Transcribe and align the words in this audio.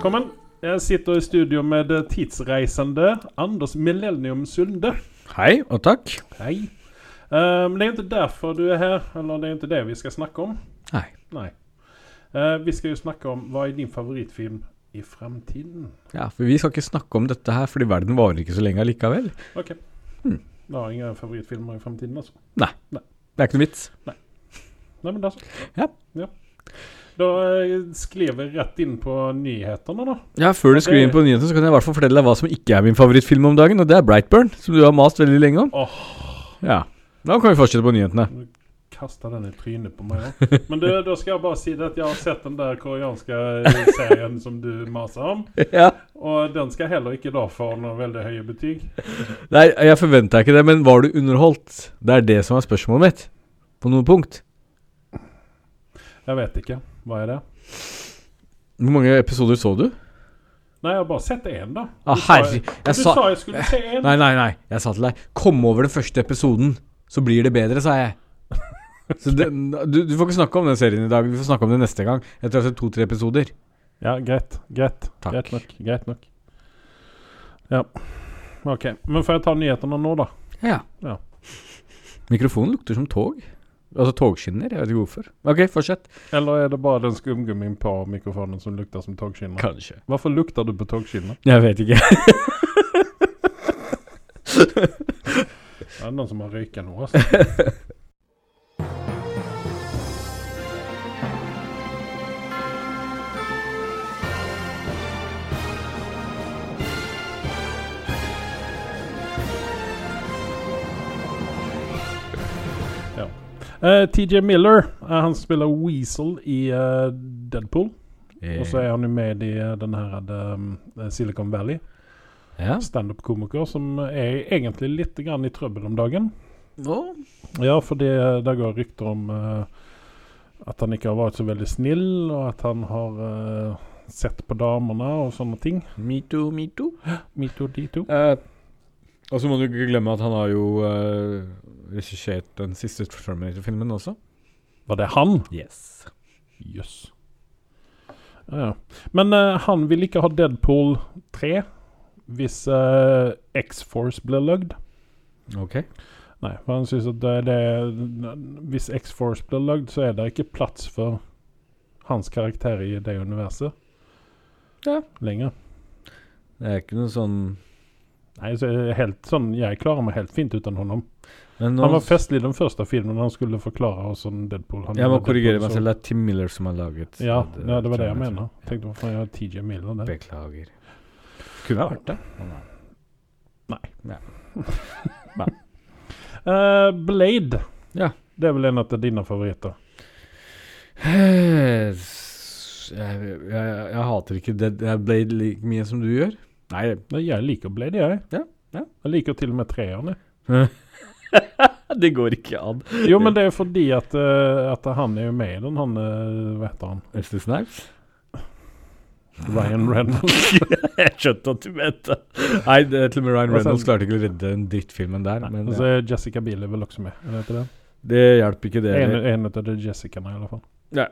velkommen. 0.00 0.30
Jeg 0.64 0.80
sitter 0.80 1.18
i 1.18 1.20
studio 1.20 1.60
med 1.62 1.90
tidsreisende 2.08 3.18
Anders 3.36 3.74
Millennium 3.76 4.46
Sunde. 4.48 4.94
Hei 5.36 5.58
og 5.68 5.82
takk. 5.84 6.08
Hei. 6.38 6.70
Men 7.28 7.74
det 7.76 7.84
er 7.84 7.90
ikke 7.92 8.06
derfor 8.08 8.54
du 8.56 8.62
er 8.72 8.78
her, 8.80 9.10
eller 9.20 9.42
det 9.42 9.50
er 9.50 9.58
ikke 9.58 9.68
det 9.68 9.80
vi 9.90 9.96
skal 10.00 10.14
snakke 10.14 10.46
om. 10.46 10.54
Nei. 10.94 11.02
Nei. 11.36 11.50
Uh, 12.32 12.56
vi 12.64 12.72
skal 12.72 12.94
jo 12.94 13.00
snakke 13.02 13.28
om 13.28 13.42
hva 13.52 13.66
er 13.68 13.74
din 13.76 13.92
favorittfilm 13.92 14.62
i 14.96 15.04
fremtiden. 15.04 15.90
Ja, 16.14 16.30
for 16.32 16.48
vi 16.48 16.56
skal 16.56 16.72
ikke 16.72 16.86
snakke 16.86 17.20
om 17.20 17.28
dette 17.28 17.52
her, 17.52 17.68
fordi 17.68 17.90
verden 17.90 18.16
varer 18.16 18.40
ikke 18.40 18.56
så 18.56 18.64
lenge 18.64 18.80
allikevel. 18.80 19.28
Ok. 19.60 19.74
Hmm. 20.22 20.40
Du 20.64 20.78
har 20.80 20.96
ingen 20.96 21.18
favorittfilmer 21.18 21.76
i 21.76 21.84
fremtiden, 21.84 22.16
altså? 22.16 22.32
Nei. 22.56 22.72
Det 22.88 23.44
er 23.44 23.52
ikke 23.52 23.60
noe 23.60 23.66
vits. 23.66 23.90
Nei, 24.08 24.16
Nei, 25.04 25.12
men 25.12 25.20
da 25.20 25.34
så. 25.36 25.44
Ja. 25.76 25.92
Da 27.20 27.30
eh, 27.60 27.74
sklir 27.98 28.32
vi 28.38 28.46
rett 28.54 28.80
inn 28.84 28.94
på 29.02 29.16
nyhetene, 29.36 30.06
da. 30.08 30.14
Ja, 30.40 30.52
Før 30.56 30.78
du 30.78 30.84
skriver 30.84 31.04
inn 31.04 31.12
på 31.12 31.24
nyhetene, 31.26 31.48
så 31.50 31.56
kan 31.56 31.66
jeg 31.66 31.72
i 31.72 31.76
hvert 31.76 31.86
fall 31.88 31.96
fortelle 31.98 32.16
deg 32.20 32.28
hva 32.28 32.36
som 32.38 32.48
ikke 32.48 32.78
er 32.78 32.86
min 32.86 32.96
favorittfilm 32.98 33.50
om 33.50 33.58
dagen, 33.58 33.82
og 33.82 33.90
det 33.90 33.98
er 33.98 34.06
Brightburn, 34.06 34.48
som 34.56 34.76
du 34.76 34.80
har 34.86 34.96
mast 34.96 35.20
veldig 35.20 35.42
lenge 35.42 35.66
om. 35.66 35.74
Åh. 35.76 36.00
Ja. 36.64 36.82
Da 37.26 37.36
kan 37.36 37.52
vi 37.52 37.58
fortsette 37.60 37.84
på 37.84 37.92
nyhetene. 37.92 38.26
Kasta 39.00 39.30
den 39.32 39.46
i 39.48 39.50
trynet 39.56 39.94
på 39.96 40.04
meg 40.04 40.20
òg. 40.28 40.54
Men 40.68 40.80
du, 40.82 40.86
da 41.06 41.14
skal 41.16 41.34
jeg 41.34 41.42
bare 41.44 41.56
si 41.56 41.72
det 41.76 41.86
at 41.86 41.96
jeg 41.96 42.04
har 42.04 42.18
sett 42.20 42.42
den 42.44 42.56
der 42.58 42.76
koreanske 42.80 43.36
serien 43.96 44.34
som 44.42 44.58
du 44.60 44.70
maser 44.92 45.24
om. 45.34 45.44
Ja. 45.72 45.90
Og 46.20 46.52
den 46.52 46.68
skal 46.74 46.90
heller 46.92 47.14
ikke 47.16 47.32
da 47.32 47.46
få 47.48 47.70
noen 47.80 47.96
veldig 47.96 48.24
høye 48.26 48.42
betyg. 48.44 48.82
Nei, 49.56 49.70
jeg 49.72 49.96
forventa 49.96 50.42
ikke 50.44 50.52
det, 50.56 50.64
men 50.68 50.84
var 50.84 51.04
du 51.06 51.14
underholdt? 51.16 51.86
Det 52.04 52.18
er 52.18 52.26
det 52.28 52.38
som 52.44 52.58
er 52.58 52.66
spørsmålet 52.66 53.06
mitt. 53.06 53.22
På 53.80 53.88
noe 53.92 54.04
punkt. 54.04 54.42
Jeg 56.28 56.36
vet 56.36 56.60
ikke. 56.60 56.76
Hva 57.10 57.22
er 57.24 57.26
det? 57.34 57.38
Hvor 58.80 58.94
mange 58.94 59.16
episoder 59.18 59.58
så 59.60 59.74
du? 59.76 59.88
Nei, 60.80 60.92
jeg 60.94 61.00
har 61.02 61.08
bare 61.10 61.20
sett 61.26 61.44
én, 61.50 61.74
da. 61.76 61.82
Ah, 62.06 62.14
Du 62.16 62.20
sa- 62.22 62.36
jeg 62.40 62.62
Du 62.86 62.92
sa- 63.02 63.14
sa 63.14 63.28
jeg 63.28 63.38
skulle 63.42 63.64
se 63.68 63.76
én. 63.82 64.02
Nei, 64.06 64.14
nei, 64.16 64.30
nei. 64.38 64.50
Jeg 64.70 64.80
sa 64.80 64.92
til 64.96 65.02
deg 65.02 65.16
Kom 65.34 65.64
over 65.68 65.82
den 65.84 65.90
første 65.92 66.22
episoden, 66.22 66.78
så 67.10 67.20
blir 67.26 67.42
det 67.44 67.52
bedre, 67.52 67.82
sa 67.84 67.96
jeg. 67.98 68.14
Så 69.20 69.34
det, 69.36 69.50
du, 69.90 70.04
du 70.06 70.14
får 70.16 70.28
ikke 70.30 70.38
snakke 70.38 70.56
om 70.62 70.66
den 70.70 70.76
serien 70.78 71.04
i 71.04 71.08
dag. 71.10 71.26
Vi 71.26 71.36
får 71.36 71.48
snakke 71.50 71.66
om 71.66 71.70
det 71.74 71.80
neste 71.82 72.04
gang. 72.06 72.22
Etter 72.46 72.62
sett 72.62 72.76
to-tre 72.78 73.02
episoder. 73.04 73.50
Ja, 74.00 74.14
greit. 74.22 74.60
Greit. 74.72 75.10
Takk. 75.20 75.32
Greit 75.34 75.50
nok. 75.52 75.66
Greit 75.82 76.06
nok. 76.06 76.20
Ja. 77.74 77.82
Ok. 78.64 78.84
Men 79.10 79.22
får 79.26 79.34
jeg 79.40 79.42
ta 79.48 79.54
nyhetene 79.58 79.98
nå, 80.00 80.14
da? 80.16 80.28
Ja. 80.62 80.78
Ja. 81.02 81.16
Mikrofonen 82.30 82.76
lukter 82.76 82.94
som 82.94 83.06
tog. 83.10 83.42
Altså 83.96 84.12
togskinner. 84.20 84.68
Jeg 84.70 84.80
vet 84.80 84.92
ikke 84.92 85.00
hvorfor. 85.02 85.30
Ok, 85.50 85.60
fortsett. 85.72 86.06
Eller 86.36 86.64
er 86.64 86.68
det 86.70 86.78
bare 86.82 87.02
den 87.02 87.14
skumgummien 87.16 87.76
på 87.80 87.94
mikrofonen 88.06 88.60
som 88.62 88.76
lukter 88.78 89.02
som 89.02 89.16
togskinner? 89.18 89.58
Kanskje. 89.58 89.98
Hvorfor 90.06 90.30
lukter 90.30 90.62
du 90.68 90.72
på 90.78 90.86
togskinner? 90.86 91.40
Jeg 91.44 91.62
vet 91.64 91.82
ikke. 91.86 91.98
Det 96.00 96.06
er 96.06 96.12
noen 96.14 96.28
som 96.30 96.40
har 96.44 96.52
røyka 96.54 96.82
nå, 96.86 96.94
altså. 97.04 97.18
Eh, 113.80 114.06
TJ 114.12 114.40
Miller, 114.40 114.78
eh, 115.00 115.08
han 115.08 115.34
spiller 115.34 115.66
Weasel 115.66 116.38
i 116.44 116.68
eh, 116.68 117.08
Deadpool. 117.52 117.90
Og 118.40 118.64
så 118.66 118.78
er 118.80 118.90
han 118.90 119.04
jo 119.04 119.08
med 119.12 119.42
i 119.44 119.52
den 119.80 119.94
her 119.96 120.30
eh, 120.32 121.08
Silicon 121.12 121.52
Valley. 121.52 121.78
Ja. 122.60 122.78
Standup-komiker 122.80 123.64
som 123.68 123.98
er 124.04 124.46
egentlig 124.52 124.90
litt 124.94 125.20
grann 125.24 125.44
i 125.48 125.52
trøbbel 125.52 125.86
om 125.88 125.96
dagen. 125.96 126.30
Å, 126.84 127.02
Ja, 127.60 127.80
for 127.82 127.98
det, 128.00 128.12
det 128.46 128.56
går 128.56 128.76
rykter 128.76 129.08
om 129.10 129.30
at 130.68 130.80
han 130.80 130.94
ikke 130.94 131.10
har 131.10 131.18
vært 131.18 131.40
så 131.40 131.46
veldig 131.48 131.68
snill, 131.68 132.06
og 132.30 132.50
at 132.50 132.64
han 132.66 132.84
har 132.88 133.20
uh, 133.20 133.88
sett 134.12 134.42
på 134.46 134.56
damene 134.58 135.08
og 135.24 135.32
sånne 135.34 135.58
ting. 135.62 135.80
Metoo, 135.96 136.50
metoo. 136.52 136.92
de 137.34 137.68
dito. 137.76 138.04
Eh, 138.08 138.34
og 139.30 139.40
så 139.40 139.48
må 139.50 139.56
du 139.60 139.66
ikke 139.68 139.86
glemme 139.90 140.12
at 140.12 140.22
han 140.24 140.32
har 140.34 140.50
jo 140.52 140.64
uh, 140.82 141.44
regissert 141.94 142.48
den 142.58 142.74
siste 142.78 143.06
Terminator-filmen 143.06 143.90
også. 143.94 144.14
Var 144.90 144.98
det 144.98 145.10
han? 145.14 145.36
Yes. 145.54 146.06
Jøss. 146.58 147.12
Ja, 148.50 148.70
ja. 148.70 148.72
Men 149.14 149.32
uh, 149.32 149.54
han 149.66 149.86
vil 149.90 150.02
ikke 150.06 150.22
ha 150.24 150.30
Deadpool 150.34 150.96
3 151.36 151.60
hvis 152.30 152.62
uh, 152.70 153.32
X-Force 153.58 154.22
blir 154.26 154.42
lagd. 154.42 154.74
Ok. 155.58 155.80
Nei, 156.40 156.52
for 156.64 156.72
han 156.78 156.86
syns 156.88 157.06
at 157.10 157.18
det, 157.22 157.36
det, 157.48 158.34
hvis 158.72 158.86
X-Force 158.96 159.44
blir 159.50 159.62
lagd, 159.66 159.90
så 159.92 160.06
er 160.08 160.14
det 160.18 160.30
ikke 160.30 160.46
plass 160.56 160.86
for 160.90 161.18
hans 162.10 162.30
karakter 162.32 162.80
i 162.82 162.94
det 162.98 163.16
universet 163.20 163.74
Ja. 164.86 165.00
lenger. 165.20 165.50
Det 166.60 166.70
er 166.70 166.80
ikke 166.82 166.96
noe 166.98 167.10
sånn 167.12 167.36
Nei, 168.40 168.54
så 168.56 168.68
helt 168.96 169.26
sån, 169.26 169.54
Jeg 169.58 169.78
klarer 169.82 170.02
meg 170.06 170.14
helt 170.14 170.30
fint 170.32 170.54
utan 170.54 170.76
honom. 170.76 171.02
Men 171.58 171.76
Han 171.78 171.92
var 171.92 172.00
festlig 172.00 172.38
i 172.40 172.44
den 172.46 172.54
første 172.56 172.86
filmen 172.88 173.18
han 173.20 173.28
skulle 173.30 173.58
forklare 173.60 174.06
oss 174.10 174.24
om 174.26 174.48
Deadpool. 174.48 174.86
Han 174.86 174.96
Jeg 174.96 175.10
må 175.12 175.18
korrigere 175.24 175.60
meg 175.60 175.70
selv. 175.74 175.84
Det 175.84 175.96
er 175.96 176.00
Tim 176.08 176.24
Miller 176.24 176.48
som 176.48 176.66
har 176.66 176.74
laget 176.74 177.20
Ja, 177.20 177.42
det- 177.54 177.66
ja, 177.68 177.80
det 177.80 177.90
var 177.90 177.98
det 177.98 178.06
jeg 178.08 178.16
mener. 178.16 178.48
Tenkte 178.66 178.86
hvorfor 178.88 179.08
jeg 179.10 179.16
har 179.18 179.26
TJ 179.26 179.60
Miller 179.62 179.94
der. 179.94 180.04
Beklager. 180.06 180.66
Kunne 181.66 181.80
ha 181.80 181.88
vært 181.88 182.06
det. 182.06 182.18
Eh, 186.44 186.90
Blade. 186.92 187.60
Ja. 187.92 188.10
Det 188.34 188.48
er 188.48 188.52
vel 188.56 188.64
en 188.64 188.78
av 188.78 188.88
dine 189.00 189.24
favoritter. 189.28 189.74
Jeg, 191.04 191.96
jeg, 192.96 193.34
jeg 193.92 194.04
hater 194.08 194.38
ikke 194.40 194.54
Dead 194.56 194.80
Blade 195.04 195.36
like 195.36 195.60
mye 195.66 195.84
som 195.84 196.00
du 196.00 196.08
gjør. 196.08 196.32
Nei, 196.70 196.84
Jeg 197.26 197.46
liker 197.46 197.72
Blade, 197.74 197.98
jeg. 197.98 198.20
Ja, 198.32 198.44
ja. 198.76 198.84
Jeg 199.04 199.14
liker 199.16 199.36
til 199.38 199.52
og 199.52 199.60
med 199.60 199.70
treerne. 199.70 200.16
det 202.02 202.10
går 202.14 202.36
ikke 202.38 202.58
an. 202.58 202.82
Jo, 203.10 203.18
men 203.22 203.34
det 203.36 203.48
er 203.48 203.54
fordi 203.54 203.88
at, 203.94 204.14
eh, 204.14 204.66
at 204.72 204.86
han 204.96 205.16
er 205.18 205.30
jo 205.30 205.32
med 205.36 205.56
i 205.56 205.62
den, 205.64 205.78
han 205.78 205.96
eh, 205.98 206.52
Hva 206.60 206.70
heter 206.70 206.94
han? 206.94 207.02
Wesley 207.14 207.42
Snipes? 207.42 207.82
Ryan 209.48 209.86
Reynolds. 209.88 210.50
jeg 211.00 211.12
skjønte 211.16 211.54
at 211.54 211.62
du 211.64 211.70
mente 211.72 212.16
Nei, 212.66 212.80
det, 212.90 213.04
til 213.14 213.22
og 213.22 213.26
med 213.26 213.36
Ryan 213.36 213.54
Reynolds 213.54 213.86
klarte 213.88 214.04
ikke 214.04 214.18
å 214.18 214.24
redde 214.26 214.40
den 214.42 214.66
drittfilmen 214.72 215.24
der. 215.26 215.46
Men 215.48 215.70
Og 215.70 215.78
så 215.78 215.86
ja. 215.86 216.00
er 216.00 216.10
Jessica 216.10 216.42
Biel 216.44 216.66
er 216.66 216.72
vel 216.72 216.84
også 216.84 217.06
med. 217.06 217.22
Det? 217.48 217.62
det 218.12 218.26
hjelper 218.42 218.72
ikke, 218.72 218.84
det. 218.84 218.98
En, 219.00 219.16
en 219.32 219.48
av 219.48 219.62
de 219.64 219.78
Jessicaene, 219.80 220.34
i 220.34 220.40
alle 220.40 220.50
fall. 220.50 220.62
Ja. 220.98 221.08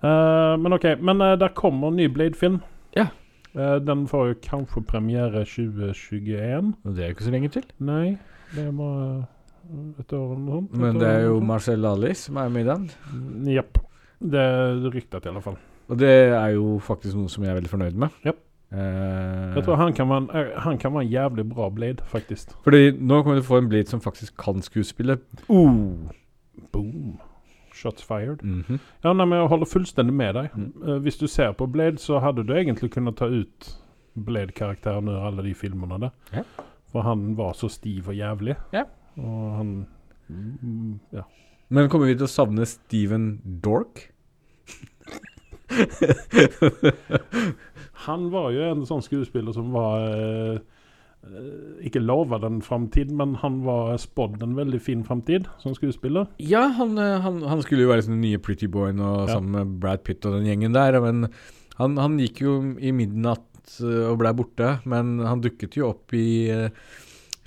Uh, 0.00 0.56
men 0.60 0.76
ok, 0.76 0.86
men 1.00 1.24
uh, 1.24 1.32
der 1.40 1.52
kommer 1.56 1.90
en 1.90 1.98
ny 2.00 2.10
Blade-film. 2.12 2.60
Ja. 2.96 3.08
Eh, 3.56 3.76
den 3.82 4.06
får 4.10 4.28
jo 4.30 4.38
kanskje 4.44 4.82
premiere 4.86 5.44
2021. 5.44 6.74
Og 6.84 6.94
det 6.96 7.04
er 7.04 7.10
jo 7.10 7.16
ikke 7.16 7.26
så 7.28 7.34
lenge 7.34 7.50
til. 7.56 7.64
Nei, 7.82 8.18
det 8.54 8.66
må 8.74 8.90
eh, 9.02 9.24
et 10.02 10.12
år 10.16 10.26
eller 10.34 10.44
noe 10.44 10.60
sånt. 10.60 10.76
Men 10.82 11.00
det 11.00 11.08
er 11.08 11.24
jo. 11.28 11.40
Marcel 11.40 11.88
Ali 11.88 12.12
som 12.18 12.38
er 12.42 12.52
med 12.54 12.66
i 12.66 12.70
den. 12.70 12.86
Jepp. 13.56 13.80
Det 14.20 14.40
er 14.40 14.86
ryktet, 14.92 15.24
i 15.24 15.32
alle 15.32 15.42
fall. 15.42 15.58
Og 15.90 15.98
det 15.98 16.12
er 16.12 16.52
jo 16.54 16.76
faktisk 16.86 17.18
noe 17.18 17.32
som 17.32 17.42
jeg 17.44 17.50
er 17.50 17.58
veldig 17.58 17.72
fornøyd 17.72 17.98
med. 17.98 18.14
Yep. 18.26 18.42
Eh, 18.70 19.56
Jeg 19.56 19.64
tror 19.66 19.80
han 19.80 19.92
kan, 19.96 20.08
være 20.12 20.44
han 20.62 20.78
kan 20.78 20.94
være 20.94 21.02
en 21.08 21.10
jævlig 21.10 21.48
bra 21.50 21.68
Blade, 21.74 22.04
faktisk. 22.06 22.52
Fordi 22.62 22.92
nå 23.00 23.22
kommer 23.22 23.40
du 23.40 23.46
få 23.46 23.58
en 23.58 23.68
Blade 23.68 23.90
som 23.90 24.00
faktisk 24.00 24.36
kan 24.38 24.62
skuespille. 24.62 25.18
Uh. 25.48 26.06
Boom. 26.72 27.18
Shots 27.80 28.04
fired. 28.06 28.44
Mhm. 28.44 28.80
Ja, 29.04 29.12
nei, 29.12 29.24
men 29.24 29.38
Jeg 29.38 29.48
holder 29.52 29.70
fullstendig 29.70 30.14
med 30.14 30.34
deg. 30.36 30.56
Mm. 30.56 30.72
Uh, 30.82 30.98
hvis 31.04 31.18
du 31.20 31.26
ser 31.26 31.52
på 31.56 31.66
Blade, 31.70 31.98
så 32.02 32.20
hadde 32.20 32.44
du 32.46 32.52
egentlig 32.54 32.92
kunnet 32.94 33.16
ta 33.20 33.26
ut 33.30 33.70
Blade-karakteren 34.14 35.08
ur 35.08 35.26
alle 35.26 35.44
de 35.46 35.54
filmene 35.54 36.00
der. 36.06 36.14
Ja. 36.34 36.44
For 36.92 37.06
han 37.06 37.36
var 37.38 37.52
så 37.58 37.70
stiv 37.70 38.08
og 38.10 38.16
jævlig. 38.18 38.56
Ja. 38.74 38.84
Og 39.16 39.56
han 39.56 39.86
mm, 40.28 41.00
Ja. 41.12 41.22
Men 41.70 41.88
kommer 41.88 42.10
vi 42.10 42.16
til 42.18 42.26
å 42.26 42.30
savne 42.30 42.66
Steven 42.66 43.40
Dork? 43.62 44.08
Han 48.06 48.30
var 48.32 48.50
jo 48.50 48.64
en 48.72 48.86
sånn 48.88 49.04
skuespiller 49.04 49.54
som 49.54 49.70
var 49.74 50.06
eh, 50.10 50.58
Ikke 51.84 52.00
lovet 52.00 52.44
en 52.48 52.62
framtid, 52.64 53.10
men 53.12 53.34
han 53.42 53.58
var 53.66 53.92
spådd 54.00 54.40
en 54.42 54.54
veldig 54.56 54.80
fin 54.82 55.02
framtid 55.04 55.44
som 55.60 55.74
skuespiller. 55.76 56.26
Ja, 56.40 56.62
han, 56.78 56.96
eh, 56.98 57.18
han, 57.20 57.42
han 57.46 57.60
skulle 57.62 57.84
jo 57.84 57.90
være 57.90 58.00
liksom 58.00 58.16
den 58.16 58.24
nye 58.24 58.40
Pretty 58.40 58.66
Boyen 58.72 59.00
og 59.04 59.28
Ja. 59.28 59.34
sammen 59.36 59.52
med 59.52 59.74
Brad 59.82 60.02
Pitt 60.04 60.24
og 60.26 60.38
den 60.38 60.48
gjengen 60.48 60.72
der. 60.74 60.96
Men 61.04 61.28
han, 61.76 61.96
han 62.00 62.16
gikk 62.18 62.40
jo 62.46 62.56
i 62.80 62.90
midnatt 62.96 63.44
eh, 63.84 64.08
og 64.10 64.18
blei 64.22 64.32
borte. 64.36 64.78
Men 64.88 65.18
han 65.20 65.44
dukket 65.44 65.76
jo 65.76 65.90
opp 65.92 66.16
i 66.16 66.24
uh, 66.50 66.68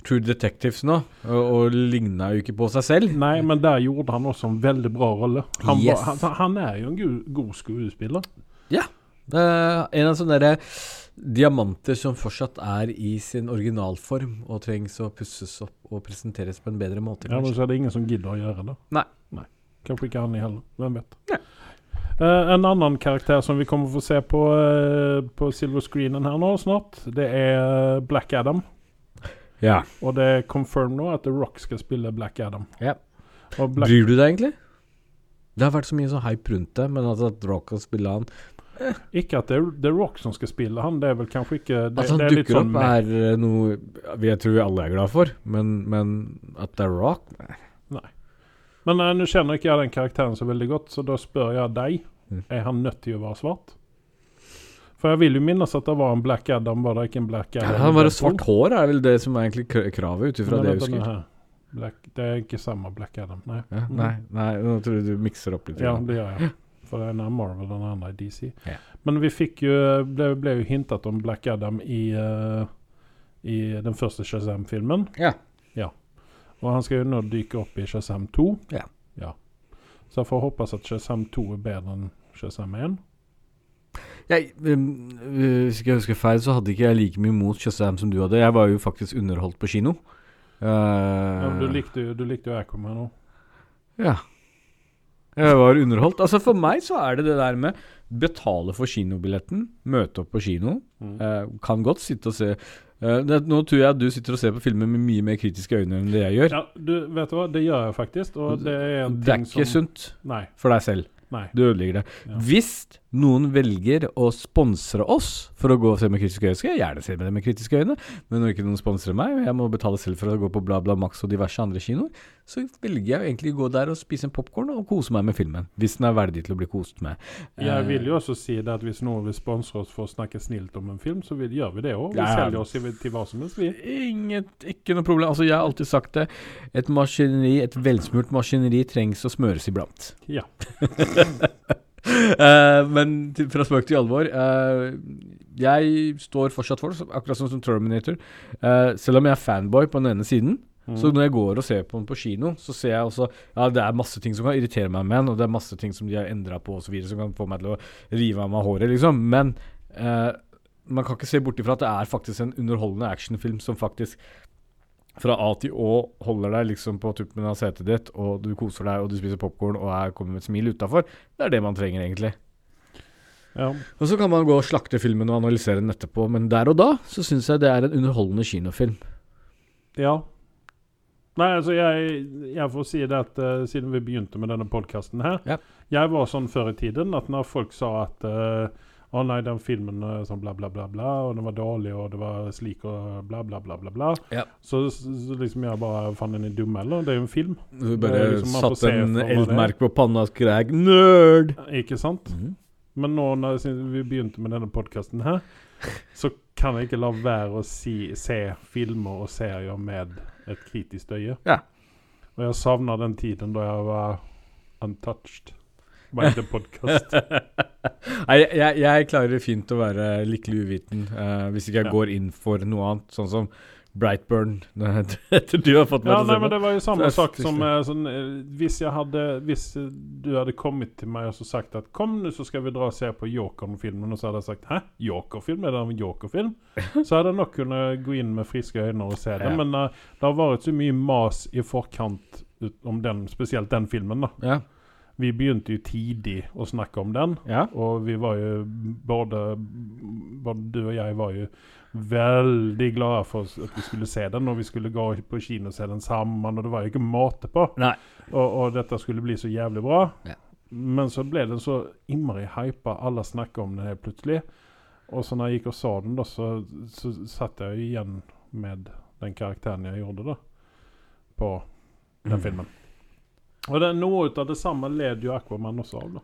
True 0.06 0.20
Detectives 0.22 0.82
nå, 0.86 1.00
og, 1.26 1.42
og 1.42 1.72
ligna 1.74 2.30
jo 2.34 2.42
ikke 2.44 2.54
på 2.58 2.70
seg 2.72 2.84
selv. 2.86 3.14
Nei, 3.18 3.38
men 3.42 3.58
der 3.64 3.82
gjorde 3.82 4.12
han 4.14 4.26
også 4.30 4.50
en 4.52 4.58
veldig 4.62 4.90
bra 4.94 5.12
rolle. 5.18 5.46
Han, 5.64 5.80
Yes. 5.82 6.02
var, 6.22 6.34
han, 6.38 6.56
er 6.62 6.78
jo 6.82 6.90
en 6.92 6.98
god, 7.02 7.20
god 7.42 7.54
skuespiller. 7.58 8.26
Ja. 8.70 8.86
Er 9.32 9.88
en 9.96 10.10
av 10.10 10.18
sånne 10.18 10.36
derre 10.38 10.58
diamanter 11.14 11.94
som 11.98 12.16
fortsatt 12.18 12.58
er 12.58 12.90
i 12.90 13.16
sin 13.22 13.50
originalform 13.52 14.44
og 14.48 14.64
trengs 14.64 14.98
å 15.02 15.10
pusses 15.14 15.52
opp 15.62 15.92
og 15.92 16.02
presenteres 16.06 16.58
på 16.60 16.72
en 16.72 16.80
bedre 16.80 17.02
måte. 17.04 17.30
Ja, 17.30 17.40
men 17.40 17.54
så 17.54 17.64
er 17.64 17.70
det 17.70 17.78
ingen 17.78 17.94
som 17.94 18.06
gidder 18.08 18.34
å 18.34 18.38
gjøre 18.40 18.66
det. 18.70 18.76
Nei. 18.96 19.04
Nei. 19.38 19.46
Kanskje 19.86 20.08
ikke 20.10 20.24
han 20.24 20.34
heller. 20.38 20.62
Hvem 20.80 20.98
vet. 20.98 21.18
Nei. 21.30 21.40
Uh, 22.14 22.54
en 22.54 22.62
annen 22.62 22.94
karakter 23.02 23.40
som 23.42 23.58
vi 23.58 23.66
kommer 23.66 23.90
få 23.90 23.98
se 24.04 24.20
på, 24.22 24.40
uh, 24.54 25.24
på 25.34 25.50
silver 25.54 25.82
screenen 25.82 26.26
her 26.28 26.36
nå 26.38 26.52
snart, 26.62 27.00
det 27.10 27.26
er 27.26 27.56
eh, 27.58 28.02
Black 28.06 28.30
Adam. 28.38 28.62
Ja. 29.64 29.80
Og 30.04 30.14
det 30.18 30.26
er 30.26 30.44
confirmed 30.50 30.98
nå 31.00 31.08
at 31.14 31.24
The 31.26 31.32
Rock 31.34 31.58
skal 31.62 31.80
spille 31.82 32.12
Black 32.14 32.38
Adam. 32.42 32.68
Ja. 32.82 32.94
Black 33.56 33.88
Bryr 33.88 34.06
du 34.06 34.14
deg 34.14 34.28
egentlig? 34.28 34.52
Det 35.54 35.66
har 35.66 35.74
vært 35.74 35.88
så 35.90 35.98
mye 35.98 36.10
sånn 36.10 36.24
hype 36.24 36.50
rundt 36.50 36.72
det, 36.78 36.86
men 36.90 37.06
at 37.06 37.22
at 37.22 37.44
Rock 37.46 37.68
kan 37.70 37.82
spille 37.82 38.10
han 38.10 38.26
Ikke 39.20 39.38
at 39.40 39.50
det 39.50 39.56
er 39.58 39.68
The 39.84 39.92
Rock 39.94 40.18
som 40.22 40.34
skal 40.36 40.50
spille 40.50 40.82
han, 40.84 41.00
det 41.02 41.12
er 41.12 41.18
vel 41.20 41.28
kanskje 41.30 41.58
ikke 41.60 41.82
det, 41.90 42.04
At 42.04 42.10
han 42.12 42.20
det 42.22 42.26
er 42.26 42.36
dukker 42.38 42.58
sånn 42.58 42.72
opp, 42.74 42.82
er 42.88 43.12
eh, 43.20 43.36
noe 43.40 43.76
jeg 44.28 44.40
tror 44.44 44.58
alle 44.64 44.86
er 44.86 44.94
glad 44.96 45.12
for, 45.14 45.32
men, 45.44 45.70
men 45.90 46.14
at 46.60 46.74
det 46.78 46.86
er 46.88 46.96
Rock 46.98 47.32
Men 48.84 49.00
uh, 49.00 49.12
nå 49.16 49.24
kjenner 49.30 49.56
ikke 49.56 49.70
jeg 49.70 49.80
den 49.80 49.94
karakteren 49.94 50.36
så 50.36 50.44
veldig 50.48 50.68
godt, 50.68 50.90
så 50.92 51.00
da 51.08 51.16
spør 51.16 51.54
jeg 51.56 51.72
deg. 51.76 52.02
Mm. 52.28 52.42
Er 52.52 52.66
han 52.66 52.82
nødt 52.84 52.98
til 53.04 53.16
å 53.16 53.22
være 53.22 53.38
svart? 53.40 53.72
For 55.00 55.12
jeg 55.12 55.20
vil 55.20 55.38
jo 55.38 55.40
minnes 55.44 55.72
at 55.76 55.84
det 55.88 55.94
var 56.00 56.12
en 56.16 56.22
Black 56.24 56.50
Adam, 56.52 56.82
var 56.84 56.96
det 56.98 57.06
ikke 57.10 57.22
en 57.22 57.30
Black 57.30 57.56
ja, 57.56 57.64
Adam? 57.64 57.80
Han 57.80 57.96
var 57.96 58.08
svart 58.12 58.44
hår 58.44 58.76
er 58.76 58.90
vel 58.92 59.00
det 59.04 59.14
som 59.24 59.36
er 59.36 59.48
egentlig 59.48 59.92
kravet, 59.96 60.32
ut 60.32 60.42
ifra 60.44 60.60
det 60.64 60.74
jeg 60.74 60.82
husker. 60.82 61.22
Black, 61.74 61.96
det 62.16 62.24
er 62.24 62.36
ikke 62.40 62.60
samme 62.62 62.92
Black 62.94 63.18
Adam, 63.18 63.40
nei. 63.50 63.62
Ja, 63.68 63.82
Mm. 63.88 63.96
nei, 63.98 64.12
nei, 64.30 64.52
nå 64.62 64.76
tror 64.84 65.00
jeg 65.00 65.04
du 65.08 65.16
mikser 65.20 65.56
opp 65.56 65.68
litt. 65.68 65.80
Ja, 65.82 65.96
det 65.98 66.16
gjør 66.20 66.30
jeg. 66.38 66.52
For 66.88 67.02
den 67.02 67.14
ene 67.14 67.28
er 67.28 67.34
Marvel, 67.34 67.68
den 67.68 67.82
andre 67.82 68.12
er 68.12 68.16
DC. 68.18 68.50
Ja. 68.66 68.78
Men 69.04 69.20
vi 69.22 69.30
fikk 69.32 69.62
jo, 69.66 69.76
ble, 70.08 70.32
ble 70.40 70.58
jo 70.58 70.66
hintet 70.68 71.06
om 71.06 71.20
Black 71.22 71.46
Adam 71.50 71.80
i, 71.84 72.02
uh, 72.16 72.64
i 73.42 73.58
den 73.84 73.96
første 73.98 74.24
Shazam-filmen. 74.24 75.08
Ja. 75.20 75.34
ja. 75.76 75.90
Og 76.62 76.70
han 76.72 76.84
skal 76.86 77.02
jo 77.02 77.08
nå 77.12 77.24
dyke 77.32 77.60
opp 77.60 77.78
i 77.78 77.86
Shazam 77.88 78.28
2. 78.36 78.46
Ja. 78.72 78.86
ja. 79.20 79.34
Så 80.08 80.22
jeg 80.22 80.30
får 80.30 80.46
håpe 80.46 80.68
at 80.68 80.88
Shazam 80.88 81.26
2 81.34 81.48
er 81.58 81.64
bedre 81.68 81.98
enn 81.98 82.08
Shazam 82.38 82.74
1. 82.78 82.96
Jeg, 84.32 84.54
um, 84.64 84.88
uh, 85.20 85.66
hvis 85.66 85.82
ikke 85.82 85.92
jeg 85.92 86.00
husker 86.00 86.18
feil, 86.18 86.40
så 86.40 86.56
hadde 86.56 86.72
ikke 86.72 86.88
jeg 86.88 87.00
like 87.00 87.20
mye 87.20 87.36
mot 87.36 87.60
Shazam 87.60 88.00
som 88.00 88.12
du 88.12 88.22
hadde. 88.22 88.40
Jeg 88.40 88.54
var 88.56 88.72
jo 88.72 88.80
faktisk 88.80 89.16
underholdt 89.20 89.58
på 89.60 89.74
kino. 89.76 89.98
Uh, 90.62 90.68
Ja, 90.68 91.48
men 91.50 91.60
du 91.60 91.66
likte 91.68 92.00
jo 92.00 92.14
du 92.16 92.24
likte 92.24 92.52
jo 92.52 92.56
Aquaman 92.56 93.02
òg. 93.04 93.10
Ja. 94.00 94.16
Jeg 95.36 95.58
var 95.58 95.80
underholdt. 95.82 96.20
Altså 96.24 96.40
For 96.42 96.54
meg 96.54 96.82
så 96.86 96.98
er 97.02 97.18
det 97.18 97.26
det 97.28 97.36
der 97.40 97.56
med 97.58 97.78
betale 98.14 98.74
for 98.76 98.86
kinobilletten, 98.86 99.68
møte 99.90 100.22
opp 100.22 100.34
på 100.34 100.42
kino. 100.44 100.76
Mm. 101.02 101.14
Eh, 101.20 101.46
kan 101.64 101.82
godt 101.86 102.02
sitte 102.04 102.30
og 102.30 102.36
se 102.36 102.50
eh, 102.52 103.22
det, 103.26 103.40
Nå 103.50 103.62
tror 103.66 103.80
jeg 103.80 103.88
at 103.88 103.98
du 103.98 104.06
sitter 104.12 104.36
og 104.36 104.40
ser 104.42 104.52
på 104.54 104.62
filmer 104.62 104.86
med 104.90 105.02
mye 105.02 105.24
mer 105.26 105.38
kritiske 105.40 105.80
øyne 105.82 106.02
enn 106.02 106.12
det 106.12 106.22
jeg 106.26 106.36
gjør. 106.38 106.54
Ja, 106.58 106.62
du, 106.76 106.94
vet 107.16 107.32
du 107.32 107.38
hva? 107.40 107.48
Det 107.50 107.64
gjør 107.64 107.88
jeg 107.88 107.96
faktisk. 107.98 108.36
Og 108.36 108.62
det 108.62 108.76
er 108.76 108.94
en 109.06 109.18
det 109.24 109.34
er 109.34 109.48
ikke 109.48 109.66
sunt 109.72 110.10
Nei. 110.22 110.44
for 110.60 110.74
deg 110.76 110.86
selv. 110.86 111.10
nei. 111.34 111.46
Du 111.56 111.64
ødelegger 111.66 112.02
det. 112.02 112.04
Ja. 112.28 112.38
Hvis 112.46 112.70
noen 113.14 113.48
velger 113.54 114.08
å 114.18 114.28
sponsre 114.34 115.04
oss 115.10 115.28
for 115.56 115.70
å 115.72 115.78
gå 115.80 115.92
og 115.94 116.00
se 116.02 116.08
med 116.10 116.20
kritiske 116.22 116.50
øyne, 116.50 116.76
gjerne 116.78 117.02
se 117.04 117.14
med 117.16 117.26
det 117.28 117.32
med 117.36 117.44
kritiske 117.46 117.78
øyne. 117.80 117.94
Men 118.28 118.42
når 118.42 118.52
ikke 118.54 118.64
noen 118.66 118.80
sponser 118.80 119.14
meg, 119.16 119.36
og 119.38 119.46
jeg 119.48 119.56
må 119.56 119.68
betale 119.72 120.00
selv 120.02 120.18
for 120.20 120.32
å 120.32 120.38
gå 120.42 120.50
på 120.52 120.62
Bla 120.66 120.80
Bla 120.84 120.96
Max 120.98 121.22
og 121.24 121.30
diverse 121.32 121.62
andre 121.62 121.80
kinoer, 121.80 122.10
så 122.44 122.60
velger 122.84 123.14
jeg 123.14 123.28
egentlig 123.30 123.54
å 123.54 123.58
gå 123.62 123.68
der 123.72 123.88
og 123.88 123.96
spise 123.96 124.26
en 124.28 124.32
popkorn 124.34 124.68
og 124.74 124.82
kose 124.90 125.14
meg 125.16 125.24
med 125.30 125.36
filmen. 125.38 125.68
Hvis 125.80 125.94
den 125.96 126.08
er 126.10 126.16
verdig 126.18 126.42
til 126.44 126.52
å 126.56 126.58
bli 126.60 126.68
kost 126.68 127.00
med. 127.04 127.16
Jeg 127.56 127.70
Eh, 127.72 127.86
vil 127.88 128.04
jo 128.10 128.18
også 128.18 128.34
si 128.36 128.58
det 128.60 128.68
at 128.74 128.82
hvis 128.84 129.00
noen 129.06 129.24
vil 129.24 129.32
sponse 129.36 129.72
oss 129.80 129.88
for 129.94 130.04
å 130.04 130.10
snakke 130.10 130.40
snilt 130.42 130.76
om 130.76 130.90
en 130.92 130.98
film, 131.00 131.22
så 131.24 131.38
vil, 131.38 131.48
gjør 131.56 131.72
vi 131.78 131.86
det 131.86 131.94
òg. 131.96 132.12
Vi 132.12 132.20
Ja, 132.20 132.34
selger 132.36 132.60
oss 132.60 132.74
til 132.74 133.10
hva 133.14 133.24
som 133.26 133.40
helst, 133.40 133.56
vi. 133.56 133.70
Inget, 134.10 134.50
ikke 134.74 134.94
noe 134.98 135.06
problem. 135.06 135.30
Altså, 135.30 135.46
jeg 135.46 135.56
har 135.56 135.64
alltid 135.64 135.86
sagt 135.88 136.12
det. 136.18 136.26
Et 136.74 136.88
maskineri, 136.92 137.60
et 137.64 137.74
velsmurt 137.80 138.30
maskineri 138.34 138.84
trengs 138.84 139.24
å 139.24 139.32
smøres 139.32 139.68
iblant. 139.70 140.12
Ja. 140.28 140.44
Eh, 142.44 142.82
men 142.90 143.32
til, 143.36 143.48
fra 143.52 143.64
spøk 143.64 143.86
til 143.88 143.96
alvor. 143.96 144.28
Uh, 144.28 144.92
jeg 145.56 146.14
står 146.20 146.52
fortsatt 146.52 146.82
for, 146.82 146.92
det, 146.92 147.06
akkurat 147.14 147.38
som, 147.38 147.48
som 147.48 147.62
Terminator. 147.64 148.18
Uh, 148.58 148.92
selv 149.00 149.20
om 149.20 149.28
jeg 149.28 149.32
er 149.32 149.40
fanboy 149.40 149.88
på 149.88 150.02
den 150.02 150.14
ene 150.14 150.28
siden, 150.28 150.62
Mm. 150.84 150.98
så 151.00 151.08
når 151.08 151.22
jeg 151.22 151.32
går 151.32 151.56
og 151.56 151.64
ser 151.64 151.78
på 151.88 151.96
den 151.96 152.02
på 152.04 152.16
kino, 152.20 152.50
så 152.60 152.74
ser 152.76 152.90
jeg 152.90 153.06
også 153.06 153.24
Ja, 153.56 153.70
det 153.72 153.80
er 153.80 153.94
masse 153.96 154.20
ting 154.20 154.34
som 154.36 154.44
kan 154.44 154.58
irritere 154.58 154.90
meg 154.92 155.06
med 155.08 155.16
den, 155.16 155.30
og 155.32 155.38
det 155.38 155.46
er 155.46 155.54
masse 155.54 155.78
ting 155.80 155.94
som 155.96 156.10
de 156.10 156.18
har 156.18 156.28
endra 156.28 156.58
på 156.60 156.74
osv., 156.76 156.98
som 157.08 157.22
kan 157.22 157.32
få 157.32 157.46
meg 157.48 157.62
til 157.62 157.70
å 157.72 157.78
rive 158.12 158.42
av 158.44 158.50
meg 158.52 158.66
håret, 158.66 158.90
liksom. 158.92 159.22
Men 159.32 159.54
man 159.96 161.04
kan 161.06 161.16
ikke 161.16 161.30
se 161.30 161.40
bort 161.40 161.60
ifra 161.60 161.72
at 161.72 161.80
det 161.80 161.88
er 161.88 162.10
faktisk 162.10 162.44
en 162.44 162.52
underholdende 162.60 163.08
actionfilm 163.08 163.60
som 163.64 163.80
faktisk 163.80 164.20
fra 165.20 165.36
A 165.38 165.50
til 165.62 165.74
Å 165.74 165.90
holder 166.26 166.56
deg 166.56 166.72
liksom 166.72 166.98
på 167.02 167.12
tuppen 167.18 167.46
av 167.46 167.58
setet 167.58 167.86
ditt, 167.86 168.10
og 168.18 168.42
du 168.42 168.54
koser 168.58 168.88
deg, 168.88 169.04
og 169.04 169.12
du 169.12 169.18
spiser 169.20 169.38
popkorn 169.40 169.78
og 169.78 169.92
er, 169.94 170.14
kommer 170.16 170.34
med 170.34 170.42
et 170.42 170.48
smil 170.48 170.72
utafor. 170.74 171.06
Det 171.36 171.46
er 171.46 171.54
det 171.54 171.62
man 171.62 171.76
trenger, 171.78 172.02
egentlig. 172.02 172.32
ja. 173.54 173.70
Og 173.70 174.06
så 174.10 174.18
kan 174.18 174.30
man 174.32 174.46
gå 174.48 174.56
og 174.58 174.66
slakte 174.66 174.98
filmen 174.98 175.30
og 175.30 175.42
analysere 175.42 175.78
den 175.78 175.94
etterpå, 175.94 176.26
men 176.28 176.50
der 176.50 176.70
og 176.72 176.78
da 176.80 176.94
så 177.06 177.22
syns 177.26 177.48
jeg 177.52 177.62
det 177.62 177.70
er 177.70 177.86
en 177.86 177.98
underholdende 178.00 178.46
kinofilm. 178.48 178.96
Ja. 180.00 180.18
Nei, 181.38 181.48
altså 181.56 181.74
jeg, 181.74 182.18
jeg 182.54 182.70
får 182.70 182.84
si 182.86 183.00
det 183.10 183.18
at 183.18 183.38
uh, 183.42 183.64
siden 183.66 183.90
vi 183.94 184.02
begynte 184.06 184.38
med 184.38 184.52
denne 184.52 184.68
podkasten 184.70 185.22
her 185.24 185.40
Ja. 185.48 185.56
Jeg 185.90 186.10
var 186.12 186.28
sånn 186.30 186.46
før 186.50 186.70
i 186.70 186.76
tiden 186.78 187.14
at 187.14 187.26
når 187.30 187.46
folk 187.46 187.74
sa 187.74 187.88
at 188.06 188.24
eh, 188.26 188.70
å 189.14 189.22
nei, 189.26 189.38
den 189.46 189.60
filmen 189.62 190.02
er 190.02 190.24
sånn 190.26 190.40
bla, 190.42 190.54
bla, 190.58 190.68
bla, 190.72 190.88
bla, 190.90 191.10
og 191.28 191.36
den 191.38 191.46
var 191.46 191.54
dårlig, 191.54 191.92
og 191.94 192.10
det 192.10 192.18
var 192.18 192.48
slik 192.54 192.82
og 192.88 193.28
bla, 193.28 193.44
bla, 193.46 193.60
bla, 193.62 193.76
bla, 193.78 193.92
bla. 193.94 194.10
Ja. 194.34 194.42
Så, 194.64 194.82
så 194.90 195.36
liksom 195.38 195.66
jeg 195.68 195.80
bare 195.82 196.10
Faen, 196.18 196.34
den 196.34 196.48
er 196.48 196.56
dum, 196.58 196.74
eller? 196.80 197.04
Det 197.06 197.14
er 197.14 197.20
jo 197.20 197.24
en 197.26 197.30
film. 197.30 197.54
Du 197.78 197.94
bare 198.02 198.24
liksom, 198.34 198.58
satte 198.58 198.90
en 198.90 199.16
er. 199.22 199.30
eldmerke 199.36 199.84
på 199.84 199.92
panna 199.94 200.26
og 200.26 200.32
skrek 200.32 200.74
'nerd'! 200.74 201.54
Ikke 201.82 201.98
sant? 202.00 202.34
Mhm. 202.34 202.56
Men 202.94 203.16
nå 203.18 203.26
når 203.42 203.58
vi 203.90 204.04
begynte 204.06 204.42
med 204.42 204.52
denne 204.54 204.70
podkasten 204.70 205.24
her, 205.26 205.40
så 206.14 206.30
kan 206.58 206.76
jeg 206.78 206.88
ikke 206.88 207.00
la 207.02 207.10
være 207.10 207.58
å 207.58 207.64
si, 207.66 208.12
se 208.18 208.54
filmer 208.70 209.24
og 209.24 209.32
serier 209.32 209.78
med 209.78 210.14
et 210.46 210.60
kritisk 210.70 211.10
øye. 211.16 211.34
Ja. 211.46 211.58
Og 212.36 212.46
jeg 212.48 212.54
savner 212.58 212.98
den 212.98 213.16
tiden 213.18 213.52
da 213.54 213.66
jeg 213.66 213.86
var 213.88 214.20
untouched 214.84 215.54
the 216.34 216.46
podcast. 216.48 217.14
Nei, 218.28 218.38
jeg, 218.40 218.80
jeg, 218.80 219.06
klarer 219.10 219.42
fint 219.42 219.70
å 219.74 219.78
være 219.80 220.08
lykkelig 220.28 220.64
uviten 220.64 221.06
uh, 221.12 221.50
hvis 221.54 221.68
ikke 221.68 221.82
jeg 221.82 221.90
Ja. 221.90 221.94
går 221.94 222.12
inn 222.14 222.30
for 222.32 222.64
noe 222.64 222.90
annet, 222.92 223.14
sånn 223.14 223.30
som 223.30 223.48
Brightburn. 223.94 224.64
Etter 225.30 225.58
du 225.62 225.76
har 225.76 225.84
fått 225.86 226.02
meg 226.02 226.16
ja, 226.16 226.22
til 226.24 226.26
å 226.26 226.34
se 226.34 226.40
på. 226.42 226.48
det 226.50 226.58
var 226.64 226.72
jo 226.74 226.80
samme 226.82 227.10
sak 227.14 227.36
som 227.38 227.60
eh, 227.62 227.76
sånn, 227.86 228.08
eh, 228.10 228.24
Hvis 228.58 228.80
jeg 228.82 228.90
hadde 228.90 229.22
Hvis 229.46 229.68
du 229.78 230.32
hadde 230.34 230.54
kommet 230.58 230.96
til 230.98 231.12
meg 231.14 231.28
og 231.30 231.36
så 231.38 231.46
sagt 231.46 231.76
at 231.78 231.92
Kom 231.94 232.16
nå, 232.24 232.32
så 232.34 232.46
skal 232.48 232.64
vi 232.66 232.72
dra 232.74 232.88
og 232.90 232.96
se 232.96 233.12
på 233.14 233.30
Jokeren-filmen, 233.30 234.10
og 234.10 234.18
så 234.18 234.28
hadde 234.32 234.42
jeg 234.42 234.48
sagt 234.48 234.66
Hæ? 234.72 234.80
Joker-film? 235.06 235.62
Er 235.62 235.76
det 235.76 235.84
en 235.84 235.94
Joker-film? 236.00 236.50
Så 237.06 237.20
hadde 237.20 237.30
jeg 237.30 237.38
nok 237.38 237.54
kunnet 237.54 238.02
gå 238.02 238.18
inn 238.18 238.34
med 238.34 238.50
friske 238.50 238.82
øyne 238.82 239.06
og 239.06 239.14
se 239.20 239.30
den. 239.30 239.54
Ja. 239.54 239.62
Men 239.62 239.70
uh, 239.78 240.02
det 240.18 240.26
har 240.26 240.34
vært 240.42 240.66
så 240.66 240.74
mye 240.74 240.94
mas 240.98 241.44
i 241.54 241.62
forkant 241.62 242.42
om 242.82 242.98
den, 243.04 243.28
spesielt 243.30 243.70
den 243.70 243.86
filmen. 243.86 244.26
da 244.26 244.32
Ja. 244.42 244.58
Vi 245.16 245.30
begynte 245.32 245.72
jo 245.76 245.78
tidlig 245.86 246.40
å 246.54 246.66
snakke 246.66 247.00
om 247.00 247.12
den. 247.14 247.36
ja. 247.46 247.66
Og 247.72 248.02
vi 248.06 248.16
var 248.18 248.34
jo 248.36 248.64
både, 249.06 249.56
både 250.42 250.70
du 250.74 250.80
og 250.88 250.94
jeg 250.96 251.16
var 251.16 251.32
jo 251.36 251.46
veldig 251.94 252.88
glade 252.96 253.24
for 253.24 253.46
at 253.46 253.76
vi 253.76 253.82
skulle 253.86 254.06
se 254.10 254.24
den. 254.28 254.48
Og 254.50 254.56
vi 254.58 254.66
skulle 254.66 254.90
gå 254.90 255.04
på 255.30 255.40
kino 255.40 255.70
og 255.70 255.74
se 255.76 255.86
den 255.86 256.00
sammen, 256.00 256.58
og 256.58 256.64
det 256.64 256.72
var 256.72 256.82
jo 256.82 256.90
ikke 256.90 257.02
måte 257.04 257.48
på. 257.48 257.68
Og, 258.32 258.56
og 258.64 258.72
dette 258.74 258.98
skulle 258.98 259.22
bli 259.22 259.36
så 259.38 259.48
jævlig 259.48 259.82
bra. 259.86 260.00
Ja. 260.26 260.34
Men 260.74 261.10
så 261.10 261.22
ble 261.24 261.44
den 261.46 261.60
så 261.62 261.84
innmari 262.10 262.48
hypa. 262.56 262.96
Alle 263.06 263.22
snakka 263.24 263.62
om 263.62 263.76
den 263.76 263.86
helt 263.86 264.02
plutselig. 264.02 264.40
Og 265.14 265.22
så 265.24 265.36
når 265.36 265.46
jeg 265.52 265.60
gikk 265.60 265.66
og 265.70 265.74
så 265.78 266.00
den, 266.02 266.16
da, 266.18 266.24
så, 266.26 266.48
så 266.90 267.12
satt 267.30 267.60
jeg 267.62 267.78
igjen 267.90 268.22
med 268.50 268.88
den 269.22 269.34
karakteren 269.38 269.84
jeg 269.86 270.00
gjorde, 270.02 270.24
da. 270.32 270.34
På 271.38 271.62
den 272.24 272.32
Mm. 272.38 272.40
filmen. 272.40 272.66
Og 273.70 273.80
det, 273.80 273.90
noe 273.96 274.28
av 274.28 274.46
det 274.50 274.56
samme 274.60 274.90
led 274.92 275.24
jo 275.24 275.32
Aquaman 275.36 275.78
også 275.80 276.02
av. 276.02 276.14
da 276.18 276.22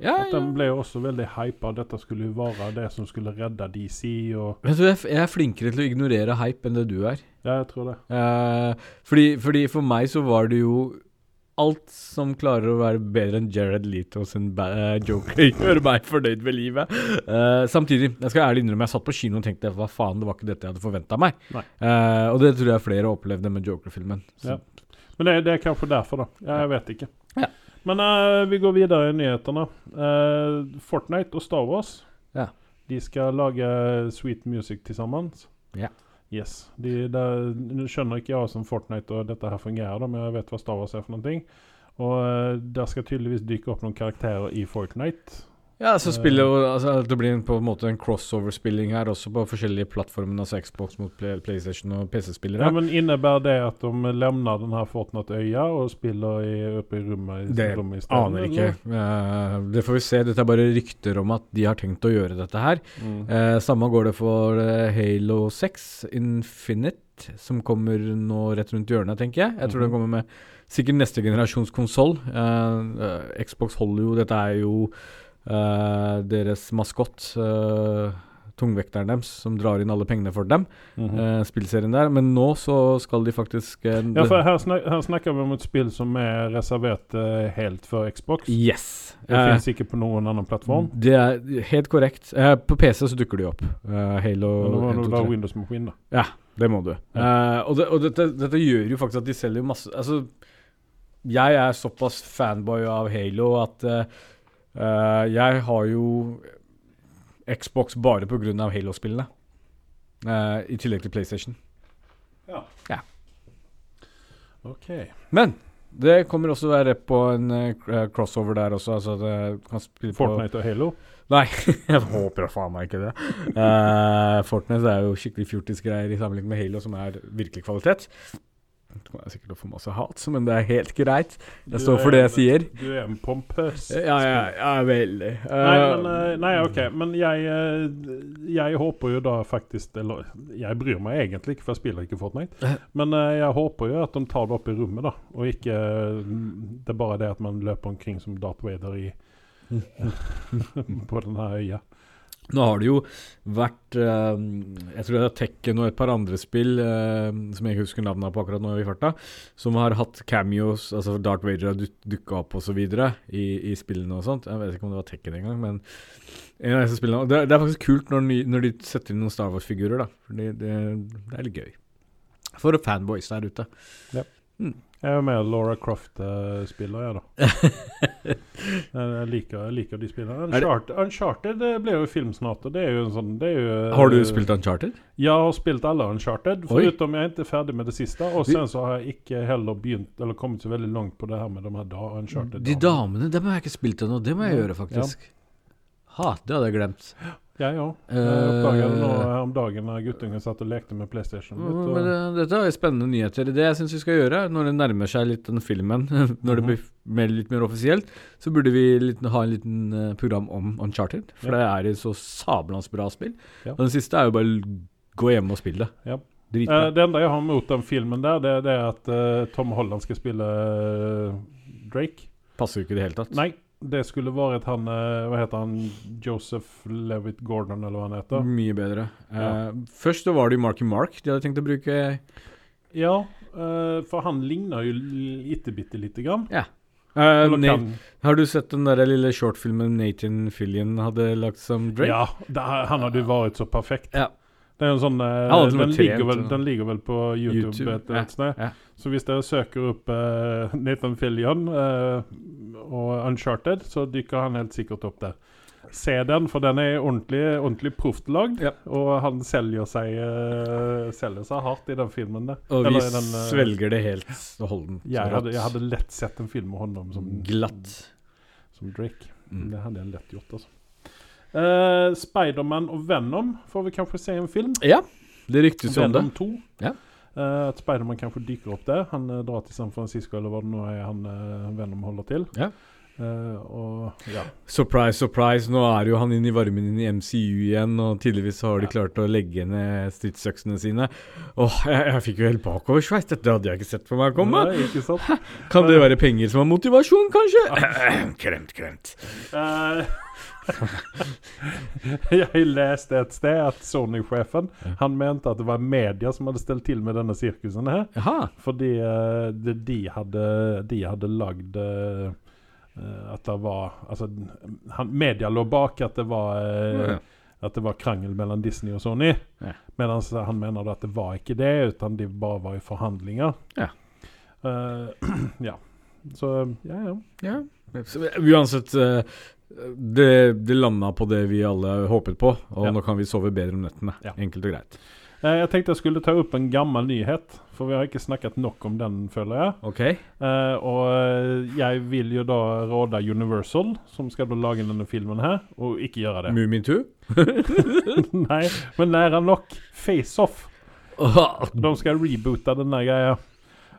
Ja, 0.00 0.14
At 0.24 0.32
Den 0.32 0.52
ble 0.56 0.66
jo 0.70 0.78
også 0.80 1.00
veldig 1.04 1.26
hypa. 1.36 1.74
Dette 1.76 1.98
skulle 2.00 2.28
jo 2.28 2.32
være 2.36 2.70
det 2.76 2.86
som 2.92 3.06
skulle 3.08 3.32
redde 3.36 3.66
DC. 3.74 4.02
Og 4.36 4.58
Vet 4.64 4.76
du, 4.80 4.84
jeg, 4.88 4.98
er 5.12 5.28
flinkere 5.28 5.72
til 5.74 5.84
å 5.84 5.88
ignorere 5.90 6.36
hype 6.40 6.68
enn 6.68 6.78
det 6.80 6.86
du 6.88 6.98
er. 7.08 7.20
Ja, 7.44 7.58
jeg 7.62 7.68
tror 7.72 7.90
det. 7.92 7.96
Eh, 8.16 8.74
fordi, 9.08 9.26
fordi 9.40 9.66
for 9.72 9.84
meg 9.84 10.08
så 10.12 10.24
var 10.26 10.48
det 10.52 10.62
jo 10.64 10.90
Alt 11.60 11.90
som 11.92 12.30
klarer 12.40 12.70
å 12.72 12.78
være 12.78 13.00
bedre 13.12 13.36
enn 13.36 13.50
Jared 13.52 13.84
Leto 13.84 14.22
sin 14.24 14.46
eh, 14.56 14.94
Joker, 15.04 15.42
gjør 15.60 15.80
meg 15.84 16.06
fornøyd 16.08 16.40
med 16.46 16.56
livet. 16.56 16.94
Eh, 17.20 17.64
samtidig, 17.68 18.14
jeg 18.16 18.32
skal 18.32 18.46
ærlig 18.46 18.62
innrømme, 18.64 18.86
jeg 18.86 18.94
satt 18.94 19.04
på 19.04 19.12
kino 19.18 19.42
og 19.42 19.44
tenkte 19.44 19.68
hva 19.76 19.84
faen, 19.90 20.22
det 20.22 20.28
var 20.30 20.38
ikke 20.38 20.48
dette 20.48 20.64
jeg 20.64 20.72
hadde 20.72 20.84
forventa 20.86 21.18
meg. 21.20 21.36
Eh, 21.52 22.28
og 22.32 22.38
det 22.40 22.54
tror 22.56 22.70
jeg 22.72 22.84
flere 22.86 23.10
opplevde 23.12 23.52
med 23.52 23.68
Joker-filmen. 23.68 24.22
Så- 24.40 24.54
Ja. 24.54 24.56
Men 25.20 25.28
det, 25.28 25.40
det 25.44 25.52
er 25.52 25.60
kanskje 25.60 25.84
derfor, 25.90 26.22
da. 26.22 26.26
Jeg 26.48 26.68
vet 26.72 26.86
ikke. 26.94 27.06
Ja. 27.36 27.50
Men 27.84 28.00
uh, 28.00 28.46
vi 28.48 28.56
går 28.62 28.72
videre 28.72 29.10
i 29.10 29.16
nyhetene. 29.18 29.66
Uh, 29.92 30.78
Fortnite 30.80 31.36
og 31.36 31.44
Star 31.44 31.66
Wars 31.68 31.98
Ja. 32.32 32.46
De 32.88 33.00
skal 33.04 33.36
lage 33.36 33.66
Sweet 34.16 34.46
Music 34.48 34.80
til 34.84 34.96
sammen. 34.96 35.28
Ja. 35.76 35.90
Yes. 36.32 36.70
De, 36.80 37.04
der, 37.12 37.50
Nå 37.52 37.84
skjønner 37.84 38.22
ikke 38.22 38.32
jeg 38.32 38.48
som 38.48 38.64
Fortnite 38.64 39.12
og 39.12 39.28
dette 39.28 39.52
her 39.52 39.60
fungerer, 39.60 40.00
da, 40.00 40.08
men 40.08 40.24
jeg 40.24 40.38
vet 40.38 40.54
hva 40.54 40.62
Star 40.62 40.80
Wars 40.80 40.96
er 40.96 41.04
for 41.04 41.18
noe. 41.18 41.36
Og 42.00 42.16
uh, 42.16 42.56
der 42.56 42.88
skal 42.88 43.04
tydeligvis 43.04 43.44
dykke 43.44 43.74
opp 43.74 43.84
noen 43.84 43.98
karakterer 44.00 44.56
i 44.56 44.64
Fortnite. 44.64 45.44
Ja, 45.80 45.94
så 45.98 46.12
spiller 46.12 46.44
jo 46.44 46.56
altså, 46.74 46.98
Det 47.08 47.16
blir 47.16 47.30
en- 47.32 47.42
på 47.42 47.56
en 47.56 47.64
måte 47.64 47.88
en 47.88 47.96
crossover-spilling 47.96 48.90
her 48.92 49.06
også 49.08 49.30
på 49.32 49.46
forskjellige 49.48 49.86
plattformer, 49.88 50.40
altså 50.42 50.60
Xbox 50.60 50.98
mot 50.98 51.10
Play, 51.16 51.38
PlayStation 51.40 51.92
og 51.96 52.10
PC-spillere. 52.10 52.60
Ja, 52.66 52.70
men 52.70 52.90
Innebærer 52.90 53.42
det 53.42 53.54
at 53.64 53.80
de 53.80 54.12
lemner 54.12 54.58
den 54.60 54.72
her 54.76 54.84
Fortnite-øya 54.84 55.62
og 55.64 55.88
spiller 55.90 56.42
i, 56.44 56.78
oppe 56.82 56.98
i 56.98 57.02
rommet, 57.08 57.48
i 57.48 57.52
Det 57.56 57.78
rommet 57.78 57.96
i 57.96 58.00
stedet? 58.04 58.26
Aner 58.26 58.44
ikke. 58.44 58.74
Uh, 58.84 59.72
det 59.72 59.84
får 59.86 59.92
vi 59.96 60.00
se. 60.04 60.22
Dette 60.28 60.38
er 60.44 60.44
bare 60.44 60.68
rykter 60.74 61.18
om 61.18 61.30
at 61.32 61.42
de 61.54 61.64
har 61.64 61.74
tenkt 61.80 62.04
å 62.04 62.12
gjøre 62.12 62.36
dette 62.36 62.58
her. 62.60 62.80
Mm. 63.00 63.22
Uh, 63.30 63.58
samme 63.64 63.88
går 63.90 64.04
det 64.10 64.14
for 64.20 64.60
eh, 64.60 64.92
Halo 64.92 65.48
6 65.48 66.04
Infinite, 66.12 67.32
som 67.40 67.62
kommer 67.62 67.96
nå 67.98 68.54
rett 68.56 68.72
rundt 68.76 68.86
hjørnet, 68.92 69.16
tenker 69.16 69.46
jeg. 69.46 69.56
Jeg 69.58 69.70
tror 69.70 69.80
Mhm. 69.80 69.88
den 69.88 69.90
kommer 69.96 70.08
med 70.08 70.24
sikkert 70.68 70.94
neste 71.00 71.22
generasjons 71.24 71.70
konsoll. 71.72 72.18
Xbox 73.40 73.74
holder 73.76 74.02
jo 74.04 74.14
Dette 74.14 74.32
er 74.36 74.60
jo 74.60 74.90
eh, 75.50 76.16
deres 76.30 76.68
maskott. 76.72 77.32
uh, 77.36 78.10
tungvekteren 78.60 79.10
deres, 79.10 79.28
som 79.42 79.56
drar 79.58 79.82
inn 79.82 79.90
alle 79.92 80.06
pengene 80.08 80.32
for 80.34 80.48
dem. 80.48 80.66
Mm 80.96 81.08
-hmm. 81.08 81.20
uh, 81.20 81.44
spillserien 81.44 81.92
der. 81.92 82.08
Men 82.08 82.34
nå 82.34 82.54
så 82.54 82.98
skal 83.00 83.24
de 83.24 83.32
faktisk 83.32 83.84
eh, 83.84 84.02
Ja, 84.16 84.24
for 84.24 84.42
her, 84.42 84.58
snak 84.58 84.84
her 84.84 85.00
snakker 85.00 85.32
vi 85.32 85.40
om 85.40 85.52
et 85.52 85.62
spill 85.62 85.90
som 85.90 86.16
er 86.16 86.50
reservert 86.54 87.14
eh, 87.14 87.50
helt 87.56 87.86
for 87.86 88.10
Xbox. 88.10 88.48
Yes. 88.48 89.16
Det 89.28 89.34
uh, 89.34 89.46
finnes 89.46 89.68
ikke 89.68 89.84
på 89.84 89.96
noen 89.96 90.26
annen 90.26 90.46
plattform. 90.46 90.90
Det 90.94 91.14
er 91.14 91.40
helt 91.70 91.88
korrekt. 91.88 92.32
Eh, 92.36 92.56
på 92.56 92.76
PC 92.76 93.08
så 93.08 93.16
dukker 93.16 93.38
de 93.38 93.44
opp. 93.44 93.62
Eh, 93.62 94.20
Halo 94.20 94.62
Men 94.62 94.72
nå 94.72 94.80
må 94.80 94.92
du 94.92 95.08
2, 95.08 95.10
la 95.10 95.22
Windows 95.22 95.54
Machine, 95.54 95.92
da. 96.10 96.24
Det 96.60 96.68
må 96.70 96.82
du. 96.82 96.90
Eh, 96.90 97.60
og 97.68 97.76
det, 97.76 97.86
og 97.88 98.02
dette, 98.02 98.32
dette 98.36 98.58
gjør 98.58 98.90
jo 98.90 98.96
faktisk 98.96 99.22
at 99.22 99.26
de 99.26 99.34
selger 99.34 99.62
masse 99.62 99.90
Altså, 99.96 100.24
jeg 101.24 101.54
er 101.54 101.72
såpass 101.72 102.22
fanboy 102.22 102.84
av 102.88 103.08
Halo 103.12 103.62
at 103.62 103.84
eh, 104.76 105.24
jeg 105.34 105.62
har 105.66 105.84
jo 105.90 106.06
Xbox 107.50 107.96
bare 107.96 108.28
pga. 108.30 108.70
Halo-spillene. 108.70 109.26
Uh, 110.20 110.60
I 110.68 110.76
tillegg 110.76 111.00
til 111.02 111.12
PlayStation. 111.14 111.56
Ja, 112.46 112.60
OK. 114.68 114.90
Men 115.30 115.54
det 115.90 116.26
kommer 116.28 116.52
også 116.52 116.68
være 116.68 116.94
på 116.94 117.20
en 117.34 117.50
uh, 117.50 118.08
crossover 118.12 118.54
der 118.54 118.76
også. 118.76 118.98
Altså 118.98 119.16
det 119.16 120.14
Fortnite 120.16 120.60
og 120.60 120.62
Halo. 120.62 120.90
Nei, 121.30 121.46
jeg 121.88 122.02
håper 122.10 122.50
faen 122.50 122.74
meg 122.74 122.88
ikke 122.88 123.04
det. 123.06 123.14
Uh, 123.54 124.42
Fortnite 124.46 124.92
er 124.92 125.06
jo 125.06 125.16
skikkelig 125.18 125.48
fjortisgreier 125.48 126.10
i 126.10 126.18
sammenligning 126.20 126.52
med 126.52 126.60
Halo, 126.60 126.82
som 126.82 126.96
er 126.98 127.20
virkelig 127.24 127.64
kvalitet. 127.64 128.08
Det 128.90 129.00
kommer 129.06 129.24
jeg 129.26 129.32
sikkert 129.36 129.48
til 129.50 129.54
å 129.54 129.60
få 129.60 129.68
masse 129.70 129.92
hat, 129.94 130.22
men 130.34 130.46
det 130.46 130.54
er 130.54 130.64
helt 130.68 130.92
greit. 130.98 131.36
Jeg 131.70 131.82
står 131.84 132.00
for 132.02 132.14
det 132.14 132.20
jeg 132.24 132.32
sier. 132.34 132.64
Du 132.80 132.86
er 132.90 133.04
en 133.04 133.16
pompøs 133.22 133.88
Ja, 133.94 134.16
ja, 134.24 134.40
ja 134.56 134.72
veldig. 134.86 135.30
Nei, 135.50 135.76
Eh, 135.80 135.96
men, 135.96 136.08
eh, 136.10 136.36
nei, 136.42 136.52
OK. 136.64 136.78
Men 136.94 137.14
jeg, 137.18 137.46
eh, 137.46 138.14
jeg 138.50 138.78
håper 138.80 139.14
jo 139.14 139.20
da 139.24 139.36
faktisk 139.46 139.96
Eller 140.00 140.26
jeg 140.58 140.78
bryr 140.78 141.00
meg 141.02 141.20
egentlig 141.24 141.56
ikke, 141.56 141.64
for 141.66 141.74
jeg 141.74 141.80
spiller 141.82 142.06
ikke 142.06 142.18
Fortnite. 142.20 142.74
Men 142.98 143.14
jeg 143.14 143.52
håper 143.56 143.92
jo 143.92 144.02
at 144.02 144.14
de 144.16 144.24
tar 144.30 144.46
det 144.50 144.56
opp 144.58 144.68
i 144.68 144.76
rommet, 144.78 145.06
da. 145.06 145.14
Og 145.34 145.50
ikke 145.50 145.76
Det 146.86 146.94
er 146.94 146.98
bare 146.98 147.18
det 147.18 147.30
at 147.30 147.40
man 147.40 147.60
løper 147.66 147.94
omkring 147.94 148.20
som 148.20 148.38
Darth 148.40 148.64
Vader 148.64 148.94
i 148.98 149.10
på 151.10 151.20
den 151.20 151.36
her 151.36 151.56
øya. 151.60 151.78
Nå 152.56 152.64
har 152.66 152.80
det 152.82 152.86
jo 152.88 152.96
vært 153.56 153.96
eh, 153.98 154.40
Jeg 154.96 155.04
tror 155.06 155.16
det 155.16 155.22
er 155.28 155.34
Tekken 155.40 155.80
og 155.82 155.86
et 155.88 155.96
par 155.98 156.10
andre 156.12 156.38
spill 156.40 156.80
eh, 156.82 157.28
som 157.56 157.66
jeg 157.68 157.76
ikke 157.76 157.84
husker 157.86 158.06
navnet 158.06 158.32
på 158.34 158.42
akkurat 158.42 158.62
nå 158.64 158.72
i 158.80 158.86
farta, 158.88 159.12
som 159.60 159.78
har 159.80 159.94
hatt 159.98 160.22
cameos, 160.30 160.88
altså 160.96 161.14
Darth 161.22 161.46
Vader 161.46 161.70
har 161.72 161.78
duk- 161.78 162.08
dukka 162.16 162.40
opp 162.42 162.56
osv. 162.60 162.78
I, 162.80 163.44
i 163.70 163.76
spillene 163.78 164.18
og 164.18 164.26
sånt. 164.26 164.48
Jeg 164.50 164.58
vet 164.62 164.74
ikke 164.76 164.88
om 164.88 164.94
det 164.96 165.00
var 165.02 165.08
Tekken 165.12 165.38
engang, 165.40 165.60
men 165.62 165.80
en 166.60 166.76
av 166.76 166.84
disse 166.84 166.98
spillene 167.00 167.30
det, 167.30 167.44
det 167.48 167.56
er 167.56 167.62
faktisk 167.64 167.86
kult 167.86 168.10
når, 168.12 168.26
de- 168.32 168.42
når 168.56 168.66
de 168.66 168.72
setter 168.84 169.14
inn 169.14 169.22
noen 169.24 169.32
Star 169.34 169.52
Wars-figurer, 169.54 170.02
da. 170.04 170.10
For 170.26 170.36
det, 170.42 170.50
det, 170.60 170.76
det 171.30 171.38
er 171.40 171.46
litt 171.48 171.62
gøy. 171.62 171.72
For 172.60 172.76
fanboys 172.84 173.30
der 173.30 173.46
ute. 173.46 173.68
Jeg 175.00 175.16
er 175.16 175.22
mer 175.24 175.40
Laura 175.48 175.72
Croft-spiller, 175.80 177.04
jeg, 177.06 177.14
da. 177.16 177.46
jeg, 178.92 179.28
liker, 179.32 179.62
jeg 179.64 179.72
liker 179.78 180.00
de 180.02 180.10
spillene. 180.10 180.50
Uncharted, 180.50 180.92
Uncharted 181.00 181.64
ble 181.86 181.94
jo 181.94 182.02
film 182.10 182.34
snart, 182.36 182.66
det 182.74 182.82
er 182.84 182.98
jo 182.98 183.06
en 183.06 183.14
sånn 183.14 183.30
det 183.40 183.48
er 183.48 183.60
jo, 183.62 183.78
Har 183.96 184.12
du 184.12 184.18
spilt 184.28 184.52
Uncharted? 184.52 184.92
Ja, 185.16 185.38
Jeg 185.38 185.46
har 185.46 185.56
spilt 185.56 185.88
alle 185.88 186.10
Uncharted, 186.12 186.68
foruten 186.68 187.16
jeg 187.16 187.30
er 187.30 187.32
ikke 187.32 187.48
ferdig 187.48 187.78
med 187.80 187.88
det 187.88 187.96
siste. 187.96 188.28
Og 188.28 188.44
sen 188.50 188.68
så 188.68 188.84
har 188.84 188.98
jeg 188.98 189.16
ikke 189.16 189.40
heller 189.48 189.80
begynt 189.80 190.20
Eller 190.20 190.36
kommet 190.36 190.64
så 190.64 190.72
veldig 190.72 190.92
langt 190.92 191.16
på 191.16 191.28
det 191.32 191.40
her 191.40 191.48
med 191.48 191.64
de 191.64 191.72
her 191.78 191.88
da, 191.96 192.06
Uncharted. 192.20 192.64
De 192.68 192.76
damene, 192.84 193.32
dem 193.32 193.48
har 193.48 193.56
jeg 193.56 193.64
ikke 193.64 193.78
spilt 193.78 194.04
ennå. 194.04 194.20
Det 194.20 194.36
må 194.36 194.50
jeg 194.50 194.60
gjøre, 194.60 194.76
faktisk. 194.84 195.30
Ha, 196.20 196.34
det 196.44 196.58
hadde 196.58 196.68
jeg 196.68 196.76
glemt. 196.76 197.14
Ja, 197.60 197.68
òg. 197.76 197.94
Eh, 198.08 198.16
Jeg 198.16 198.48
oppdaget 198.50 198.90
det 198.94 199.00
nå 199.02 199.08
her 199.20 199.40
om 199.44 199.50
dagen 199.52 199.84
når 199.84 200.04
guttungen 200.06 200.40
satt 200.40 200.62
og 200.64 200.68
lekte 200.70 200.94
med 200.96 201.10
PlayStation. 201.12 201.58
litt, 201.60 201.76
Mm, 201.76 201.92
Men 201.94 202.04
det, 202.08 202.14
dette 202.48 202.60
er 202.66 202.70
spennende 202.72 203.08
nyheter. 203.12 203.44
Det 203.52 203.54
jeg 203.66 203.76
syns 203.76 203.92
vi 203.92 204.00
skal 204.00 204.14
gjøre, 204.22 204.40
når 204.50 204.64
det 204.70 204.74
nærmer 204.78 205.06
seg 205.12 205.26
litt 205.28 205.44
den 205.44 205.60
filmen, 205.60 206.06
når 206.42 206.56
det 206.56 206.64
Mhm. 206.64 206.66
blir 206.70 206.80
mer, 207.06 207.28
litt 207.28 207.50
mer 207.50 207.60
offisielt, 207.68 208.06
så 208.40 208.50
burde 208.52 208.72
vi 208.72 208.98
litt, 208.98 209.20
ha 209.20 209.42
en 209.44 209.50
liten 209.50 209.92
eh, 209.92 210.14
program 210.14 210.48
om 210.50 210.78
Uncharted. 210.80 211.32
For 211.36 211.50
det 211.52 211.60
er 211.60 211.90
et 211.90 211.96
så 212.00 212.14
sablans 212.16 212.88
bra 212.90 213.08
spill. 213.10 213.34
Ja. 213.66 213.72
Og 213.72 213.84
den 213.84 213.92
siste 213.92 214.16
er 214.16 214.24
jo 214.30 214.30
bare 214.32 214.62
gå 215.20 215.30
hjem 215.36 215.50
og 215.52 215.58
spille 215.60 215.84
det. 215.84 215.90
Ja. 216.06 216.16
Dritbra. 216.50 216.86
Eh, 216.88 216.90
det 216.96 217.02
enda 217.04 217.20
jeg 217.20 217.28
har 217.30 217.40
mot 217.46 217.68
den 217.68 217.82
filmen 217.82 218.22
der, 218.22 218.40
det, 218.40 218.64
det 218.64 218.72
er 218.72 218.88
at 218.88 219.06
uh, 219.08 219.44
Tom 219.54 219.70
Holland 219.76 220.00
skal 220.02 220.16
spille 220.16 220.42
uh, 220.42 221.34
Drake. 221.92 222.26
Passer 222.58 222.80
jo 222.80 222.86
ikke 222.88 222.96
i 222.96 222.98
det 222.98 223.04
hele 223.04 223.14
tatt. 223.20 223.30
Nei, 223.38 223.52
det 223.80 224.02
skulle 224.04 224.32
vært 224.34 224.66
han 224.68 224.88
eh, 224.92 225.28
Hva 225.30 225.40
heter 225.40 225.62
han? 225.62 225.76
Joseph 226.20 226.84
Levitt 226.84 227.40
Gordon, 227.46 227.84
eller 227.84 227.96
hva 227.96 228.08
han 228.10 228.18
heter. 228.18 228.44
Mye 228.44 228.74
bedre. 228.76 229.06
Ja. 229.32 229.52
Uh, 229.70 229.84
først 230.02 230.28
så 230.28 230.34
var 230.36 230.50
det 230.50 230.58
jo 230.58 230.64
Marky 230.66 230.88
Mark 230.88 231.16
de 231.22 231.32
hadde 231.32 231.46
tenkt 231.46 231.62
å 231.62 231.64
bruke. 231.64 231.96
Ja, 232.96 233.14
uh, 233.54 234.00
for 234.10 234.26
han 234.26 234.42
ligner 234.44 234.84
jo 234.84 234.92
lite 234.98 235.72
bitte 235.72 236.00
lite 236.00 236.26
grann. 236.26 236.44
Ja. 236.52 236.66
Uh, 237.16 237.50
har 238.22 238.36
du 238.38 238.44
sett 238.46 238.68
den 238.70 238.84
der 238.86 239.00
lille 239.02 239.32
shortfilmen 239.34 239.96
Nathan 239.98 240.44
Fillion 240.54 241.00
hadde 241.02 241.32
lagt 241.40 241.58
som 241.58 241.88
Drake? 241.96 242.12
Ja, 242.12 242.52
det, 242.52 242.66
han 242.92 243.06
hadde 243.06 243.24
jo 243.24 243.30
vært 243.32 243.58
så 243.58 243.66
perfekt. 243.66 244.12
Ja. 244.14 244.28
Det 244.80 244.88
er 244.88 244.94
en 244.94 245.02
sånn 245.02 245.20
eh, 245.20 245.54
den, 245.74 245.92
ligger 245.92 246.24
vel, 246.24 246.46
den 246.48 246.62
ligger 246.64 246.86
vel 246.88 247.00
på 247.04 247.16
YouTube, 247.36 247.74
YouTube, 247.76 247.96
et, 247.98 248.14
et 248.22 248.32
sted. 248.32 248.54
ja. 248.56 248.70
Så 249.00 249.12
hvis 249.12 249.24
dere 249.28 249.44
søker 249.44 249.92
opp 249.94 250.10
eh, 250.12 250.74
Nathan 250.86 251.16
Fillion 251.20 251.68
eh, 251.68 252.34
og 252.80 253.12
Uncharted, 253.26 253.84
så 253.88 254.06
dykker 254.08 254.46
han 254.46 254.56
helt 254.60 254.76
sikkert 254.76 255.04
opp 255.08 255.20
der. 255.22 255.36
Se 255.92 256.14
den, 256.24 256.46
for 256.48 256.62
den 256.62 256.78
er 256.78 256.98
ordentlig, 257.00 257.42
ordentlig 257.58 257.92
proft 257.98 258.28
lagd. 258.30 258.60
Ja. 258.62 258.72
Og 258.94 259.10
han 259.24 259.40
selger 259.46 259.88
seg, 259.90 260.12
uh, 260.22 261.08
selger 261.16 261.46
seg 261.48 261.64
hardt 261.66 261.90
i 261.90 261.96
den 261.98 262.12
filmen 262.14 262.46
der. 262.46 262.60
Og 262.70 262.86
Eller 262.86 263.08
vi 263.08 263.14
den, 263.16 263.30
svelger 263.48 263.90
det 263.90 264.00
helt 264.04 264.30
holdent. 264.60 265.02
jeg 265.08 265.34
hadde, 265.34 265.54
jeg 265.56 265.64
hadde 265.64 265.82
lett 265.88 266.14
sett 266.14 266.38
en 266.44 266.50
film 266.52 266.70
med 266.76 266.84
honom 266.84 267.10
som, 267.16 267.26
glatt. 267.46 267.96
som 268.78 268.92
Drake. 268.94 269.32
Mm. 269.50 269.66
Det 269.72 269.82
hadde 269.82 270.04
jeg 270.04 270.12
lett 270.14 270.36
gjort, 270.36 270.60
altså. 270.60 270.70
Uh, 271.54 272.12
Spiderman 272.18 272.88
og 272.92 273.06
Venom 273.08 273.56
får 273.72 273.88
vi 273.88 273.94
kanskje 273.96 274.20
se 274.22 274.36
en 274.38 274.50
film. 274.50 274.74
Ja, 274.86 275.00
det 275.50 275.64
ryktes 275.66 275.96
jo 275.96 276.04
om 276.06 276.14
det. 276.14 276.22
Venom 276.22 276.34
2. 276.36 276.50
Ja. 276.86 276.94
Uh, 277.36 277.68
at 277.70 277.82
Spiderman 277.82 278.18
kanskje 278.20 278.44
dykker 278.46 278.76
opp 278.76 278.86
der. 278.86 279.04
Han 279.14 279.26
uh, 279.30 279.42
drar 279.46 279.66
til 279.66 279.74
San 279.74 279.90
Francisco, 279.94 280.38
eller 280.38 280.52
hva 280.52 280.62
det 280.64 280.70
nå 280.70 280.86
er 280.90 281.02
han 281.04 281.26
uh, 281.26 281.68
Venom 281.78 282.06
holder 282.06 282.30
til. 282.30 282.48
Ja. 282.58 282.70
Eh, 283.20 283.56
og 283.68 284.28
ja. 284.32 284.46
Surprise, 284.70 285.18
surprise. 285.18 285.68
Nå 285.72 285.82
er 285.84 286.08
jo 286.08 286.18
han 286.20 286.32
inne 286.32 286.48
i 286.48 286.54
varmen 286.56 286.86
inn 286.92 287.00
i 287.02 287.08
MCU 287.12 287.66
igjen, 287.66 287.98
og 288.00 288.20
tydeligvis 288.22 288.62
har 288.64 288.80
de 288.80 288.88
Ja. 288.88 288.92
klart 288.94 289.20
å 289.20 289.26
legge 289.28 289.66
ned 289.68 290.14
stridsøksene 290.16 290.78
sine. 290.80 291.08
Åh, 291.56 291.82
jeg, 291.86 292.06
jeg 292.14 292.24
fikk 292.28 292.40
jo 292.40 292.48
helt 292.48 292.64
bakoversveis. 292.64 293.28
Dette 293.28 293.52
hadde 293.52 293.68
jeg 293.68 293.80
ikke 293.80 293.90
sett 293.90 294.08
for 294.08 294.16
meg 294.16 294.34
komme. 294.38 294.64
Nei? 294.70 295.36
Kan 295.72 295.88
det 295.90 296.00
være 296.00 296.16
penger 296.16 296.48
som 296.48 296.64
har 296.64 296.70
motivasjon, 296.72 297.28
kanskje? 297.34 297.66
kremt, 298.42 298.72
kremt. 298.72 299.14
Jeg 302.40 302.66
leste 302.66 303.18
et 303.20 303.34
sted 303.34 303.58
at 303.62 303.80
Sony-sjefen. 303.84 304.68
Han 305.00 305.16
mente 305.18 305.50
at 305.50 305.58
det 305.60 305.66
var 305.68 305.82
media 305.82 306.32
som 306.32 306.50
hadde 306.50 306.62
stelt 306.62 306.84
til 306.86 307.02
med 307.04 307.18
denne 307.18 307.34
sirkusen 307.36 307.90
her. 307.90 308.06
Jaha. 308.16 308.48
Fordi 308.64 308.92
eh, 308.98 309.48
det, 309.54 309.74
de 309.88 309.98
hadde 310.14 310.44
De 310.90 311.02
hadde 311.04 311.30
lagd 311.30 311.76
eh, 311.80 312.30
eh, 312.96 313.26
at 313.34 313.44
det 313.46 313.58
var 313.64 313.98
Altså, 314.08 314.30
han, 314.96 315.12
media 315.12 315.50
lå 315.52 315.64
bak 315.68 316.00
at 316.06 316.18
det 316.20 316.26
var 316.30 316.62
eh, 316.64 317.04
Ja. 317.14 317.20
At 317.60 317.74
det 317.76 317.82
var 317.84 317.98
krangel 318.00 318.32
mellom 318.32 318.62
Disney 318.64 318.94
og 318.96 319.02
Sony. 319.04 319.34
Ja. 319.60 319.74
Mens 320.00 320.30
han 320.32 320.56
mener 320.56 320.86
at 320.88 321.02
det 321.04 321.10
var 321.12 321.34
ikke 321.36 321.52
det, 321.60 321.74
utan 321.90 322.14
de 322.16 322.24
bare 322.24 322.62
var 322.64 322.78
i 322.78 322.80
forhandlinger. 322.80 323.52
Ja. 323.76 323.90
Eh, 324.64 325.28
ja. 325.68 325.74
Så 326.34 326.74
ja, 326.82 327.02
ja. 327.04 327.16
Ja. 327.40 328.02
Så, 328.04 328.24
uansett, 328.38 328.94
eh, 328.94 329.20
Det, 329.70 330.52
det 330.66 330.74
landa 330.76 331.12
på 331.14 331.28
det 331.30 331.44
vi 331.50 331.62
alle 331.64 332.06
håpet 332.10 332.36
på, 332.40 332.56
og 332.74 332.84
Ja. 332.88 332.90
nå 332.92 333.02
kan 333.06 333.16
vi 333.16 333.24
sove 333.24 333.52
bedre 333.54 333.74
om 333.78 333.82
nettene. 333.86 334.14
Ja. 334.24 334.32
Enkelt 334.36 334.64
og 334.66 334.72
greit. 334.72 334.98
Eh, 335.42 335.54
Jeg 335.62 335.70
tenkte 335.70 335.92
jeg 335.94 335.96
skulle 335.96 336.20
ta 336.20 336.34
opp 336.36 336.52
en 336.54 336.66
gammel 336.70 337.06
nyhet, 337.06 337.54
for 337.72 337.86
vi 337.88 337.94
har 337.94 338.04
ikke 338.04 338.20
snakket 338.20 338.58
nok 338.60 338.84
om 338.84 338.98
den, 338.98 339.28
føler 339.32 339.56
jeg. 339.62 339.74
Ok. 339.88 340.00
Eh, 340.00 340.74
og 340.84 341.06
eh, 341.14 341.78
jeg 341.78 342.02
vil 342.10 342.32
jo 342.34 342.42
da 342.44 342.58
råde 342.90 343.22
Universal, 343.30 343.94
som 344.12 344.28
skal 344.28 344.48
lage 344.52 344.84
denne 344.84 345.06
filmen 345.08 345.38
her, 345.40 345.60
og 345.78 345.96
ikke 346.02 346.20
gjøre 346.26 346.42
det. 346.48 346.52
Moomin 346.58 346.82
2? 346.84 346.98
Nei, 348.50 348.64
men 348.98 349.14
nære 349.14 349.40
nok. 349.44 349.70
Face 349.92 350.38
Off. 350.42 350.66
De 351.74 351.90
skal 352.00 352.18
reboote 352.20 352.74
denne 352.76 353.00
greia. 353.06 353.36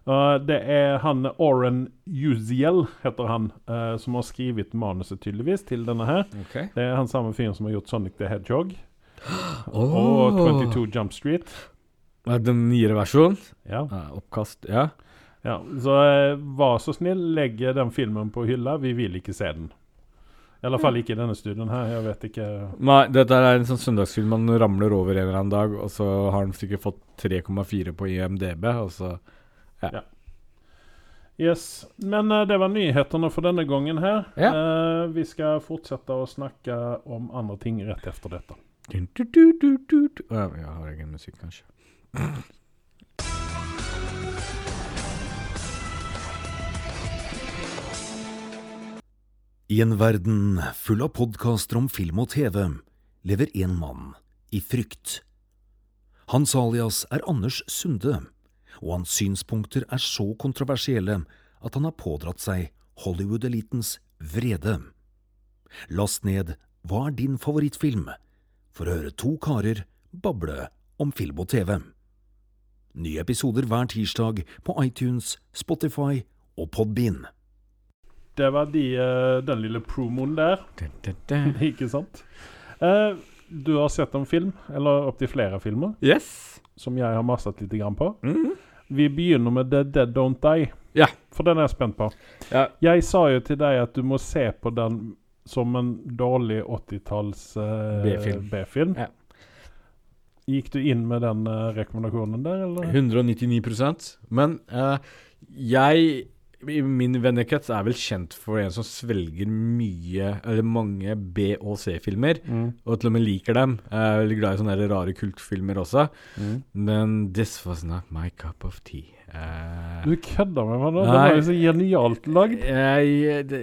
Uh, 0.10 0.40
det 0.42 0.58
er 0.66 0.96
han 1.04 1.28
Oren 1.38 1.84
Uziel, 2.10 2.88
heter 3.04 3.28
han, 3.30 3.52
uh, 3.70 3.98
som 4.02 4.18
har 4.18 4.26
skrevet 4.26 4.74
manuset 4.74 5.22
tydeligvis 5.22 5.68
til 5.70 5.86
denne 5.86 6.08
her. 6.10 6.24
Okay. 6.48 6.72
Det 6.74 6.88
er 6.88 6.96
han 6.98 7.12
samme 7.12 7.36
fyren 7.38 7.54
som 7.54 7.68
har 7.70 7.78
gjort 7.78 7.92
Sonic 7.94 8.18
the 8.18 8.32
Hedgehog 8.32 8.74
Oh. 9.70 9.94
og 9.94 10.40
22 10.74 10.88
Jump 10.96 11.14
Street. 11.14 11.52
Den 12.26 12.70
nyere 12.70 12.96
versjonen? 12.98 13.38
Ja. 13.70 13.84
Uh, 13.86 14.18
oppkast, 14.18 14.66
ja. 14.70 14.88
ja. 15.46 15.60
Så 15.82 15.98
eh, 16.06 16.40
vær 16.58 16.82
så 16.82 16.94
snill, 16.94 17.22
legg 17.38 17.62
den 17.62 17.94
filmen 17.94 18.32
på 18.34 18.46
hylla. 18.50 18.78
Vi 18.82 18.94
vil 18.98 19.18
ikke 19.22 19.34
se 19.34 19.50
den. 19.58 19.72
I 20.62 20.68
alle 20.70 20.78
fall 20.78 21.00
ikke 21.00 21.16
i 21.16 21.18
denne 21.18 21.34
studien 21.38 21.70
her. 21.74 21.88
Jeg 21.90 22.06
vet 22.06 22.26
ikke 22.28 22.48
Nei, 22.86 23.00
dette 23.10 23.38
er 23.38 23.56
en 23.58 23.66
sånn 23.66 23.82
søndagsfilm 23.82 24.30
man 24.36 24.50
ramler 24.62 24.94
over 24.94 25.16
en 25.18 25.24
eller 25.24 25.40
annen 25.40 25.54
dag, 25.54 25.74
og 25.74 25.90
så 25.90 26.06
har 26.34 26.46
den 26.46 26.54
sikkert 26.54 26.84
fått 26.84 27.00
3,4 27.24 27.96
på 27.98 28.10
IMDb, 28.14 28.68
og 28.84 28.92
så 28.94 29.16
Yes. 31.42 31.86
Men 31.98 32.32
uh, 32.32 32.44
det 32.48 32.58
var 32.62 32.70
nyhetene 32.70 33.32
for 33.34 33.48
denne 33.48 33.66
gangen 33.66 33.98
her. 34.04 34.28
Ja. 34.38 34.52
Uh, 34.54 35.04
vi 35.16 35.26
skal 35.26 35.62
fortsette 35.66 36.14
å 36.14 36.28
snakke 36.30 36.76
om 37.10 37.32
andre 37.34 37.58
ting 37.62 37.82
rett 37.88 38.06
etter 38.08 38.38
dette. 38.38 38.58
Du, 38.92 39.08
du, 39.14 39.26
du, 39.34 39.54
du, 39.62 39.78
du. 39.90 40.24
Å, 40.30 40.50
Jeg 40.54 40.68
har 40.68 40.90
egen 40.92 41.14
musikk, 41.16 41.40
kanskje. 41.42 41.66
I 49.72 49.78
en 49.82 49.96
verden 49.96 50.60
full 50.76 51.00
av 51.06 51.14
podkaster 51.16 51.80
om 51.80 51.86
film 51.88 52.20
og 52.20 52.34
TV 52.34 52.66
lever 53.24 53.54
en 53.64 53.78
mann 53.80 54.10
i 54.52 54.60
frykt. 54.60 55.22
Hans 56.34 56.52
alias 56.60 57.06
er 57.12 57.24
Anders 57.30 57.62
Sunde, 57.72 58.18
og 58.82 58.96
hans 58.98 59.14
synspunkter 59.18 59.86
er 59.92 60.02
så 60.02 60.26
kontroversielle 60.42 61.20
at 61.62 61.74
han 61.78 61.86
har 61.86 61.92
pådratt 61.98 62.40
seg 62.42 62.72
Hollywood-elitens 63.04 64.00
vrede. 64.20 64.80
Last 65.90 66.26
ned 66.26 66.56
Hva 66.88 67.08
er 67.08 67.12
din 67.18 67.38
favorittfilm? 67.38 68.10
for 68.72 68.88
å 68.88 68.94
høre 68.96 69.12
to 69.20 69.34
karer 69.44 69.82
bable 70.16 70.70
om 71.00 71.12
film 71.12 71.40
og 71.44 71.50
TV. 71.52 71.74
Nye 72.96 73.20
episoder 73.20 73.66
hver 73.68 73.90
tirsdag 73.92 74.46
på 74.64 74.76
iTunes, 74.84 75.34
Spotify 75.54 76.22
og 76.58 76.70
Podbean. 76.72 77.26
Det 78.40 78.48
var 78.56 78.70
de, 78.72 78.96
eh, 78.96 79.42
den 79.44 79.62
lille 79.62 79.82
promoen 79.84 80.36
der. 80.38 80.64
Ikke 81.62 81.90
sant? 81.92 82.24
Eh, 82.82 83.16
du 83.52 83.74
har 83.78 83.90
sett 83.92 84.16
en 84.16 84.26
film, 84.26 84.54
eller 84.72 85.10
opptil 85.12 85.28
flere 85.28 85.60
filmer, 85.60 85.94
Yes. 86.02 86.60
som 86.80 86.96
jeg 86.98 87.04
har 87.12 87.24
masset 87.28 87.60
litt 87.62 87.76
grann 87.76 87.96
på. 88.00 88.14
Mhm. 88.24 88.56
Vi 88.92 89.08
begynner 89.10 89.54
med 89.56 89.72
The 89.72 89.84
Dead 89.88 90.14
Don't 90.18 90.40
Die. 90.44 90.70
Ja. 90.98 91.08
For 91.32 91.48
den 91.48 91.60
er 91.60 91.70
jeg 91.70 91.76
spent 91.78 91.98
på. 91.98 92.10
Ja. 92.52 92.68
Jeg 92.84 93.04
sa 93.08 93.24
jo 93.32 93.40
til 93.46 93.60
deg 93.62 93.80
at 93.86 93.96
du 93.96 94.04
må 94.04 94.20
se 94.22 94.50
på 94.52 94.74
den 94.76 95.00
som 95.48 95.76
en 95.80 95.94
dårlig 96.18 96.62
80-talls 96.64 97.46
uh, 97.58 98.04
B-film. 98.04 98.44
B-film. 98.52 98.94
Ja. 99.00 99.08
Gikk 100.52 100.72
du 100.74 100.82
inn 100.82 101.06
med 101.08 101.24
den 101.24 101.48
uh, 101.48 101.72
rekommendasjonen 101.76 102.44
der, 102.46 102.66
eller? 102.68 102.92
199% 102.92 104.12
Men 104.30 104.60
uh, 104.74 104.98
jeg 105.50 106.28
Min 106.64 107.16
vennekrets 107.24 107.70
er 107.74 107.84
vel 107.88 107.94
kjent 107.98 108.34
for 108.38 108.60
en 108.62 108.72
som 108.72 108.84
svelger 108.86 109.48
mye, 109.50 110.42
eller 110.46 110.62
mange 110.64 111.16
B- 111.16 111.56
og 111.60 111.78
C-filmer, 111.82 112.40
Mm. 112.46 112.74
og 112.86 113.00
til 113.00 113.08
og 113.08 113.14
med 113.14 113.22
liker 113.26 113.54
dem. 113.54 113.80
Jeg 113.92 114.00
er 114.00 114.22
veldig 114.22 114.38
glad 114.40 114.54
i 114.54 114.62
sånne 114.64 114.90
rare 114.90 115.14
kultfilmer 115.14 115.76
også. 115.82 116.10
Mm. 116.38 116.64
Men 116.74 117.34
this 117.34 117.66
was 117.66 117.84
not 117.84 118.04
my 118.12 118.30
cup 118.38 118.64
of 118.66 118.80
tea. 118.84 119.06
Eh, 119.32 119.68
Du 120.02 120.16
kødder 120.18 120.66
med 120.66 120.80
meg 120.82 120.94
nå? 120.96 121.02
Den 121.06 121.14
er 121.14 121.20
var 121.28 121.36
jo 121.38 121.42
så 121.46 121.54
genialt 121.54 122.28
lagd. 122.34 122.64
jeg, 122.66 123.44
det, 123.52 123.60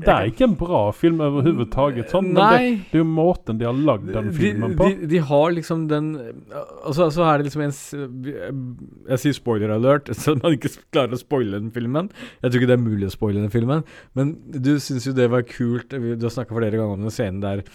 Det 0.00 0.08
er 0.08 0.30
ikke 0.30 0.46
en 0.46 0.54
bra 0.56 0.78
film 0.96 1.20
overhodet, 1.20 2.06
sånn, 2.08 2.30
men 2.32 2.40
det, 2.40 2.60
det 2.88 2.96
er 2.96 3.02
jo 3.02 3.08
måten 3.10 3.58
de 3.60 3.66
har 3.68 3.76
lagd 3.76 4.08
den 4.14 4.30
filmen 4.32 4.72
de, 4.72 4.78
på. 4.80 4.88
De, 4.88 5.10
de 5.12 5.20
har 5.28 5.52
liksom 5.52 5.82
den 5.90 6.08
Og 6.16 6.94
så, 6.96 7.10
så 7.12 7.26
er 7.28 7.42
det 7.42 7.50
liksom 7.50 7.66
en 7.66 7.74
Jeg 9.12 9.20
sier 9.26 9.36
spoiler 9.36 9.74
alert, 9.76 10.08
så 10.22 10.38
man 10.40 10.56
ikke 10.56 10.72
klarer 10.88 11.12
å 11.12 11.20
spoile 11.20 11.60
den 11.60 11.68
filmen. 11.74 12.08
Jeg 12.40 12.48
tror 12.48 12.62
ikke 12.62 12.70
det 12.72 12.78
er 12.78 12.86
mulig 12.86 13.10
å 13.10 13.16
spoile 13.18 13.44
den 13.44 13.52
filmen. 13.52 13.84
Men 14.16 14.32
du 14.56 14.72
syns 14.80 15.04
jo 15.10 15.12
det 15.16 15.28
var 15.34 15.44
kult 15.44 15.92
Du 15.92 16.24
har 16.24 16.32
snakka 16.32 16.56
flere 16.56 16.80
ganger 16.80 16.96
om 16.96 17.04
den 17.04 17.12
scenen 17.14 17.44
der 17.44 17.66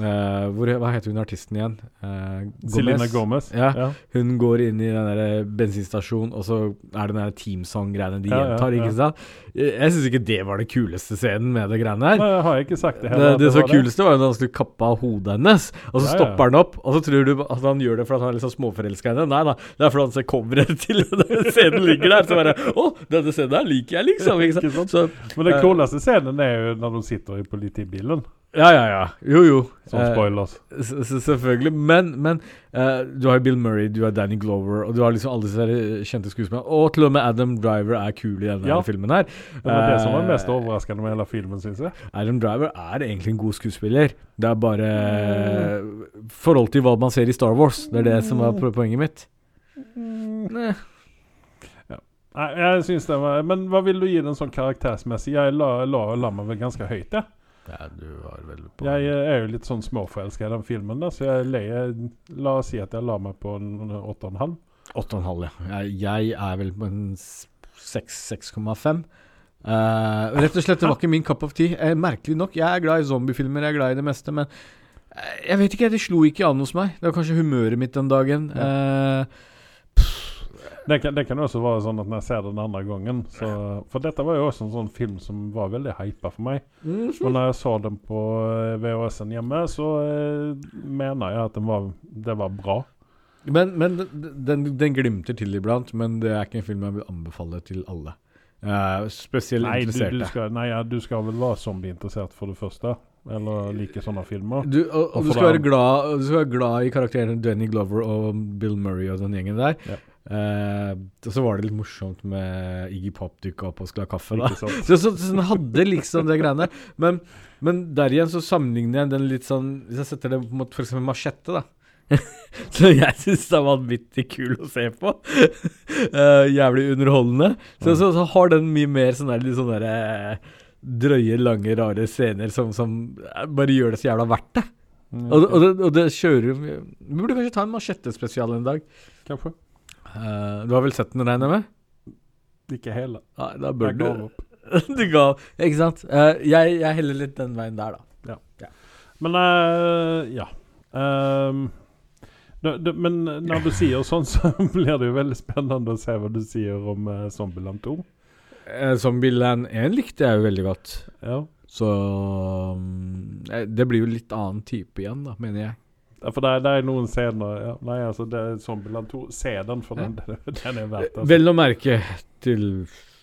eh, 0.00 0.46
hvor, 0.54 0.70
Hva 0.82 0.90
heter 0.94 1.12
hun 1.12 1.20
artisten 1.22 1.58
igjen? 1.58 1.76
Uh, 2.02 2.48
Selena 2.72 3.06
Gomez. 3.12 3.50
Ja. 3.54 3.70
ja. 3.76 3.88
Hun 4.16 4.34
går 4.40 4.64
inn 4.68 4.80
i 4.82 4.90
den 4.90 5.50
bensinstasjonen, 5.58 6.32
og 6.34 6.44
så 6.46 6.58
er 6.94 7.10
det 7.12 7.16
den 7.18 7.34
teamsong-greiene 7.40 8.22
de 8.24 8.32
Ja, 8.32 8.40
ja, 8.40 8.46
gjentar. 8.54 8.76
ja. 8.78 8.90
sant? 8.98 9.24
Jeg, 9.54 9.92
syns 9.94 10.08
ikke 10.08 10.22
det 10.26 10.40
var 10.48 10.58
den 10.58 10.66
kuleste 10.66 11.14
scenen 11.20 11.52
med 11.54 11.70
det 11.70 11.78
greiene 11.82 12.08
her. 12.10 12.18
Nei, 12.18 12.30
jeg 12.32 12.42
har 12.48 12.62
ikke 12.64 12.78
sagt 12.80 13.02
det 13.02 13.10
Det, 13.10 13.12
heller. 13.14 13.38
Det, 13.38 13.46
det, 13.46 13.54
var 13.54 13.68
kuleste 13.70 14.02
var 14.08 14.16
jo 14.16 14.18
når 14.22 14.32
han 14.32 14.38
skulle 14.40 14.56
kappe 14.58 14.88
av 14.88 14.96
hodet 15.04 15.36
hennes, 15.36 15.68
og 15.92 15.98
så 16.00 16.04
Ja, 16.04 16.08
ja. 16.10 16.14
stopper 16.18 16.50
han 16.50 16.58
opp, 16.58 16.78
og 16.82 16.96
så 16.96 17.04
tror 17.06 17.28
du 17.28 17.34
at 17.44 17.62
han 17.68 17.82
gjør 17.84 18.00
det 18.02 18.08
fordi 18.10 18.26
han 18.26 18.34
er 18.40 18.44
sånn 18.44 18.54
småforelska 18.56 19.12
i 19.12 19.14
henne. 19.14 19.28
Nei 19.30 19.42
da, 19.46 19.54
det 19.78 19.86
er 19.86 19.94
fordi 19.94 20.08
han 20.08 20.16
ser 20.18 20.26
coveret 20.34 20.74
til 20.84 21.04
den 21.06 21.50
scenen 21.54 21.86
ligger 21.86 22.16
der, 22.16 22.26
så 22.26 22.40
bare 22.40 22.56
Å, 22.74 22.88
denne 23.14 23.34
scenen 23.36 23.58
her 23.60 23.68
liker 23.70 24.00
jeg, 24.00 24.08
liksom. 24.10 24.42
Ikke 24.48 24.72
sant? 24.80 24.90
Så, 24.94 25.06
Men 25.38 25.52
den 25.52 25.60
kuleste 25.62 26.02
scenen 26.02 26.42
er 26.42 26.56
jo 26.58 26.74
når 26.82 26.98
de 26.98 27.04
sitter 27.06 27.38
i 27.38 27.46
politibilen. 27.46 28.24
Ja, 28.56 28.68
ja, 28.72 28.84
ja. 28.88 29.04
Jo, 29.26 29.40
jo. 29.44 29.58
Som 29.86 30.00
Eh, 30.00 30.12
spoilers. 30.14 30.52
s- 30.80 30.92
s- 31.10 31.24
selvfølgelig. 31.24 31.72
Men, 31.72 32.12
men 32.22 32.40
eh, 32.72 33.02
du 33.04 33.28
har 33.28 33.38
Bill 33.40 33.56
Murray, 33.56 33.88
du 33.88 34.02
har 34.04 34.10
Danny 34.12 34.36
Glover, 34.40 34.84
og 34.86 34.94
du 34.96 35.02
har 35.02 35.12
liksom 35.12 35.32
alle 35.32 35.42
disse 35.48 35.66
kjente 36.08 36.30
skuespillerne. 36.32 36.64
Og 36.66 36.92
til 36.94 37.04
og 37.04 37.12
med 37.12 37.20
Adam 37.22 37.56
Driver 37.60 37.98
er 38.00 38.12
kul 38.12 38.38
i 38.42 38.46
denne 38.48 38.66
Ja. 38.66 38.80
filmen 38.80 39.10
her. 39.10 39.24
Det 39.24 39.64
var 39.64 39.90
det 39.92 40.00
som 40.02 40.12
var 40.12 40.22
Eh, 40.22 40.28
mest 40.32 40.48
overraskende 40.48 41.02
med 41.02 41.12
hele 41.16 41.26
filmen, 41.26 41.60
syns 41.60 41.78
jeg. 41.80 41.92
Adam 42.14 42.40
Driver 42.40 42.70
er 42.74 42.98
egentlig 43.04 43.28
en 43.34 43.38
god 43.38 43.52
skuespiller. 43.52 44.08
Det 44.40 44.50
er 44.50 44.54
bare 44.54 44.88
mm. 45.82 46.06
forhold 46.30 46.68
til 46.72 46.82
hva 46.82 46.96
man 46.98 47.10
ser 47.10 47.28
i 47.28 47.32
Star 47.32 47.52
Wars. 47.54 47.86
Det 47.88 48.06
er 48.06 48.10
det 48.14 48.24
som 48.24 48.40
er 48.40 48.52
poenget 48.52 48.98
mitt. 48.98 49.26
Nei. 49.96 50.72
Nei, 52.34 52.48
jeg 52.58 52.82
synes 52.88 53.04
det 53.06 53.16
var 53.22 53.42
Men 53.46 53.68
hva 53.70 53.80
vil 53.86 54.00
du 54.02 54.06
gi 54.10 54.20
den 54.20 54.34
sånn 54.34 54.50
karaktersmessig? 54.50 55.36
Jeg 55.36 55.52
la, 55.54 55.84
la, 55.86 56.00
la 56.18 56.30
meg 56.34 56.48
vel 56.48 56.58
ganske 56.64 56.82
høyt, 56.90 57.12
jeg. 57.14 57.22
Ja, 57.22 57.28
du 57.98 58.06
var 58.22 58.42
vel 58.48 58.62
på 58.76 58.86
Jeg 58.86 59.08
eh, 59.08 59.30
er 59.32 59.42
jo 59.42 59.50
litt 59.54 59.68
sånn 59.68 59.82
småforelska 59.84 60.46
i 60.46 60.52
den 60.52 60.64
filmen, 60.66 61.00
da, 61.00 61.10
så 61.14 61.26
jeg 61.26 61.48
leier 61.48 61.94
La 62.36 62.58
oss 62.60 62.72
si 62.72 62.80
at 62.82 62.94
jeg 62.94 63.06
la 63.06 63.16
meg 63.22 63.38
på 63.40 63.56
en 63.58 63.92
8,5. 64.00 64.56
8,5, 65.00 65.44
ja. 65.46 65.82
Jeg, 65.88 66.34
er 66.36 66.58
vel 66.60 66.72
på 66.76 66.88
en 66.90 67.04
6 67.16 68.18
6,5. 68.34 69.04
Uh, 69.64 70.34
rett 70.36 70.52
og 70.52 70.60
slett, 70.60 70.82
det 70.82 70.88
var 70.90 70.98
ikke 70.98 71.08
min 71.08 71.24
cup 71.24 71.44
of 71.46 71.54
tea. 71.56 71.76
Eh, 71.80 71.94
merkelig 71.96 72.36
nok. 72.36 72.56
Jeg 72.58 72.68
er 72.68 72.84
glad 72.84 73.00
i 73.00 73.08
zombiefilmer, 73.08 73.64
jeg 73.64 73.72
er 73.72 73.78
glad 73.78 73.94
i 73.94 73.98
det 73.98 74.04
meste, 74.04 74.34
men 74.36 74.44
eh, 74.44 75.48
jeg 75.48 75.60
vet 75.62 75.76
ikke, 75.76 75.90
det 75.94 76.02
slo 76.04 76.20
ikke 76.28 76.44
an 76.46 76.60
hos 76.60 76.74
meg. 76.76 76.98
Det 76.98 77.08
var 77.08 77.16
kanskje 77.16 77.38
humøret 77.38 77.80
mitt 77.80 77.96
den 77.96 78.12
dagen. 78.12 78.50
Eh, 78.52 79.24
Det 80.84 80.98
kan, 81.00 81.14
det 81.16 81.24
kan 81.24 81.40
også 81.40 81.62
være 81.64 81.80
sånn 81.86 82.00
at 82.02 82.08
når 82.10 82.18
jeg 82.20 82.26
ser 82.26 82.42
den 82.44 82.58
andre 82.60 82.82
gangen 82.84 83.22
så, 83.32 83.50
For 83.88 84.04
dette 84.04 84.24
var 84.26 84.36
jo 84.36 84.48
også 84.50 84.66
en 84.66 84.72
sånn 84.74 84.90
film 84.92 85.14
som 85.22 85.46
var 85.54 85.70
veldig 85.72 85.94
hypa 85.96 86.32
for 86.32 86.44
meg. 86.44 86.66
Og 86.84 87.30
når 87.32 87.46
jeg 87.48 87.56
så 87.60 87.76
den 87.84 87.96
på 88.04 88.24
eh, 88.42 88.74
VHS-en 88.82 89.32
hjemme, 89.32 89.62
så 89.72 89.86
eh, 90.02 90.66
mener 90.84 91.32
jeg 91.32 91.48
at 91.48 91.56
den 91.56 91.70
var, 91.70 91.88
det 92.28 92.36
var 92.42 92.52
bra. 92.58 92.82
Men, 93.44 93.72
men 93.80 93.96
den, 94.12 94.68
den 94.80 94.96
glimter 94.96 95.36
til 95.36 95.56
iblant, 95.56 95.92
men 95.96 96.20
det 96.20 96.32
er 96.32 96.44
ikke 96.44 96.60
en 96.60 96.68
film 96.68 96.84
jeg 96.86 96.98
vil 96.98 97.08
anbefale 97.12 97.64
til 97.64 97.82
alle. 97.88 98.16
Uh, 98.64 99.04
spesielt 99.12 99.66
Nei 99.68 99.82
du, 99.84 99.92
du, 99.92 100.22
skal, 100.24 100.48
nei, 100.56 100.70
ja, 100.70 100.78
du 100.88 100.96
skal 101.04 101.20
vel 101.26 101.36
være 101.36 101.58
zombieinteressert 101.60 102.32
for 102.32 102.52
det 102.52 102.56
første. 102.60 102.94
Eller 103.24 103.72
like 103.76 104.02
sånne 104.04 104.24
filmer. 104.28 104.66
Du, 104.68 104.82
og, 104.84 105.04
og 105.04 105.20
Og 105.20 105.28
du, 105.28 105.30
skal 105.32 105.60
glad, 105.64 106.10
du 106.20 106.24
skal 106.26 106.42
være 106.42 106.50
glad 106.52 106.88
i 106.88 106.90
karakterene 106.92 107.36
Danny 107.44 107.68
Glover 107.72 108.04
og 108.04 108.42
Bill 108.60 108.76
Murray 108.76 109.08
og 109.12 109.22
den 109.22 109.36
gjengen 109.36 109.60
der. 109.60 109.78
Ja. 109.88 109.96
Eh, 110.24 110.92
og 110.96 111.28
så 111.34 111.42
var 111.44 111.58
det 111.58 111.66
litt 111.66 111.76
morsomt 111.76 112.22
med 112.24 112.92
Iggy 112.96 113.10
Pop 113.12 113.34
dukka 113.44 113.68
opp 113.68 113.82
og 113.84 113.90
skulle 113.90 114.06
ha 114.06 114.12
kaffe. 114.14 114.38
da? 114.40 114.48
Så, 114.56 114.96
så, 114.96 115.12
så 115.12 115.32
den 115.34 115.44
hadde 115.50 115.84
liksom 115.88 116.30
det 116.30 116.38
greiene. 116.40 116.70
Men, 117.00 117.20
men 117.64 117.82
der 117.96 118.14
igjen 118.14 118.30
så 118.32 118.40
sammenligner 118.44 119.02
jeg 119.04 119.12
den 119.14 119.26
litt 119.30 119.44
sånn 119.48 119.68
Hvis 119.88 120.00
jeg 120.02 120.08
setter 120.14 120.34
det 120.36 120.40
mot 120.48 120.72
f.eks. 120.72 120.94
machete, 121.04 121.60
da. 121.60 121.64
så 122.76 122.90
jeg 122.92 123.16
syns 123.20 123.46
det 123.48 123.56
var 123.58 123.64
vanvittig 123.78 124.24
kul 124.32 124.56
å 124.60 124.68
se 124.68 124.86
på. 124.92 125.12
uh, 126.12 126.44
jævlig 126.58 126.90
underholdende. 126.96 127.54
Så, 127.80 127.94
så, 127.96 128.10
så 128.16 128.26
har 128.34 128.52
den 128.52 128.68
mye 128.74 128.90
mer 128.96 129.16
sånn 129.16 129.32
der 129.32 129.44
litt 129.44 129.56
sånn 129.60 129.72
derre 129.72 129.94
drøye, 130.84 131.38
lange, 131.40 131.72
rare 131.80 132.04
scener 132.10 132.50
som, 132.52 132.68
som 132.76 132.96
eh, 133.24 133.46
bare 133.48 133.72
gjør 133.72 133.94
det 133.94 134.02
så 134.02 134.10
jævla 134.10 134.26
verdt 134.34 134.50
det. 134.58 134.64
Mm, 135.14 135.28
Og, 135.32 135.44
og, 135.46 135.58
det, 135.62 135.68
og 135.86 135.92
det 135.94 136.02
kjører 136.10 136.56
Vi 136.58 136.72
burde 137.14 137.36
kanskje 137.38 137.52
ta 137.54 137.62
en 137.64 137.72
machete-spesial 137.72 138.52
en 138.56 138.66
dag. 138.66 138.82
Kanskje. 139.28 139.54
Eh, 140.14 140.64
du 140.68 140.74
har 140.74 140.84
vel 140.84 140.94
sett 140.96 141.12
den, 141.12 141.26
regner 141.26 141.50
jeg 141.50 141.60
med? 141.60 142.16
Ikke 142.78 142.96
hele. 142.96 143.20
Nei, 143.40 143.52
da 143.60 143.72
bør 143.76 143.92
Jeg 143.92 143.98
du 144.00 144.04
gav 144.04 144.26
opp. 144.28 144.42
Du 144.88 145.02
ga 145.12 145.24
Ikke 145.60 145.76
sant? 145.76 146.04
Uh, 146.08 146.40
jeg, 146.40 146.78
jeg 146.80 146.96
heller 146.96 147.18
litt 147.18 147.34
den 147.36 147.56
veien 147.58 147.76
der, 147.76 147.98
da. 147.98 148.02
Men 149.22 149.36
uh, 149.38 150.24
ja. 150.34 150.48
Um, 150.90 151.68
det, 152.64 152.78
det, 152.86 152.94
men 152.96 153.20
når 153.44 153.66
du 153.66 153.70
sier 153.74 154.02
sånn, 154.06 154.26
så 154.32 154.50
blir 154.58 154.96
det 155.00 155.10
jo 155.10 155.16
veldig 155.16 155.38
spennende 155.38 155.94
å 155.94 156.00
se 156.00 156.16
hva 156.18 156.30
du 156.32 156.40
sier 156.44 156.88
om 156.94 157.08
uh, 157.10 157.26
Zombieland 157.32 157.82
2. 157.84 157.98
Uh, 158.64 158.94
Zombieland 159.00 159.68
1 159.70 159.94
likte 159.96 160.26
jeg 160.26 160.40
jo 160.40 160.46
veldig 160.48 160.66
godt. 160.66 160.96
Ja. 161.22 161.42
Så 161.74 161.88
eh, 163.50 163.64
Det 163.66 163.86
blir 163.90 164.04
jo 164.04 164.10
litt 164.10 164.32
annen 164.34 164.62
type 164.66 165.02
igjen, 165.02 165.24
da, 165.26 165.34
mener 165.42 165.60
jeg. 165.60 165.74
Ja, 166.24 166.32
For 166.32 166.44
det 166.44 166.52
er, 166.56 166.62
det 166.64 166.74
er 166.78 166.86
noen 166.88 167.08
scener 167.10 167.56
ja. 167.60 167.72
Nei, 167.84 167.98
altså, 168.08 168.26
det 168.30 168.40
er 168.40 168.60
Zombieland 168.62 169.10
2. 169.12 169.24
Se 169.34 169.56
den, 169.68 169.82
for 169.84 170.00
den, 170.00 170.16
den 170.62 170.78
er 170.80 170.86
verdt 170.88 171.10
altså. 171.12 171.26
Vel 171.34 171.50
å 171.50 171.56
merke 171.56 171.98
til 172.44 172.64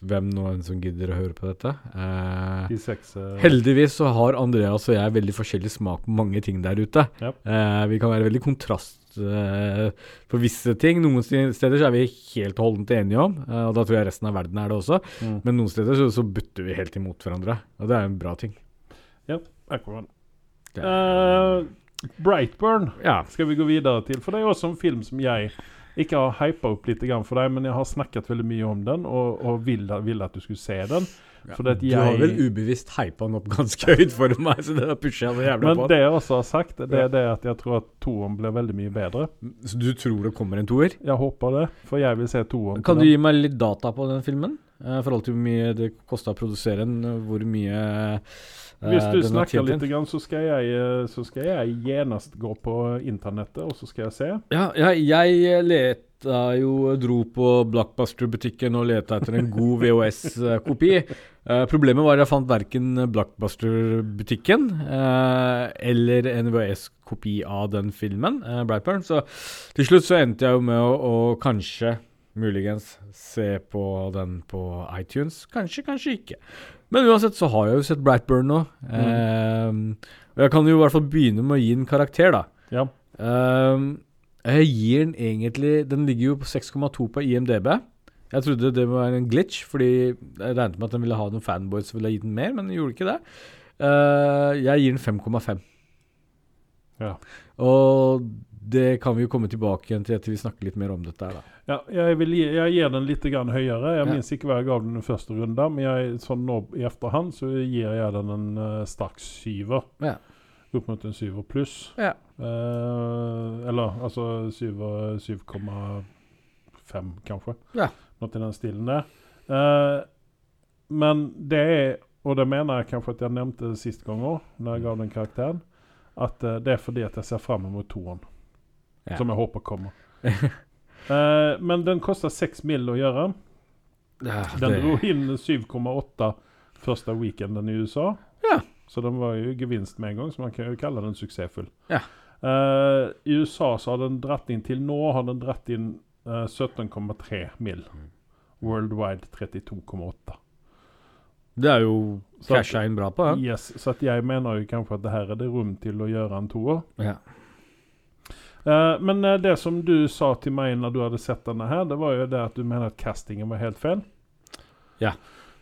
hvem 0.02 0.32
nå 0.34 0.48
enn 0.50 0.64
som 0.66 0.80
gidder 0.82 1.12
å 1.14 1.18
høre 1.20 1.36
på 1.38 1.46
dette. 1.46 1.76
Eh, 1.94 2.72
seks 2.82 3.14
eh, 3.22 3.36
heldigvis 3.44 4.00
så 4.00 4.10
har 4.16 4.38
Andreas 4.40 4.88
og 4.90 4.96
jeg 4.96 5.14
veldig 5.18 5.36
forskjellig 5.38 5.70
smak 5.76 6.08
på 6.08 6.16
mange 6.18 6.42
ting 6.42 6.64
der 6.64 6.80
ute. 6.82 7.06
Yep. 7.22 7.44
Eh, 7.46 7.84
vi 7.92 8.00
kan 8.02 8.14
være 8.14 8.26
veldig 8.26 8.42
kontrast 8.42 9.20
eh, 9.22 9.92
på 10.32 10.40
visse 10.42 10.74
ting. 10.82 11.04
Noen 11.06 11.22
steder 11.22 11.78
så 11.78 11.92
er 11.92 11.94
vi 11.94 12.08
helt 12.08 12.58
og 12.58 12.72
holdent 12.72 12.96
enige 12.98 13.28
om, 13.28 13.38
eh, 13.46 13.68
og 13.68 13.78
da 13.78 13.86
tror 13.86 14.00
jeg 14.00 14.10
resten 14.10 14.32
av 14.32 14.40
verden 14.40 14.64
er 14.64 14.74
det 14.74 14.80
også. 14.80 15.02
mm. 15.22 15.38
Men 15.46 15.60
noen 15.62 15.70
steder 15.76 16.02
så, 16.02 16.10
så 16.18 16.26
butter 16.26 16.66
vi 16.66 16.80
helt 16.82 16.98
imot 16.98 17.28
hverandre, 17.28 17.60
og 17.78 17.94
det 17.94 18.00
er 18.00 18.10
en 18.10 18.18
bra 18.26 18.34
ting. 18.42 18.58
Akkurat. 19.72 20.10
Det 20.74 20.84
Eh, 20.84 21.64
Brightburn 22.24 22.92
Ja. 23.04 23.24
skal 23.30 23.46
vi 23.50 23.56
gå 23.56 23.66
videre 23.68 24.02
til. 24.08 24.20
For 24.22 24.32
det 24.32 24.42
er 24.42 24.50
også 24.52 24.70
en 24.72 24.78
film 24.80 25.04
som 25.04 25.20
jeg 25.20 25.52
ikke 26.00 26.16
har 26.18 26.38
hypa 26.40 26.72
opp 26.72 26.88
litt 26.88 27.02
for 27.28 27.36
deg, 27.36 27.52
men 27.52 27.66
jeg 27.68 27.74
har 27.74 27.84
snakket 27.86 28.30
veldig 28.30 28.46
mye 28.48 28.64
om 28.70 28.84
den, 28.86 29.06
og, 29.06 29.42
og 29.44 29.66
ville 29.66 30.02
vil 30.06 30.22
at 30.24 30.34
du 30.34 30.40
skulle 30.40 30.58
se 30.62 30.80
den. 30.88 31.06
For 31.58 31.64
det 31.66 31.72
at 31.72 31.80
Du 31.82 31.96
har 31.98 32.18
vel 32.22 32.36
ubevisst 32.38 32.92
hypa 33.00 33.26
den 33.26 33.36
opp 33.40 33.48
ganske 33.50 33.96
høyt 33.98 34.12
for 34.14 34.30
meg, 34.40 34.60
så 34.64 34.76
det 34.78 35.00
pusher 35.02 35.28
jeg 35.28 35.36
noe 35.36 35.46
jævlig 35.48 35.68
Men 35.72 35.80
på. 35.82 35.88
det 35.90 35.98
jeg 35.98 36.12
også 36.14 36.36
har 36.38 36.44
sagt, 36.46 36.78
det 36.78 36.94
er 37.02 37.08
det 37.10 37.24
at 37.32 37.44
jeg 37.50 37.58
tror 37.58 37.78
at 37.82 37.88
toeren 38.00 38.38
blir 38.38 38.54
veldig 38.54 38.76
mye 38.78 38.94
bedre. 38.94 39.28
Så 39.66 39.80
du 39.82 39.90
tror 39.98 40.24
det 40.30 40.34
kommer 40.38 40.62
en 40.62 40.70
toer? 40.70 40.94
Jeg 41.02 41.18
håper 41.18 41.52
det, 41.60 41.66
for 41.90 41.98
jeg 41.98 42.18
vil 42.22 42.28
se 42.30 42.44
toeren. 42.46 42.84
Kan 42.86 43.02
du 43.02 43.06
gi 43.10 43.18
meg 43.18 43.36
litt 43.42 43.58
data 43.58 43.92
på 43.92 44.08
den 44.14 44.22
filmen? 44.22 44.58
Eh, 44.86 45.00
I 45.00 45.02
forhold 45.04 45.26
til 45.26 45.34
hvor 45.34 45.44
mye 45.50 45.74
det 45.82 45.92
kosta 46.10 46.32
å 46.32 46.38
produsere 46.38 46.86
den, 46.86 47.02
hvor 47.28 47.42
mye 47.44 48.22
Hvis 48.82 49.08
du 49.14 49.22
snakker 49.30 49.66
litt, 49.68 49.84
grann, 49.86 50.08
så 50.10 50.18
skal 50.22 50.48
jeg, 50.48 50.70
eh, 50.74 51.04
så 51.12 51.24
skal 51.26 51.46
jeg 51.46 51.76
genast 51.86 52.34
gå 52.42 52.56
på 52.66 52.78
internettet, 53.06 53.62
og 53.62 53.76
så 53.78 53.90
skal 53.90 54.08
jeg 54.08 54.16
se. 54.16 54.30
Ja, 54.54 54.72
ja, 54.74 54.94
jeg 54.98 55.66
leta 55.68 56.40
jo 56.58 56.96
Dro 57.02 57.20
på 57.34 57.52
Blockbuster-butikken 57.70 58.78
og 58.78 58.88
leta 58.90 59.20
etter 59.22 59.38
en 59.38 59.52
god 59.54 59.86
VHS-kopi. 59.86 60.96
Uh, 61.42 61.64
problemet 61.66 62.06
var 62.06 62.20
at 62.20 62.22
jeg 62.22 62.30
fant 62.30 62.50
verken 62.50 62.90
Blockbuster-butikken 63.10 64.68
uh, 64.86 65.74
eller 65.82 66.30
en 66.30 66.52
VHS-kopi 66.54 67.40
av 67.46 67.72
den 67.74 67.90
filmen, 67.94 68.44
uh, 68.46 68.62
Brightburn. 68.70 69.02
Så 69.06 69.24
til 69.78 69.90
slutt 69.90 70.06
så 70.06 70.20
endte 70.22 70.46
jeg 70.46 70.58
jo 70.58 70.66
med 70.70 70.78
å, 70.78 70.94
å 70.94 71.16
kanskje, 71.42 71.98
muligens, 72.40 72.96
se 73.16 73.60
på 73.72 73.84
den 74.16 74.40
på 74.48 74.62
iTunes. 75.00 75.44
Kanskje, 75.52 75.84
kanskje 75.88 76.16
ikke. 76.20 76.40
Men 76.92 77.08
uansett 77.08 77.36
så 77.38 77.50
har 77.52 77.70
jeg 77.70 77.80
jo 77.80 77.88
sett 77.88 78.04
Brightburn 78.04 78.50
nå. 78.52 78.62
Eh, 78.88 79.82
og 80.36 80.44
jeg 80.46 80.54
kan 80.54 80.68
jo 80.68 80.78
i 80.78 80.82
hvert 80.82 80.96
fall 80.96 81.08
begynne 81.12 81.44
med 81.44 81.58
å 81.58 81.62
gi 81.62 81.72
den 81.76 81.88
karakter, 81.90 82.32
da. 82.36 82.44
Ja. 82.72 82.88
Um, 83.22 83.90
jeg 84.42 84.70
gir 84.72 85.02
den 85.04 85.12
egentlig 85.14 85.72
Den 85.92 86.08
ligger 86.08 86.32
jo 86.32 86.36
på 86.42 86.48
6,2 86.50 87.08
på 87.14 87.24
IMDb. 87.26 87.68
Jeg 88.32 88.46
trodde 88.46 88.72
det 88.74 88.86
var 88.88 89.12
en 89.12 89.28
glitch, 89.30 89.66
fordi 89.68 89.90
jeg 89.92 90.16
regnet 90.40 90.80
med 90.80 90.88
at 90.88 90.96
den 90.96 91.04
ville 91.04 91.18
ha 91.20 91.26
noen 91.30 91.44
fanboys 91.44 91.92
som 91.92 92.00
ville 92.00 92.14
gi 92.14 92.22
den 92.24 92.34
mer, 92.38 92.54
men 92.56 92.70
den 92.70 92.78
gjorde 92.78 92.96
ikke 92.96 93.10
det. 93.10 93.18
Uh, 93.82 94.56
jeg 94.56 94.86
gir 94.86 94.96
den 94.96 95.04
5,5. 95.04 95.60
Ja. 97.02 97.16
Og 97.60 98.24
det 98.72 98.88
kan 99.04 99.16
vi 99.18 99.26
jo 99.26 99.30
komme 99.32 99.50
tilbake 99.52 99.92
igjen 99.92 100.06
til 100.08 100.16
etter 100.18 100.32
vi 100.34 100.40
snakker 100.40 100.68
litt 100.68 100.78
mer 100.80 100.92
om 100.94 101.04
dette 101.06 101.28
her, 101.28 101.40
da. 101.40 101.44
Ja, 101.72 101.78
jeg, 101.96 102.18
vil 102.20 102.34
jeg 102.38 102.74
gir 102.76 102.92
den 102.94 103.06
litt 103.08 103.26
grann 103.32 103.52
høyere. 103.54 103.94
Jeg 103.98 104.06
Ja. 104.06 104.10
minns 104.12 104.32
ikke 104.36 104.48
hva 104.50 104.58
jeg 104.60 104.68
gav 104.72 104.84
den 104.86 104.98
i 105.00 105.04
første 105.06 105.32
runde, 105.38 105.68
men 105.76 105.84
jeg, 105.86 106.00
sånn 106.24 106.44
nå 106.48 106.58
i 106.80 106.84
efterhand 106.88 107.30
så 107.38 107.46
gir 107.52 107.92
jeg 107.96 108.14
den 108.18 108.30
en 108.36 108.48
uh, 108.58 108.86
sterk 108.90 109.20
syver. 109.24 109.82
Ja. 110.04 110.16
Opp 110.74 110.88
mot 110.88 111.04
en 111.06 111.14
syver 111.16 111.44
pluss. 111.44 111.92
Ja. 112.00 112.14
Uh, 112.40 113.68
eller 113.68 113.98
altså 114.04 114.28
7,5, 114.52 117.12
kanskje. 117.28 117.56
Ja. 117.78 117.90
Noe 118.22 118.30
i 118.36 118.42
den 118.44 118.54
stilen 118.56 118.88
der. 118.90 119.06
Uh, 119.52 120.00
men 120.92 121.26
det 121.50 121.62
er, 121.76 121.94
og 122.28 122.36
det 122.38 122.46
mener 122.52 122.82
jeg 122.82 122.90
kanskje 122.92 123.16
at 123.16 123.24
jeg 123.26 123.36
nevnte 123.38 123.72
sist 123.80 124.04
gang 124.06 124.22
òg, 124.28 124.42
når 124.60 124.78
jeg 124.78 124.84
gav 124.86 124.98
den 125.00 125.12
karakteren, 125.14 125.62
at 126.22 126.44
eh, 126.44 126.58
det 126.62 126.74
er 126.76 126.82
fordi 126.84 127.02
at 127.08 127.16
jeg 127.18 127.26
ser 127.26 127.40
fram 127.42 127.64
mot 127.72 127.88
toeren. 127.90 128.20
Ja. 129.10 129.18
Som 129.18 129.30
jeg 129.34 129.38
håper 129.38 129.60
kommer. 129.60 129.92
Eh, 131.10 131.58
men 131.60 131.82
den 131.84 132.00
kosta 132.00 132.30
6 132.30 132.60
mill. 132.70 132.86
å 132.90 132.94
gjøre. 132.96 133.24
Ja, 134.22 134.44
Den 134.60 134.70
det- 134.72 134.82
dro 134.84 134.92
inn 135.02 135.24
7,8 135.38 136.28
første 136.78 137.16
weekenden 137.18 137.68
i 137.70 137.74
USA. 137.82 138.16
Ja. 138.46 138.60
Så 138.88 139.02
den 139.02 139.18
var 139.18 139.34
jo 139.34 139.56
gevinst 139.58 139.98
med 140.00 140.12
en 140.12 140.18
gang, 140.18 140.30
så 140.32 140.42
man 140.44 140.52
kan 140.52 140.66
jo 140.70 140.76
kalle 140.78 141.02
den 141.02 141.16
suksessfull. 141.18 141.66
Ja. 141.90 142.00
Uh, 142.44 143.12
I 143.26 143.34
USA 143.42 143.78
så 143.82 143.92
har 143.96 143.98
den 143.98 144.22
dratt 144.22 144.50
inn 144.54 144.62
til 144.62 144.80
nå 144.80 145.12
har 145.14 145.24
den 145.24 145.40
dratt 145.42 145.68
inn 145.74 146.00
uh, 146.28 146.46
17,3 146.46 147.50
mill. 147.58 147.82
Mm. 147.94 148.08
Worldwide 148.62 149.26
32,8. 149.34 150.38
det 151.58 151.70
er 151.72 151.82
jo 151.82 152.22
casha 152.48 152.86
inn 152.86 152.96
bra 152.96 153.10
på, 153.10 153.26
ja. 153.26 153.36
Yes, 153.54 153.72
så 153.82 153.96
jeg 154.00 154.24
mener 154.24 154.62
jo 154.62 154.66
kanskje 154.70 154.94
at 155.00 155.02
det 155.02 155.12
her 155.12 155.32
er 155.34 155.36
det 155.42 155.50
rom 155.50 155.76
til 155.82 155.98
å 156.02 156.08
gjøre 156.08 156.38
en 156.38 156.48
toer. 156.48 156.84
ja. 157.02 157.18
Eh, 158.66 159.00
men 159.00 159.26
eh, 159.26 159.38
det 159.42 159.58
som 159.58 159.82
du 159.86 160.08
sa 160.08 160.34
til 160.42 160.54
meg 160.54 160.78
når 160.78 160.94
du 160.94 161.00
hadde 161.02 161.22
sett 161.22 161.46
denne 161.48 161.68
her, 161.70 161.86
det 161.90 161.98
var 161.98 162.18
jo 162.18 162.28
det 162.30 162.42
at 162.42 162.58
du 162.58 162.64
mener 162.64 162.92
at 162.92 162.98
castingen 163.00 163.50
var 163.50 163.62
helt 163.64 163.80
feil. 163.82 164.04
Ja. 165.02 165.16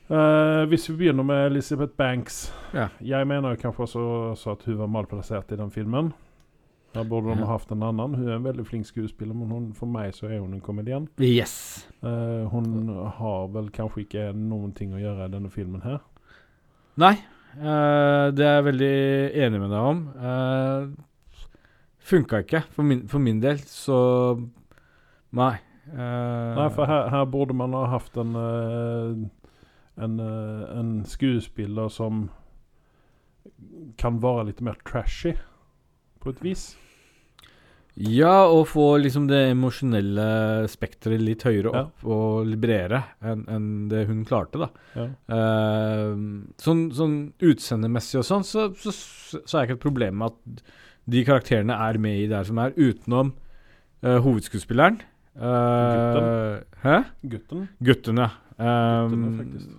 Uh, 0.10 0.66
hvis 0.66 0.88
vi 0.90 0.96
begynner 0.98 1.22
med 1.24 1.52
Elizabeth 1.52 1.94
Banks 1.94 2.48
Ja. 2.74 2.88
Jeg 2.98 3.28
mener 3.30 3.54
jo 3.54 3.60
kanskje 3.62 3.84
også, 3.84 4.06
også 4.32 4.56
at 4.56 4.64
hun 4.66 4.80
var 4.80 4.90
malplassert 4.90 5.52
i 5.54 5.60
den 5.60 5.70
filmen. 5.70 6.10
Der 6.96 7.06
burde 7.06 7.30
de 7.30 7.46
ha 7.46 7.52
hatt 7.54 7.70
en 7.72 7.84
annen. 7.86 8.16
Hun 8.18 8.28
er 8.28 8.40
en 8.40 8.48
veldig 8.48 8.66
flink 8.66 8.88
skuespiller, 8.90 9.36
men 9.38 9.52
hun, 9.54 9.68
for 9.78 9.86
meg 9.86 10.16
så 10.18 10.26
er 10.26 10.40
hun 10.40 10.56
en 10.58 10.64
komedien. 10.66 11.06
Yes. 11.22 11.86
Uh, 12.02 12.50
hun 12.50 12.90
har 13.20 13.52
vel 13.54 13.70
kanskje 13.70 14.08
ikke 14.08 14.24
noen 14.34 14.74
ting 14.74 14.96
å 14.98 15.02
gjøre 15.02 15.28
i 15.30 15.36
denne 15.36 15.52
filmen 15.54 15.86
her. 15.86 16.02
Nei, 17.00 17.14
uh, 17.62 18.34
det 18.34 18.48
er 18.48 18.58
jeg 18.58 18.68
veldig 18.72 18.96
enig 19.46 19.62
med 19.62 19.76
deg 19.76 19.92
om. 19.94 20.02
Uh, 20.18 21.09
Funka 22.10 22.42
ikke, 22.44 22.64
for 22.74 22.88
min, 22.88 23.04
for 23.12 23.22
min 23.22 23.42
del, 23.44 23.60
så 23.70 23.98
Nei. 25.38 25.56
Uh, 25.90 26.56
Nei, 26.58 26.70
for 26.74 26.90
her, 26.90 27.10
her 27.14 27.26
burde 27.30 27.54
man 27.58 27.74
ha 27.78 27.86
hatt 27.96 28.18
en 28.22 28.36
eh, 28.38 29.28
en, 30.00 30.20
eh, 30.20 30.80
en 30.80 30.92
skuespiller 31.06 31.90
som 31.92 32.30
kan 34.00 34.20
være 34.24 34.50
litt 34.52 34.62
mer 34.64 34.78
trashy, 34.88 35.34
på 36.20 36.32
et 36.34 36.44
vis. 36.44 36.64
Ja, 38.00 38.46
og 38.48 38.70
få 38.72 38.86
liksom 39.02 39.26
det 39.28 39.42
emosjonelle 39.50 40.68
spekteret 40.72 41.20
litt 41.20 41.44
høyere 41.44 41.72
Ja. 41.74 41.82
opp 41.84 42.06
og 42.08 42.48
litt 42.48 42.62
bredere 42.64 43.02
enn 43.28 43.42
en 43.52 43.66
det 43.92 44.06
hun 44.08 44.22
klarte, 44.28 44.62
da. 44.62 44.70
Ja. 44.96 45.08
Uh, 45.28 46.46
sånn, 46.62 46.86
sånn 46.96 47.18
utseendemessig 47.44 48.22
og 48.22 48.28
sånn, 48.30 48.48
så, 48.48 48.70
så, 48.80 48.94
så 48.94 49.42
er 49.44 49.66
det 49.66 49.68
ikke 49.68 49.80
et 49.82 49.88
problem 49.90 50.22
med 50.22 50.32
at 50.32 50.64
de 51.12 51.24
karakterene 51.28 51.74
er 51.74 52.00
med 52.02 52.24
i 52.24 52.28
det 52.30 52.38
her 52.38 52.48
som 52.48 52.62
er, 52.62 52.76
utenom 52.78 53.34
uh, 54.06 54.18
hovedskuespilleren. 54.24 55.02
Eh, 55.40 56.60
hæ? 56.84 56.96
Gutten. 57.30 57.70
Gutten, 57.80 58.18
ja. 58.18 58.30
Um, 58.60 59.38
faktisk. 59.38 59.70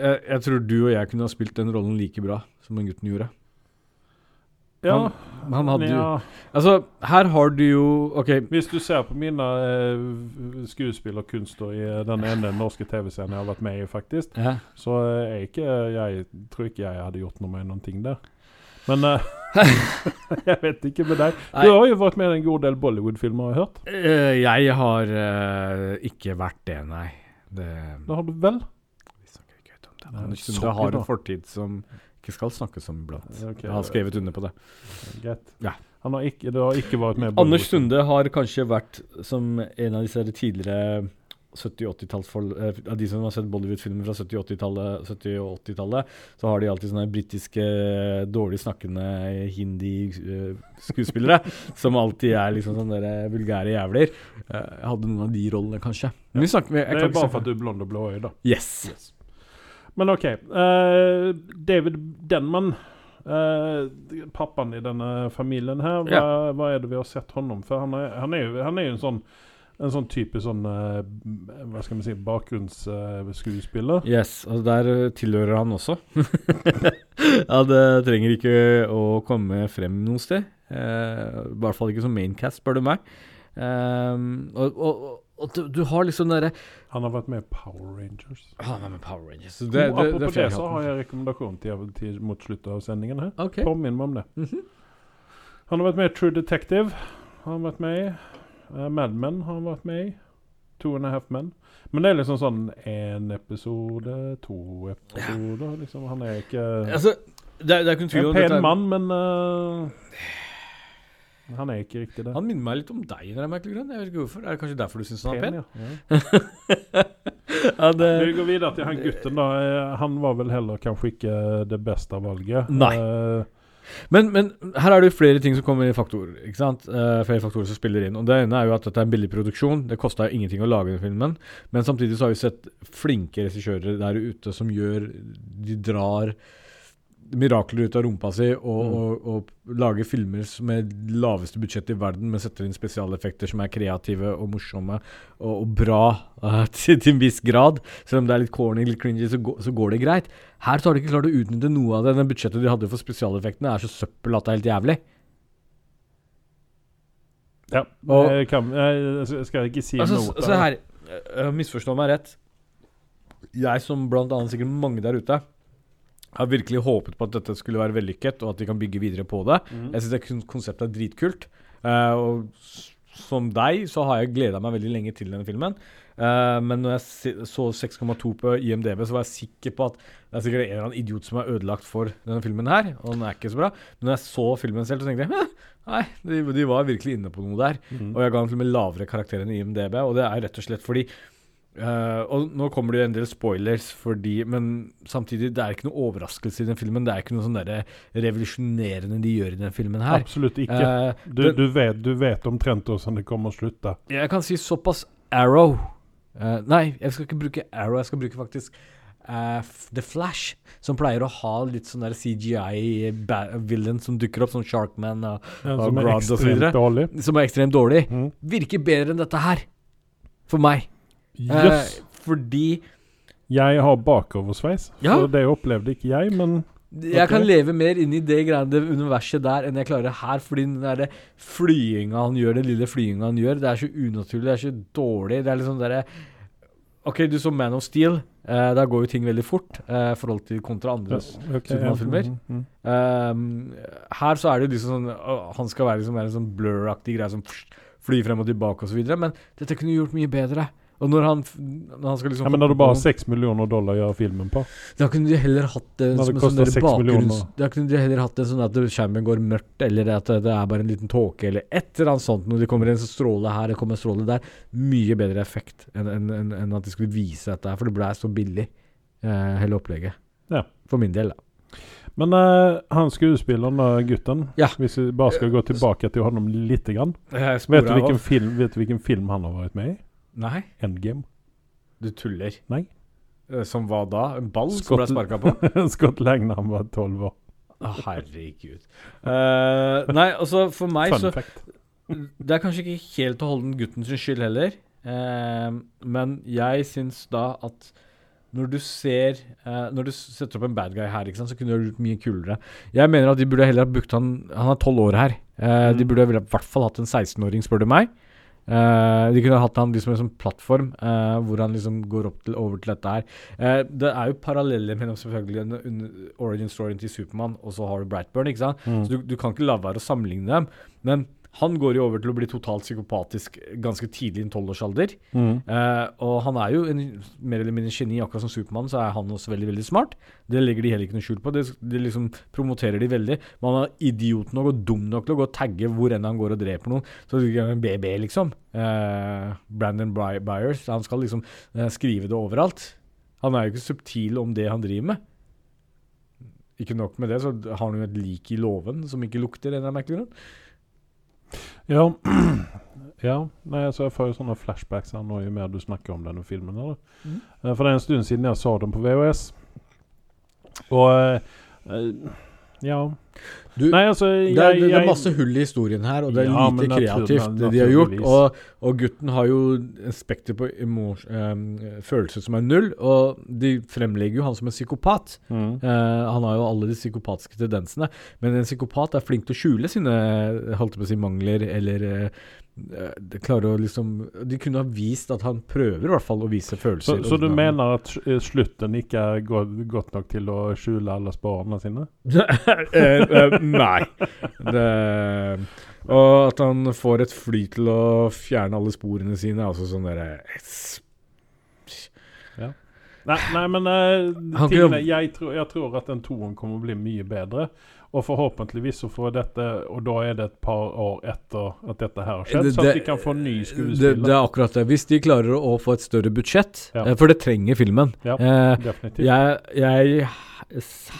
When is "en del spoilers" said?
193.08-193.90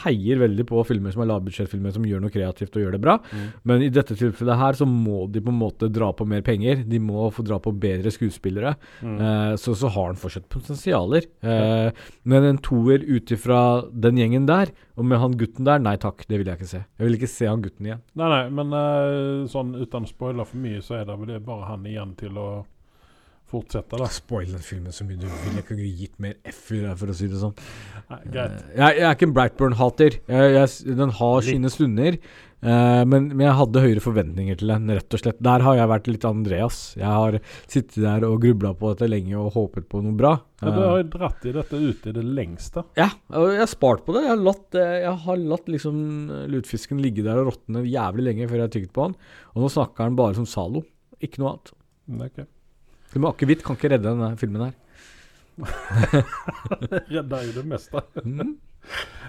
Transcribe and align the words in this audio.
heier 0.04 0.38
veldig 0.40 0.64
på 0.68 0.82
filmer 0.86 1.12
som 1.12 1.22
er 1.22 1.26
lavbudsjettfilmer 1.32 1.92
som 1.92 2.04
gjør 2.08 2.22
noe 2.24 2.30
kreativt 2.32 2.76
og 2.76 2.82
gjør 2.84 2.92
det 2.96 3.00
bra. 3.04 3.18
Mm. 3.32 3.48
Men 3.68 3.82
i 3.82 3.88
dette 3.90 4.14
tilfellet 4.16 4.56
her 4.56 4.72
så 4.78 4.86
må 4.88 5.26
de 5.30 5.40
på 5.40 5.48
en 5.52 5.58
måte 5.58 5.90
dra 5.92 6.12
på 6.12 6.26
mer 6.26 6.40
penger. 6.42 6.84
De 6.88 6.98
må 6.98 7.26
få 7.34 7.44
dra 7.44 7.58
på 7.58 7.72
bedre 7.78 8.10
skuespillere. 8.14 8.76
Mm. 9.02 9.18
Eh, 9.20 9.54
så, 9.60 9.74
så 9.76 9.90
har 9.92 10.06
han 10.12 10.16
fortsatt 10.16 10.48
potensialer. 10.48 11.26
Eh, 11.42 11.90
Men 12.24 12.44
en 12.44 12.58
toer 12.58 13.02
ut 13.02 13.26
ifra 13.34 13.84
den 13.92 14.16
gjengen 14.16 14.46
der, 14.46 14.68
og 14.96 15.06
med 15.08 15.18
han 15.22 15.36
gutten 15.40 15.64
der, 15.64 15.78
nei 15.80 15.94
takk, 15.96 16.24
det 16.28 16.38
vil 16.40 16.50
jeg 16.50 16.60
ikke 16.60 16.70
se. 16.74 16.82
Jeg 16.98 17.06
vil 17.08 17.16
ikke 17.16 17.30
se 17.32 17.46
han 17.48 17.62
gutten 17.64 17.86
igjen. 17.88 18.02
Nei, 18.20 18.28
nei, 18.28 18.42
men 18.58 18.74
uh, 18.76 19.46
sånn 19.48 19.72
uten 19.80 20.04
å 20.04 20.10
spoile 20.10 20.44
for 20.48 20.60
mye, 20.60 20.82
så 20.84 20.98
er 21.00 21.06
det 21.08 21.16
vel 21.22 21.32
det 21.32 21.40
bare 21.46 21.70
han 21.70 21.86
igjen 21.88 22.12
til 22.20 22.36
å 22.40 22.48
fortsette, 23.52 23.98
da. 24.00 24.06
Spoil 24.08 24.48
den 24.54 24.62
filmen 24.64 24.94
så 24.96 25.04
mye 25.04 25.18
du 25.20 25.26
vil. 25.28 25.56
Jeg 25.58 25.66
kunne 25.68 25.88
gitt 26.02 26.14
mer 26.24 26.38
F 26.48 26.70
i 26.72 26.78
det, 26.84 26.94
for 27.00 27.12
å 27.12 27.16
si 27.16 27.26
det 27.28 27.40
sånn. 27.42 27.52
Nei, 28.08 28.20
greit. 28.32 28.54
Eh, 28.62 28.78
Jeg, 28.78 28.96
jeg 29.00 29.08
er 29.08 29.16
ikke 29.18 29.28
en 29.28 29.34
Brightburn-hater. 29.36 30.16
Den 31.02 31.12
har 31.18 31.36
Litt. 31.40 31.48
sine 31.50 31.72
stunder. 31.72 32.16
Eh, 32.62 33.02
men, 33.08 33.28
men 33.32 33.44
jeg 33.46 33.56
hadde 33.58 33.82
høyere 33.84 34.02
forventninger 34.04 34.58
til 34.60 34.72
den, 34.72 34.88
rett 34.96 35.16
og 35.16 35.22
slett. 35.22 35.40
Der 35.42 35.64
har 35.66 35.76
jeg 35.78 35.90
vært 35.90 36.08
litt 36.10 36.26
Andreas. 36.28 36.78
Jeg 36.98 37.10
har 37.10 37.38
sittet 37.66 37.98
der 38.04 38.26
og 38.28 38.38
grubla 38.44 38.72
på 38.78 38.92
dette 38.94 39.08
lenge 39.10 39.34
og 39.38 39.52
håpet 39.56 39.88
på 39.90 40.00
noe 40.04 40.16
bra. 40.18 40.32
Ja, 40.62 40.70
du 40.70 40.78
Eh, 40.80 40.88
har 40.88 41.02
jo 41.02 41.08
dratt 41.16 41.46
i 41.48 41.52
dette 41.56 41.80
ut 41.82 42.06
i 42.06 42.14
det 42.14 42.24
lengste. 42.38 42.84
Ja, 42.98 43.08
og 43.34 43.48
jeg 43.50 43.62
har 43.64 43.70
spart 43.70 44.04
på 44.06 44.14
det. 44.14 44.24
Jeg 44.26 44.34
har 44.36 44.44
latt, 44.46 44.68
eh, 44.78 44.96
jeg 45.02 45.14
har 45.26 45.44
latt 45.52 45.70
liksom 45.74 45.96
eh, 46.30 46.46
lutfisken 46.54 47.02
ligge 47.02 47.26
der 47.26 47.42
og 47.42 47.50
råtne 47.52 47.82
jævlig 47.88 48.28
lenge 48.28 48.48
før 48.50 48.60
jeg 48.62 48.68
har 48.68 48.74
tygd 48.78 48.92
på 48.94 49.08
han. 49.08 49.16
Og 49.56 49.64
nå 49.66 49.72
snakker 49.74 50.06
han 50.06 50.18
bare 50.18 50.38
som 50.38 50.46
Zalo. 50.46 50.84
Ikke 51.22 51.42
noe 51.42 51.54
annet. 51.56 51.74
Okay. 52.12 52.46
ok. 52.46 52.58
Det 53.12 53.20
med 53.20 53.30
akevitt 53.34 53.62
kan 53.66 53.76
ikke 53.76 53.90
redde 53.92 54.08
denne 54.08 54.32
filmen 54.40 54.66
her. 54.68 54.78
Redder 57.12 57.48
jo 57.48 57.56
det 57.56 57.64
meste. 57.68 58.02
Mm. 58.24 58.54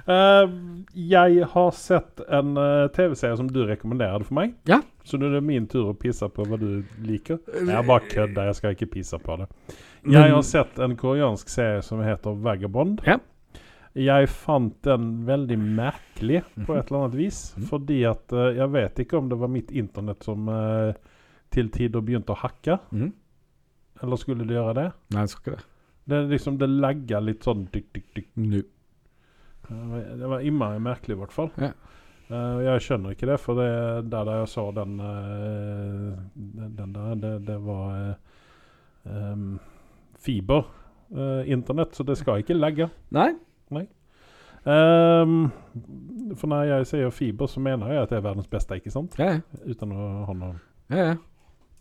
Uh, 0.08 0.48
jeg 1.14 1.48
har 1.54 1.72
sett 1.78 2.24
en 2.28 2.58
uh, 2.58 2.88
TV-serie 2.96 3.38
som 3.40 3.50
du 3.52 3.64
rekommenderer 3.68 4.26
for 4.26 4.38
meg. 4.40 4.56
Ja. 4.70 4.82
Så 5.04 5.20
nå 5.20 5.30
er 5.30 5.38
det 5.38 5.44
min 5.46 5.68
tur 5.72 5.92
å 5.92 5.98
pisse 5.98 6.28
på 6.32 6.48
hva 6.48 6.60
du 6.60 6.84
liker. 7.06 7.42
Jeg 7.54 7.88
bare 7.90 8.08
kødder, 8.08 8.50
jeg 8.50 8.60
skal 8.60 8.78
ikke 8.78 8.92
pisse 8.98 9.20
på 9.22 9.38
det. 9.42 9.50
Jeg 10.10 10.34
har 10.34 10.44
sett 10.48 10.80
en 10.84 10.98
koreansk 11.00 11.52
serie 11.52 11.84
som 11.86 12.02
heter 12.04 12.36
Vagabond. 12.44 13.04
Ja. 13.08 13.20
Jeg 13.94 14.30
fant 14.34 14.80
den 14.82 15.10
veldig 15.28 15.58
merkelig 15.62 16.42
på 16.66 16.74
et 16.74 16.88
eller 16.88 17.04
annet 17.04 17.18
vis. 17.18 17.42
Mm. 17.58 17.66
Fordi 17.70 18.00
at 18.10 18.34
uh, 18.34 18.48
jeg 18.58 18.72
vet 18.74 19.04
ikke 19.04 19.20
om 19.20 19.30
det 19.30 19.38
var 19.42 19.52
mitt 19.54 19.70
internett 19.72 20.26
som 20.26 20.50
eh, 20.50 20.96
til 21.54 21.70
tider 21.74 22.02
begynte 22.02 22.34
å 22.34 22.42
hakke. 22.42 22.80
Mm. 22.90 23.12
Eller 24.04 24.20
skulle 24.20 24.48
det 24.50 24.58
gjøre 24.58 24.74
det? 24.80 24.88
Nei, 25.14 25.28
det 25.28 25.34
skal 25.36 25.44
ikke 25.44 25.60
det. 25.60 25.68
Det, 26.06 26.18
er 26.18 26.30
liksom, 26.32 26.58
det 26.60 26.70
legger 26.70 27.24
litt 27.24 27.46
sånn 27.46 27.66
dyk, 27.72 27.90
dyk, 27.96 28.08
dyk. 28.18 28.30
No. 28.36 28.62
Det 29.70 30.28
var- 30.28 30.44
innmari 30.44 30.80
merkelig, 30.84 31.16
i 31.16 31.22
hvert 31.22 31.36
fall. 31.36 31.52
Ja. 31.58 31.72
Uh, 32.32 32.60
jeg 32.64 32.82
skjønner 32.82 33.14
ikke 33.14 33.28
det, 33.30 33.40
for 33.44 33.60
det 33.60 33.70
der 34.10 34.26
der 34.26 34.40
jeg 34.42 34.48
så 34.50 34.64
den, 34.74 34.94
uh, 35.00 36.14
den, 36.36 36.94
der, 36.96 37.16
det, 37.20 37.34
det 37.48 37.58
var 37.62 38.16
uh, 39.06 39.34
um, 39.34 39.60
fiber-internett, 40.24 41.96
så 41.96 42.04
det 42.08 42.18
skal 42.18 42.42
ikke 42.42 42.58
legge. 42.58 42.90
Nei? 43.12 43.34
Ehm, 44.64 45.50
for 46.40 46.48
når 46.48 46.70
jeg 46.70 46.88
sier 46.88 47.10
fiber, 47.12 47.48
så 47.52 47.60
mener 47.60 47.90
jeg 47.92 48.06
at 48.06 48.14
det 48.14 48.18
er 48.18 48.28
verdens 48.30 48.48
beste, 48.48 48.78
ikke 48.80 48.94
sant? 48.94 49.18
Ja, 49.20 49.34
ja. 49.36 49.40
Uten 49.68 49.92
å 49.92 50.06
ha 50.28 50.36
noe 50.38 50.54
ja, 50.92 51.08
ja. 51.10 51.16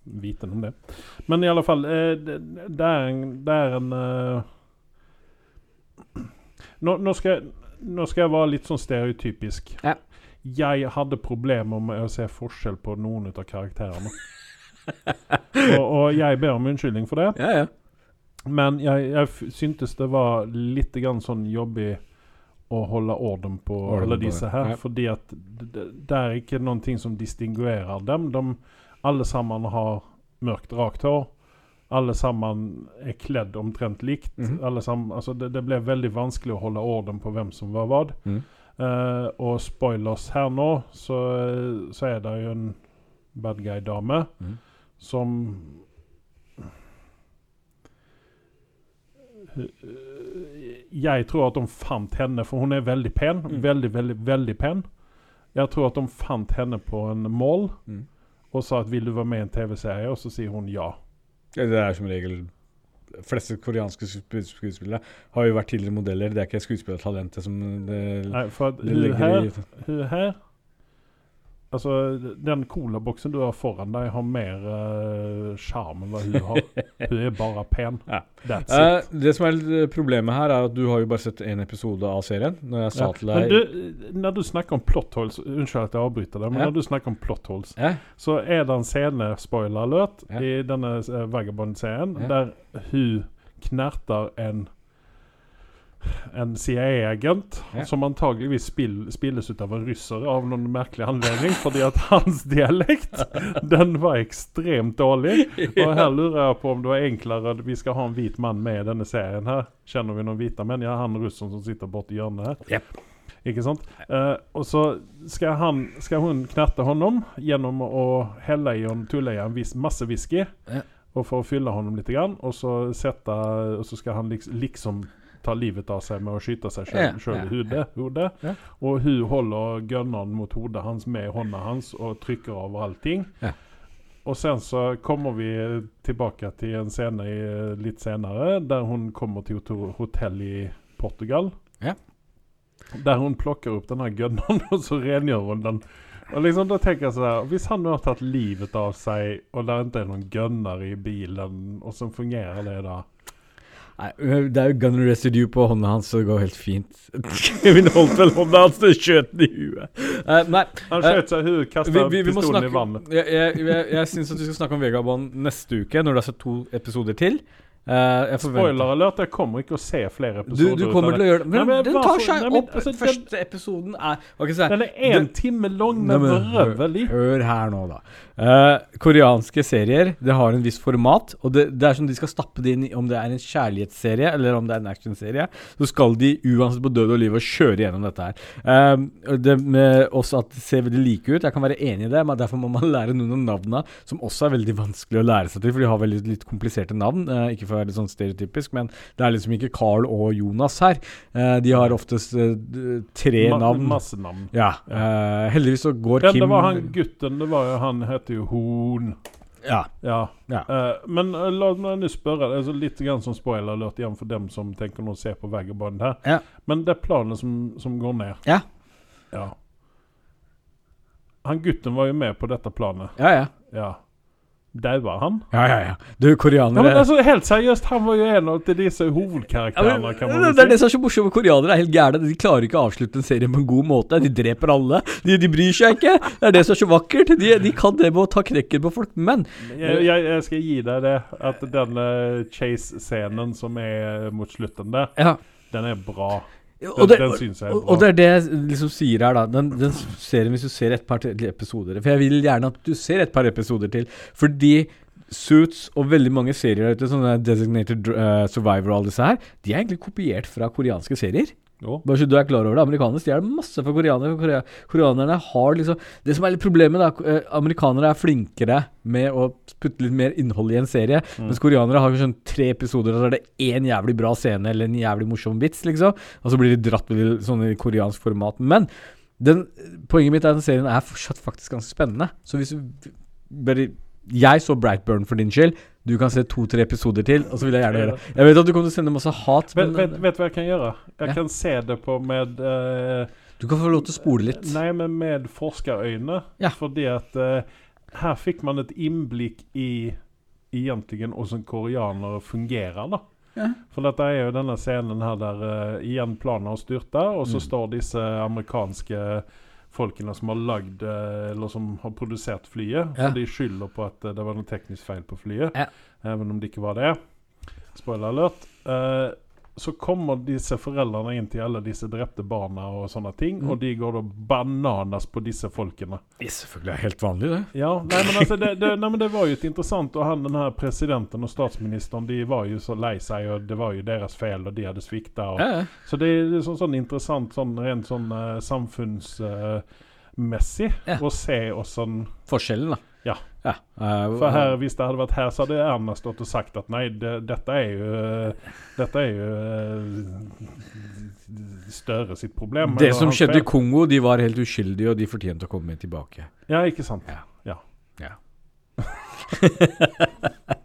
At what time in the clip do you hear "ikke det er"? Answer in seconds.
235.99-236.57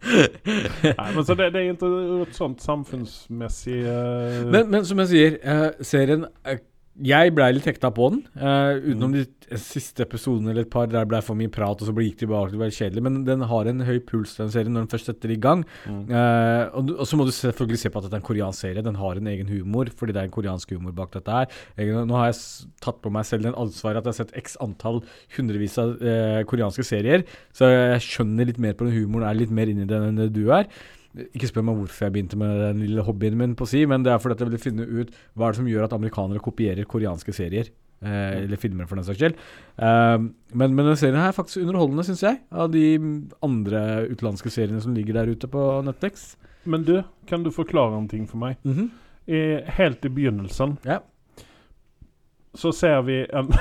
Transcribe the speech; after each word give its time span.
Nei, 0.07 1.09
men 1.15 1.23
så 1.25 1.35
det, 1.35 1.49
det 1.53 1.59
er 1.59 1.73
ikke 1.73 1.89
et 2.23 2.35
sånt 2.35 2.61
samfunnsmessig 2.63 3.81
uh... 3.83 4.47
Men, 4.47 4.69
men 4.71 4.85
som 4.87 4.99
jeg 5.03 5.09
sier, 5.11 5.31
eh, 5.43 5.69
serien 5.85 6.25
er 6.47 6.61
Jeg 7.05 7.33
blei 7.37 7.51
litt 7.53 7.65
hekta 7.69 7.91
på 7.93 8.07
den. 8.09 8.21
Uh, 8.33 8.79
utenom 8.81 9.11
de 9.13 9.25
siste 9.61 10.01
episodene 10.03 10.49
eller 10.51 10.65
et 10.65 10.71
par 10.73 10.87
der 10.89 11.03
det 11.03 11.09
blei 11.11 11.19
for 11.23 11.37
mye 11.37 11.51
prat, 11.53 11.77
og 11.79 11.87
så 11.87 11.93
gikk 11.93 12.17
tilbake 12.23 12.49
til 12.51 12.57
å 12.57 12.63
være 12.63 12.73
kjedelig. 12.73 13.03
Men 13.05 13.19
den 13.27 13.43
har 13.51 13.69
en 13.69 13.83
høy 13.85 13.99
puls, 14.07 14.33
den 14.39 14.49
serien, 14.53 14.73
når 14.73 14.87
den 14.87 14.91
først 14.95 15.11
setter 15.11 15.31
i 15.31 15.37
gang. 15.39 15.61
Eh, 15.87 16.63
og, 16.73 16.87
du- 16.89 16.95
og 16.97 17.05
så 17.07 17.19
må 17.19 17.27
du 17.27 17.31
selvfølgelig 17.35 17.79
se 17.83 17.91
på 17.93 18.01
at 18.01 18.07
dette 18.07 18.17
er 18.17 18.23
en 18.23 18.27
koreansk 18.27 18.65
serie. 18.65 18.81
Den 18.83 18.97
har 18.97 19.21
en 19.21 19.29
egen 19.29 19.47
humor, 19.53 19.93
fordi 19.95 20.17
det 20.17 20.23
er 20.23 20.31
en 20.31 20.35
koreansk 20.39 20.73
humor 20.73 20.91
bak 20.97 21.13
dette 21.13 21.37
her. 21.37 21.47
Jeg, 21.77 21.93
nå 21.93 22.17
har 22.17 22.31
jeg 22.31 22.41
tatt 22.83 22.99
på 23.05 23.13
meg 23.13 23.29
selv 23.29 23.45
den 23.45 23.55
ansvaret 23.61 24.01
at 24.01 24.09
jeg 24.09 24.15
har 24.17 24.19
sett 24.25 24.35
x 24.41 24.57
antall 24.65 25.03
hundrevis 25.37 25.77
av 25.83 25.95
uh, 26.01 26.41
koreanske 26.49 26.83
serier, 26.87 27.23
så 27.55 27.69
jeg 27.71 28.03
skjønner 28.09 28.49
litt 28.49 28.59
mer 28.63 28.73
på 28.73 28.89
den 28.89 28.97
humoren, 28.97 29.29
er 29.29 29.37
litt 29.37 29.53
mer 29.53 29.69
inni 29.69 29.85
den 29.87 30.09
enn 30.17 30.33
du 30.33 30.47
er. 30.49 30.65
Ikke 31.33 31.47
spør 31.49 31.65
meg 31.67 31.75
hvorfor 31.81 32.05
jeg 32.07 32.13
begynte 32.15 32.37
med 32.39 32.59
den 32.61 32.79
lille 32.85 33.03
hobbyen 33.07 33.37
min, 33.39 33.55
på 33.57 33.65
å 33.65 33.69
si, 33.71 33.85
men 33.89 34.03
det 34.05 34.11
er 34.13 34.19
fordi 34.23 34.35
at 34.37 34.43
jeg 34.43 34.49
ville 34.51 34.61
finne 34.63 34.85
ut 34.87 35.11
hva 35.33 35.47
er 35.47 35.51
det 35.55 35.59
som 35.61 35.67
gjør 35.71 35.85
at 35.87 35.93
amerikanere 35.97 36.43
kopierer 36.43 36.85
koreanske 36.89 37.33
serier. 37.35 37.69
Eh, 37.97 38.43
eller 38.43 38.59
filmer, 38.61 38.85
for 38.85 38.99
den 38.99 39.07
saks 39.07 39.17
skyld. 39.17 39.37
Eh, 39.81 40.17
men, 40.21 40.75
men 40.75 40.83
denne 40.83 40.97
serien 41.01 41.17
her 41.17 41.31
er 41.31 41.37
faktisk 41.37 41.63
underholdende, 41.63 42.05
syns 42.05 42.21
jeg, 42.27 42.37
av 42.53 42.69
de 42.69 42.83
andre 43.41 43.81
utenlandske 44.11 44.51
seriene 44.53 44.81
som 44.83 44.93
ligger 44.93 45.17
der 45.17 45.31
ute 45.33 45.49
på 45.49 45.63
Netflix. 45.87 46.35
Men 46.69 46.83
du, 46.85 46.99
kan 47.25 47.41
du 47.45 47.49
forklare 47.55 47.97
en 47.97 48.09
ting 48.11 48.27
for 48.29 48.37
meg? 48.43 48.57
Mhm. 48.67 48.91
I, 49.27 49.39
helt 49.75 50.05
i 50.07 50.09
begynnelsen 50.13 50.77
Ja. 50.87 51.01
så 52.55 52.69
ser 52.71 53.01
vi 53.03 53.17
en 53.35 53.49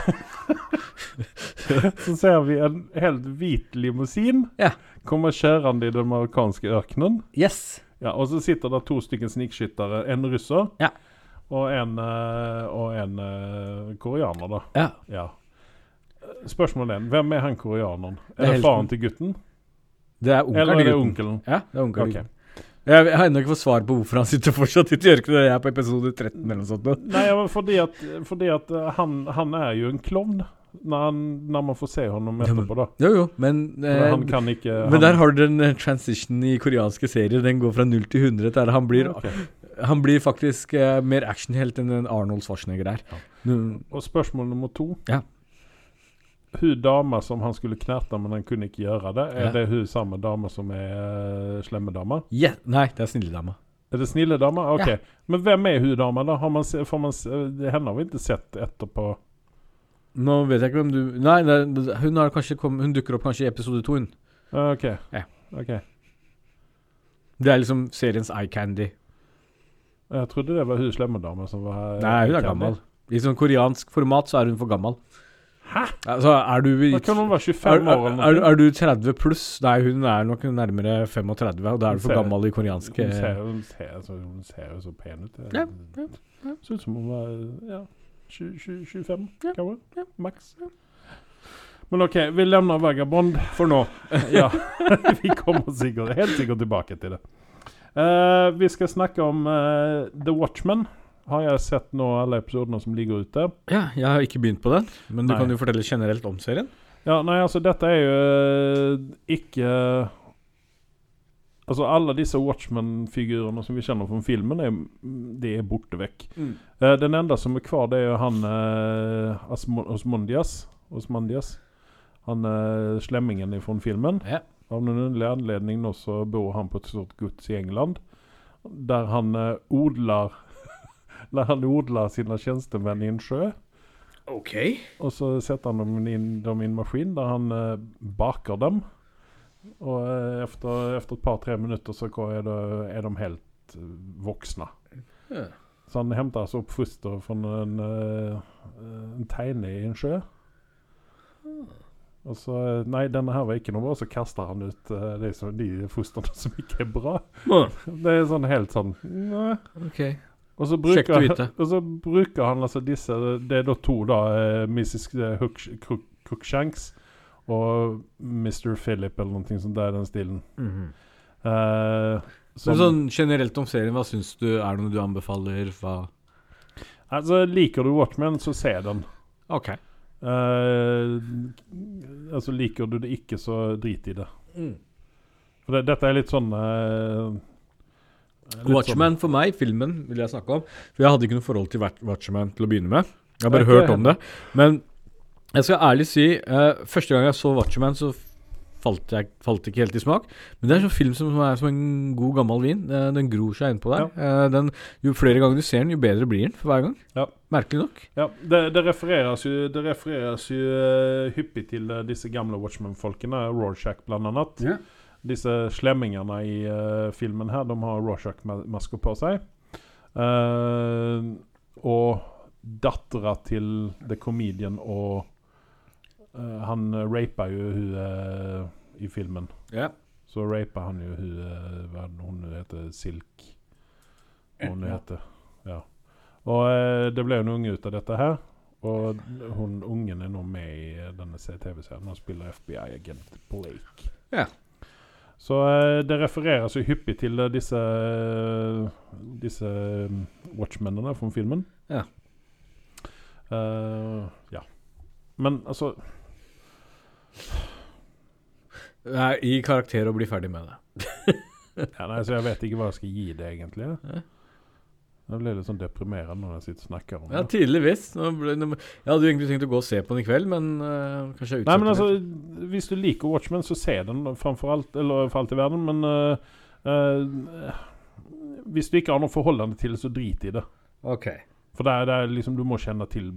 Så 2.05 2.15
ser 2.17 2.45
vi 2.47 2.59
en 2.63 2.77
helt 2.95 3.25
hvit 3.41 3.75
limousin 3.75 4.45
Ja. 4.61 4.71
Komme 5.09 5.33
skjærende 5.35 5.89
i 5.89 5.95
den 5.95 6.09
marokkanske 6.11 6.71
ørkenen. 6.71 7.21
Yes. 7.39 7.81
Ja, 8.03 8.13
og 8.13 8.29
så 8.29 8.43
sitter 8.45 8.73
det 8.73 8.83
to 8.89 9.01
stykker 9.01 9.31
snikskyttere. 9.33 10.05
En 10.13 10.27
russer 10.29 10.69
Ja. 10.83 10.91
og 11.51 11.71
en, 11.73 11.99
eh, 11.99 12.67
og 12.67 12.95
en 12.95 13.19
eh, 13.19 13.97
koreaner, 14.03 14.49
da. 14.49 14.61
Ja. 14.77 14.89
Ja. 15.09 15.27
Spørsmålet 16.47 16.97
er 16.97 17.11
hvem 17.11 17.33
er 17.33 17.41
han 17.41 17.57
koreaneren? 17.57 18.19
Er 18.37 18.53
det 18.57 18.63
faren 18.63 18.89
til 18.89 19.01
gutten? 19.01 19.37
Det 20.23 20.33
er 20.33 20.43
onkelen 20.43 20.61
Eller 20.63 20.81
er 20.81 20.85
det 20.85 20.95
onkelen? 20.95 21.43
Ja, 21.47 21.61
det 21.73 21.79
er 21.79 21.85
onkelen. 21.85 22.11
Okay. 22.11 22.25
Jeg, 22.87 23.17
har 23.19 23.27
ennå 23.27 23.41
ikke 23.43 23.51
fått 23.51 23.65
svar 23.65 23.83
på 23.87 23.97
hvorfor 23.99 24.21
han 24.21 24.29
sitter 24.31 24.55
fortsatt 24.55 24.93
ute 24.93 25.09
i 25.09 25.13
ørkenen. 25.17 25.41
Jeg 25.43 25.55
er 25.57 25.63
på 25.63 25.71
episode 25.73 26.13
13 26.13 26.45
eller 26.45 26.61
noe 26.61 26.69
sånt. 26.69 26.87
Nei, 27.11 27.25
fordi 27.51 27.79
at, 27.83 28.05
fordi 28.29 28.51
at 28.55 28.71
eh, 28.71 28.93
han, 28.99 29.17
han 29.35 29.57
er 29.59 29.73
jo 29.81 29.91
en 29.91 29.99
klovn 30.03 30.45
når, 30.85 31.13
når 31.51 31.63
man 31.71 31.77
får 31.79 31.89
se 31.89 32.05
ham 32.11 32.41
etterpå, 32.45 32.77
da. 32.77 32.87
Jo, 33.01 33.11
jo, 33.15 33.27
men 33.41 33.63
eh, 33.85 33.95
eh, 33.97 34.11
han 34.13 34.27
kan 34.29 34.49
ikke 34.53 34.75
Men 34.93 35.01
der 35.01 35.17
har 35.17 35.33
du 35.33 35.41
den 35.47 35.61
eh, 35.65 35.75
transition 35.81 36.43
i 36.45 36.57
koreanske 36.63 37.09
serier. 37.09 37.41
Den 37.45 37.63
går 37.63 37.73
fra 37.73 37.85
0 37.89 38.05
til 38.13 38.27
100. 38.29 38.51
Der 38.59 38.73
han 38.75 38.89
blir, 38.91 39.09
okay. 39.15 39.33
han 39.85 40.03
blir 40.05 40.21
faktisk 40.21 40.75
eh, 40.75 41.01
mer 41.01 41.25
actionhelt 41.31 41.79
enn 41.81 41.91
en 42.03 42.07
Arnold 42.13 42.45
Schwarzenegger 42.45 42.93
er. 42.97 43.07
Mm, 43.45 43.85
Og 43.91 44.03
spørsmål 44.05 44.51
nummer 44.53 44.69
to. 44.75 44.95
Ja. 45.09 45.23
Hun 46.61 46.81
dama 46.81 47.21
som 47.21 47.41
han 47.45 47.53
skulle 47.55 47.77
knerte, 47.77 48.19
men 48.19 48.33
han 48.33 48.45
kunne 48.47 48.69
ikke 48.71 48.85
gjøre 48.87 49.13
det, 49.17 49.27
er 49.37 49.45
Ja. 49.49 49.53
det 49.53 49.69
hun 49.69 49.87
samme 49.87 50.17
dame 50.21 50.49
som 50.49 50.71
er 50.73 51.59
uh, 51.59 51.63
slemme 51.63 51.93
dama? 51.93 52.23
yeah, 52.33 52.55
nei, 52.65 52.87
det 52.97 53.05
er 53.05 53.11
snilledama. 53.13 53.57
Er 53.93 53.99
det 54.01 54.09
snille 54.09 54.39
dama? 54.41 54.65
Ok. 54.73 54.87
Ja. 54.87 54.97
Men 55.29 55.41
hvem 55.45 55.67
er 55.67 55.81
hun 55.81 55.97
dama, 55.97 56.25
da? 56.25 56.37
Har 56.37 56.49
man, 56.51 56.65
får 56.65 56.99
man, 56.99 57.13
henne 57.61 57.87
har 57.91 57.95
vi 57.99 58.05
ikke 58.07 58.19
sett 58.23 58.57
etterpå. 58.57 59.17
Nå 60.17 60.37
vet 60.49 60.63
jeg 60.63 60.71
ikke 60.73 60.81
hvem 60.83 60.93
du 60.93 61.19
Nei, 61.21 61.43
det, 61.45 61.57
det- 61.77 61.97
hun, 62.01 62.17
kom, 62.57 62.79
hun 62.81 62.93
dukker 62.97 63.15
opp 63.19 63.23
kanskje 63.29 63.45
i 63.45 63.51
episode 63.51 63.83
to. 63.85 63.93
Hun. 63.99 64.09
Ah, 64.53 64.71
Ok. 64.73 64.85
Ja. 65.13 65.25
Ok. 65.53 65.67
Det 67.43 67.53
er 67.53 67.59
liksom 67.61 67.87
seriens 67.93 68.31
eye 68.31 68.49
candy. 68.49 68.89
Jeg 70.13 70.29
trodde 70.31 70.55
det 70.57 70.67
var 70.67 70.77
hun 70.79 70.93
slemme 70.93 71.21
dama 71.21 71.47
som 71.47 71.63
var 71.65 71.75
her. 71.75 72.01
Nei, 72.01 72.27
hun 72.31 72.37
er 72.39 72.43
gammel. 72.47 72.79
I 73.11 73.21
sånn 73.23 73.37
koreansk 73.39 73.91
format 73.95 74.31
så 74.31 74.41
er 74.41 74.47
hun 74.51 74.57
for 74.59 74.67
gammel. 74.71 74.97
Hæ? 75.67 75.83
Altså, 76.07 76.31
er 76.31 76.61
du 76.63 76.69
i 76.87 76.93
Da 76.93 77.01
kan 77.03 77.17
hun 77.19 77.29
være 77.29 77.43
er, 77.43 77.53
25 77.53 77.89
år 77.91 78.07
eller 78.13 78.23
er, 78.23 78.37
er, 78.39 78.45
er 78.53 78.57
du 78.57 78.65
30 78.71 79.13
pluss? 79.19 79.45
Nei, 79.63 79.81
hun 79.83 80.05
er 80.07 80.23
nok 80.25 80.45
nærmere 80.55 81.07
35, 81.11 81.67
og 81.73 81.81
da 81.83 81.91
er 81.91 81.99
du 81.99 82.05
for 82.05 82.09
ser- 82.13 82.21
gammel 82.23 82.47
i 82.47 82.51
koreansk 82.55 82.97
Hun 83.03 83.13
ser, 83.13 83.35
hun, 83.43 83.63
ser, 83.63 83.91
hun 84.15 84.43
ser 84.47 84.69
jo 84.73 84.81
så 84.81 84.93
pen 84.97 85.25
ut. 85.27 85.41
Ja, 85.53 85.67
ja, 85.99 86.07
ja. 86.47 86.55
Ser 86.63 86.75
ut 86.79 86.83
som 86.87 86.95
hun 86.95 87.09
var 87.11 87.29
ja, 87.69 87.81
20, 88.29 88.59
20, 88.59 88.87
25, 88.87 89.29
Ja, 89.57 89.65
ja. 89.97 90.05
Maks. 90.17 90.55
Men 91.89 92.03
OK, 92.03 92.17
vi 92.35 92.45
lemner 92.45 92.79
Vagabond. 92.83 93.39
For 93.55 93.71
nå. 93.71 93.85
ja, 94.35 94.51
vi 95.23 95.31
kommer 95.39 95.71
sikkert, 95.71 96.17
helt 96.19 96.35
sikkert 96.39 96.63
tilbake 96.63 96.99
til 96.99 97.17
det. 97.17 97.21
Uh, 97.97 98.51
vi 98.59 98.69
skal 98.69 98.91
snakke 98.91 99.23
om 99.25 99.47
uh, 99.49 100.09
The 100.13 100.35
Watchmen. 100.35 100.85
Har 101.31 101.43
jeg 101.43 101.63
sett 101.65 101.87
nå 101.97 102.07
alle 102.21 102.43
episodene 102.43 102.79
som 102.83 102.95
ligger 102.95 103.25
ute? 103.25 103.49
Ja, 103.73 103.89
jeg 103.99 104.07
har 104.07 104.23
ikke 104.23 104.43
begynt 104.43 104.63
på 104.63 104.71
den, 104.75 104.87
men 105.09 105.27
du 105.27 105.35
Nei. 105.35 105.41
kan 105.41 105.51
jo 105.51 105.59
fortelle 105.59 105.87
generelt 105.87 106.27
om 106.29 106.37
serien. 106.43 106.69
Ja, 107.07 107.21
nei, 107.23 107.39
altså 107.39 107.63
dette 107.63 107.87
er 107.87 108.03
jo 108.03 108.15
uh, 108.19 109.09
ikke 109.31 109.71
Altså 111.67 111.87
alle 111.91 112.15
disse 112.15 112.39
Watchmen-figurene 112.39 113.63
som 113.67 113.75
vi 113.75 113.83
kjenner 113.83 114.07
fra 114.07 114.21
filmen, 114.23 114.61
er, 114.63 114.75
det 115.43 115.57
er 115.59 115.67
borte 115.67 115.99
vekk. 115.99 116.29
Eh, 116.39 116.95
den 117.01 117.19
enda 117.19 117.35
som 117.41 117.59
er 117.59 117.65
kvar, 117.67 117.89
det 117.91 118.05
jo 118.05 118.19
han 118.23 118.39
eh, 118.47 119.51
Osmondias. 119.51 120.61
Osmondias. 120.95 121.57
Han 122.31 122.47
eh, 122.47 123.01
slemmingen 123.03 123.55
fra 123.63 123.79
filmen. 123.83 124.23
Ja. 124.27 124.45
Av 124.71 124.83
noen 124.83 125.09
underlig 125.09 125.29
anledning 125.29 125.83
nå 125.83 125.93
så 125.95 126.25
bor 126.27 126.53
han 126.57 126.71
på 126.71 126.81
et 126.83 126.89
stort 126.91 127.15
gods 127.21 127.51
i 127.51 127.59
England. 127.59 128.01
Der 128.63 129.07
han 129.11 129.35
eh, 129.39 129.59
odler 129.71 130.35
Der 131.35 131.47
han 131.51 131.65
odler 131.67 132.11
sine 132.11 132.39
tjenestemenn 132.39 133.03
i 133.03 133.11
en 133.11 133.23
sjø. 133.23 133.51
Ok. 134.31 134.55
Og 134.99 135.13
så 135.15 135.37
setter 135.43 135.71
han 135.71 136.03
dem 136.47 136.63
i 136.63 136.67
en 136.67 136.75
maskin 136.75 137.15
der 137.15 137.31
han 137.31 137.51
eh, 137.55 137.79
baker 138.19 138.59
dem. 138.63 138.83
Og 139.81 140.09
eh, 140.09 140.43
efter, 140.45 140.97
efter 140.97 141.17
et 141.17 141.23
par-tre 141.23 141.57
minutter 141.57 141.93
så 141.93 142.07
är, 142.31 142.43
det, 142.43 142.93
är 142.93 143.03
de 143.03 143.17
helt 143.17 143.43
vuxna. 143.75 144.19
voksne. 144.25 144.67
Ja. 145.29 145.45
Så 145.89 145.99
han 145.99 146.13
henter 146.13 146.41
altså 146.41 146.59
opp 146.59 146.71
foster 146.71 147.21
från 147.21 147.45
en, 147.45 147.79
eh, 147.81 148.39
en 149.17 149.27
teine 149.31 149.71
i 149.71 149.85
en 149.87 149.95
sjø. 149.95 150.21
Og 152.27 152.37
så 152.37 152.57
eh, 152.59 152.87
Nei, 152.91 153.07
denne 153.09 153.35
her 153.35 153.47
var 153.47 153.59
ikke 153.61 153.75
noe 153.75 153.85
bra. 153.85 153.95
Så 153.99 154.09
kaster 154.11 154.49
han 154.51 154.65
ut 154.67 154.91
eh, 154.91 155.13
de, 155.23 155.33
som, 155.35 155.53
de 155.57 155.89
fostrene 155.93 156.35
som 156.35 156.55
ikke 156.59 156.83
er 156.83 156.91
bra. 156.91 157.19
Det 158.03 158.17
er 158.17 158.27
sånn 158.27 158.49
helt 158.51 158.75
sånn 158.75 158.97
Nei. 159.03 159.55
Ok. 159.87 160.03
Og 160.57 160.71
så 160.71 160.79
bruker, 160.81 161.35
og 161.61 161.67
så 161.69 161.81
bruker 161.81 162.47
han 162.49 162.65
altså 162.65 162.81
disse 162.81 163.13
Det 163.45 163.59
er 163.61 163.67
da 163.69 163.75
to, 163.77 164.01
da. 164.09 164.21
eh, 164.41 164.63
Mrs. 164.67 165.11
Crookshanks 166.27 166.95
og 167.49 168.01
Mr. 168.19 168.75
Philip 168.77 169.19
eller 169.21 169.33
noe 169.39 169.59
sånt 169.61 169.75
Det 169.77 169.85
er 169.85 169.93
den 169.95 170.07
stilen. 170.09 170.43
Mhm. 170.59 170.87
Eh, 171.47 172.21
Men 172.57 172.59
som, 172.59 172.79
sånn 172.81 173.01
generelt 173.13 173.59
om 173.61 173.67
serien, 173.69 173.93
hva 173.95 174.03
syns 174.05 174.35
du? 174.41 174.57
Er 174.59 174.77
det 174.77 174.83
noe 174.87 174.91
du 174.95 174.99
anbefaler? 175.03 175.69
Hva 175.79 176.09
altså, 177.13 177.45
liker 177.47 177.85
du 177.85 177.93
Watchmen, 177.95 178.39
så 178.43 178.55
se 178.57 178.73
den. 178.83 179.05
Ok. 179.53 179.69
Eh, 180.27 181.19
altså 182.35 182.55
Liker 182.57 182.89
du 182.91 182.99
det 183.03 183.13
ikke, 183.19 183.39
så 183.39 183.77
drit 183.81 184.09
i 184.09 184.17
det. 184.17 184.27
Mm. 184.57 184.73
For 185.67 185.77
det, 185.77 185.85
dette 185.91 186.09
er 186.09 186.17
litt 186.17 186.33
sånn 186.33 186.49
eh, 186.57 187.37
litt 188.65 188.73
Watchmen 188.75 189.17
for 189.21 189.33
meg, 189.33 189.55
filmen, 189.59 190.05
vil 190.09 190.23
jeg 190.25 190.33
snakke 190.33 190.59
om. 190.59 190.65
For 190.97 191.05
jeg 191.05 191.13
hadde 191.15 191.29
ikke 191.29 191.39
noe 191.39 191.47
forhold 191.47 191.71
til 191.75 191.83
Wat- 191.85 192.03
Watchmen 192.07 192.53
til 192.57 192.67
å 192.67 192.71
begynne 192.71 192.93
med. 192.93 193.15
Jeg 193.37 193.51
har 193.51 193.55
bare 193.59 193.69
hørt 193.69 193.91
om 193.93 194.07
det. 194.07 194.17
Men 194.57 194.79
jeg 195.57 195.67
skal 195.67 195.83
ærlig 195.89 196.07
si, 196.09 196.31
uh, 196.37 196.87
første 196.89 197.15
gang 197.15 197.27
jeg 197.29 197.37
så 197.39 197.53
Watchmen, 197.57 197.97
så 197.99 198.13
falt 198.87 199.11
jeg 199.11 199.27
falt 199.43 199.67
ikke 199.67 199.83
helt 199.83 199.97
i 199.99 200.03
smak. 200.03 200.29
Men 200.61 200.69
det 200.69 200.75
er 200.75 200.79
en 200.79 200.87
sånn 200.87 200.95
film 200.95 201.15
som 201.19 201.41
er 201.43 201.57
som 201.59 201.71
en 201.71 202.13
god 202.19 202.37
gammel 202.41 202.63
vin. 202.63 202.85
Uh, 202.91 203.09
den 203.17 203.31
gror 203.33 203.57
seg 203.59 203.75
innpå 203.75 203.91
deg. 203.95 204.13
Uh, 204.21 204.45
den, 204.53 204.71
jo 205.07 205.17
flere 205.17 205.43
ganger 205.43 205.59
du 205.59 205.67
ser 205.67 205.83
den, 205.83 205.97
jo 205.97 206.03
bedre 206.03 206.29
blir 206.31 206.47
den 206.47 206.55
for 206.55 206.71
hver 206.71 206.87
gang. 206.87 206.95
Ja. 207.19 207.27
Merkelig 207.55 207.83
nok. 207.85 208.05
Ja, 208.19 208.29
det, 208.53 208.61
det 208.75 208.85
refereres 208.89 209.47
jo, 209.47 209.57
det 209.73 209.83
refereres 209.87 210.47
jo 210.51 210.79
hyppig 211.37 211.69
til 211.71 211.93
disse 212.09 212.31
gamle 212.35 212.59
Watchmen-folkene. 212.63 213.45
Rorschach, 213.55 214.01
blant 214.07 214.31
annet. 214.33 214.65
Disse 215.27 215.55
slemmingene 215.75 216.41
i 216.47 216.57
filmen 217.15 217.53
her, 217.55 217.63
de 217.67 217.77
har 217.83 218.03
Rorschach-masker 218.03 219.03
på 219.03 219.15
seg. 219.19 219.47
Eh, 220.17 221.31
og 221.85 222.11
dattera 222.63 223.37
til 223.47 223.91
The 224.01 224.19
Comedian 224.21 224.79
og 224.81 225.27
eh, 226.39 226.61
Han 226.69 226.91
rapa 227.15 227.49
jo 227.53 227.71
hun 227.73 227.95
uh, 227.95 228.69
i 229.03 229.09
filmen. 229.09 229.49
Ja. 229.73 229.91
Så 230.27 230.45
rapa 230.47 230.81
han 230.89 231.01
jo 231.03 231.15
hun 231.17 231.39
uh, 231.39 231.87
Hva 231.93 232.09
hun 232.21 232.45
heter? 232.55 232.91
Silk? 232.93 233.47
Hun 234.63 234.83
Ja. 234.85 234.97
heter. 234.97 235.21
Ja. 235.67 235.81
Og 236.47 236.69
eh, 236.71 237.09
det 237.11 237.25
ble 237.27 237.41
en 237.43 237.49
unge 237.51 237.73
ut 237.75 237.87
av 237.87 237.93
dette 237.97 238.17
her. 238.17 238.37
Og 238.87 239.19
hun 239.57 239.81
ungen 239.83 240.23
er 240.23 240.29
nå 240.31 240.43
med 240.47 240.69
i 240.71 240.93
eh, 240.95 241.11
denne 241.19 241.39
TV-serien. 241.41 242.07
Han 242.07 242.15
spiller 242.19 242.53
FBI-agent 242.55 243.35
Blake. 243.51 244.13
Ja. 244.33 244.45
Så 245.39 245.59
eh, 245.69 246.03
det 246.07 246.21
refereres 246.23 246.77
jo 246.79 246.85
hyppig 246.87 247.19
til 247.19 247.41
eh, 247.43 247.51
disse 247.53 247.81
Disse 249.43 249.67
mm, 250.11 250.23
watchmennene 250.59 251.15
fra 251.19 251.31
filmen. 251.35 251.67
Ja. 251.91 252.05
Eh, 253.51 254.25
ja. 254.55 254.63
Men 255.37 255.63
altså 255.67 255.95
Nei, 259.07 259.35
I 259.47 259.59
karakter 259.63 260.09
og 260.11 260.17
bli 260.19 260.27
ferdig 260.27 260.51
med 260.51 260.67
det. 260.67 261.37
ja, 261.99 262.07
nei, 262.11 262.23
så 262.27 262.35
Jeg 262.39 262.47
vet 262.49 262.65
ikke 262.67 262.81
hva 262.81 262.89
jeg 262.91 262.99
skal 262.99 263.13
gi 263.21 263.27
det, 263.39 263.53
egentlig. 263.53 263.93
Ja. 264.11 264.23
Jeg 265.27 265.43
ble 265.43 265.53
litt 265.57 265.67
sånn 265.67 265.79
deprimerende 265.81 266.39
når 266.39 266.53
jeg 266.61 266.65
sitter 266.69 266.85
og 266.85 266.91
snakker 266.93 267.17
om 267.19 267.33
Ja, 267.35 267.41
det. 267.43 267.51
tydeligvis. 267.57 268.03
Nå 268.15 268.29
jeg 268.47 268.69
hadde 269.11 269.17
jo 269.27 269.31
egentlig 269.33 269.49
tenkt 269.51 269.67
å 269.67 269.71
gå 269.73 269.81
og 269.81 269.87
se 269.87 269.99
på 270.07 270.15
den 270.15 270.23
i 270.23 270.27
kveld, 270.27 270.47
men 270.53 270.69
uh, 270.79 271.33
kanskje 271.39 271.59
jeg 271.59 271.67
Nei, 271.67 271.77
men 271.83 271.91
altså, 271.91 272.07
altså, 272.15 272.69
Hvis 272.71 272.87
du 272.93 272.95
liker 272.95 273.33
Watchmen, 273.33 273.65
så 273.67 273.75
se 273.79 273.97
den 274.07 274.23
framfor 274.39 274.71
alt, 274.77 274.95
eller 275.03 275.27
for 275.33 275.43
alt 275.43 275.55
i 275.57 275.59
verden. 275.59 275.83
Men 275.89 276.07
uh, 276.07 276.55
uh, 276.87 277.83
hvis 278.71 278.91
du 278.91 279.01
ikke 279.01 279.15
har 279.17 279.23
noe 279.23 279.31
forholdende 279.33 279.79
til 279.81 279.97
det, 279.97 280.01
så 280.03 280.13
drit 280.15 280.47
i 280.47 280.55
det. 280.55 280.63
Ok. 281.07 281.27
For 281.77 281.87
det 281.87 281.93
er, 281.93 282.07
det 282.09 282.15
er 282.23 282.31
liksom, 282.33 282.55
du 282.59 282.63
må 282.67 282.79
kjenne 282.81 283.07
til 283.11 283.29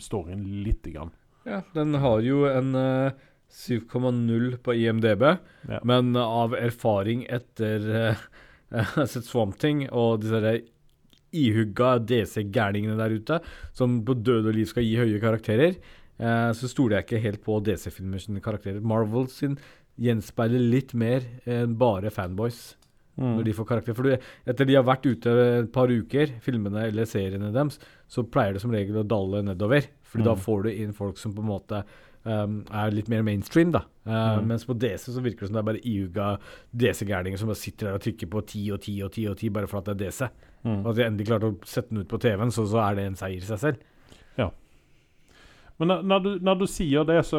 storyen 0.00 0.44
lite 0.64 0.92
grann. 0.94 1.10
Ja, 1.48 1.62
den 1.74 1.96
har 2.00 2.20
jo 2.20 2.44
en 2.48 2.74
øh, 2.76 3.10
7,0 3.50 4.56
på 4.62 4.74
IMDb, 4.76 5.22
Ja. 5.68 5.80
men 5.84 6.14
av 6.16 6.54
erfaring 6.54 7.26
etter 7.28 8.16
har 8.70 9.06
sett 9.06 9.24
Swamp 9.26 9.58
Thing 9.58 9.88
og 9.90 10.20
disse 10.22 10.40
der 10.40 10.60
ihugga 11.32 11.98
DC-gærningene 12.02 12.96
der 12.98 13.14
ute, 13.14 13.40
som 13.76 14.00
på 14.06 14.14
død 14.18 14.48
og 14.50 14.54
liv 14.56 14.66
skal 14.70 14.82
gi 14.86 14.96
høye 14.98 15.20
karakterer, 15.22 15.76
eh, 16.18 16.50
så 16.56 16.66
stoler 16.70 16.98
jeg 17.00 17.06
ikke 17.06 17.22
helt 17.26 17.44
på 17.44 17.60
DC-filmer 17.66 18.18
sine 18.22 18.42
karakterer. 18.42 18.80
Marvel 18.82 19.28
sin 19.30 19.56
gjenspeiler 20.00 20.62
litt 20.72 20.94
mer 20.94 21.26
enn 21.46 21.76
bare 21.78 22.10
fanboys. 22.10 22.76
Mm. 23.20 23.34
når 23.36 23.44
de 23.44 23.52
får 23.52 23.66
karakter. 23.68 23.92
For 23.92 24.06
du, 24.06 24.12
etter 24.48 24.64
de 24.64 24.74
har 24.78 24.84
vært 24.86 25.04
ute 25.04 25.32
et 25.58 25.66
par 25.74 25.90
uker, 25.92 26.30
filmene 26.40 26.86
eller 26.86 27.04
seriene 27.04 27.50
deres, 27.52 27.76
så 28.08 28.22
pleier 28.24 28.54
det 28.56 28.62
som 28.62 28.70
regel 28.72 28.96
å 28.96 29.04
dalle 29.04 29.42
nedover. 29.44 29.84
Fordi 30.08 30.24
da 30.24 30.32
Mm. 30.32 30.40
får 30.40 30.62
du 30.62 30.70
inn 30.70 30.92
folk 30.96 31.18
som 31.18 31.34
på 31.34 31.42
en 31.42 31.50
måte 31.50 31.82
um, 32.24 32.60
er 32.70 32.94
litt 32.94 33.10
mer 33.12 33.24
mainstream, 33.26 33.72
da. 33.76 33.84
Uh, 34.06 34.40
Mm. 34.40 34.48
Mens 34.48 34.66
på 34.66 34.74
DC 34.74 35.12
så 35.12 35.20
virker 35.20 35.44
det 35.44 35.50
som 35.50 35.58
det 35.58 35.60
er 35.60 35.68
bare 35.70 35.86
iuga 35.86 36.30
DC-gærninger 36.72 37.38
som 37.38 37.50
bare 37.50 37.60
sitter 37.60 37.86
der 37.86 37.98
og 37.98 38.04
trykker 38.04 38.30
på 38.30 38.40
10 38.40 38.70
og 38.74 38.80
10 38.80 39.02
og 39.06 39.12
10 39.12 39.26
og 39.30 39.36
10 39.36 39.52
bare 39.54 39.70
for 39.70 39.80
at 39.80 39.90
det 39.90 39.94
er 39.94 40.08
DC. 40.08 40.30
Mm. 40.64 40.80
Og 40.80 40.90
at 40.90 40.96
de 40.96 41.06
endelig 41.06 41.28
klarte 41.28 41.50
å 41.50 41.58
sette 41.64 41.94
den 41.94 42.02
ut 42.02 42.10
på 42.10 42.20
TV-en, 42.20 42.52
så, 42.52 42.66
så 42.68 42.82
er 42.84 42.98
det 42.98 43.06
en 43.08 43.20
seier 43.20 43.40
i 43.40 43.48
seg 43.48 43.62
selv. 43.62 43.86
Ja. 44.38 44.50
Men 45.80 45.94
når, 46.04 46.18
du, 46.20 46.30
når 46.44 46.58
du 46.60 46.66
sier 46.68 47.06
det, 47.08 47.22
så 47.24 47.38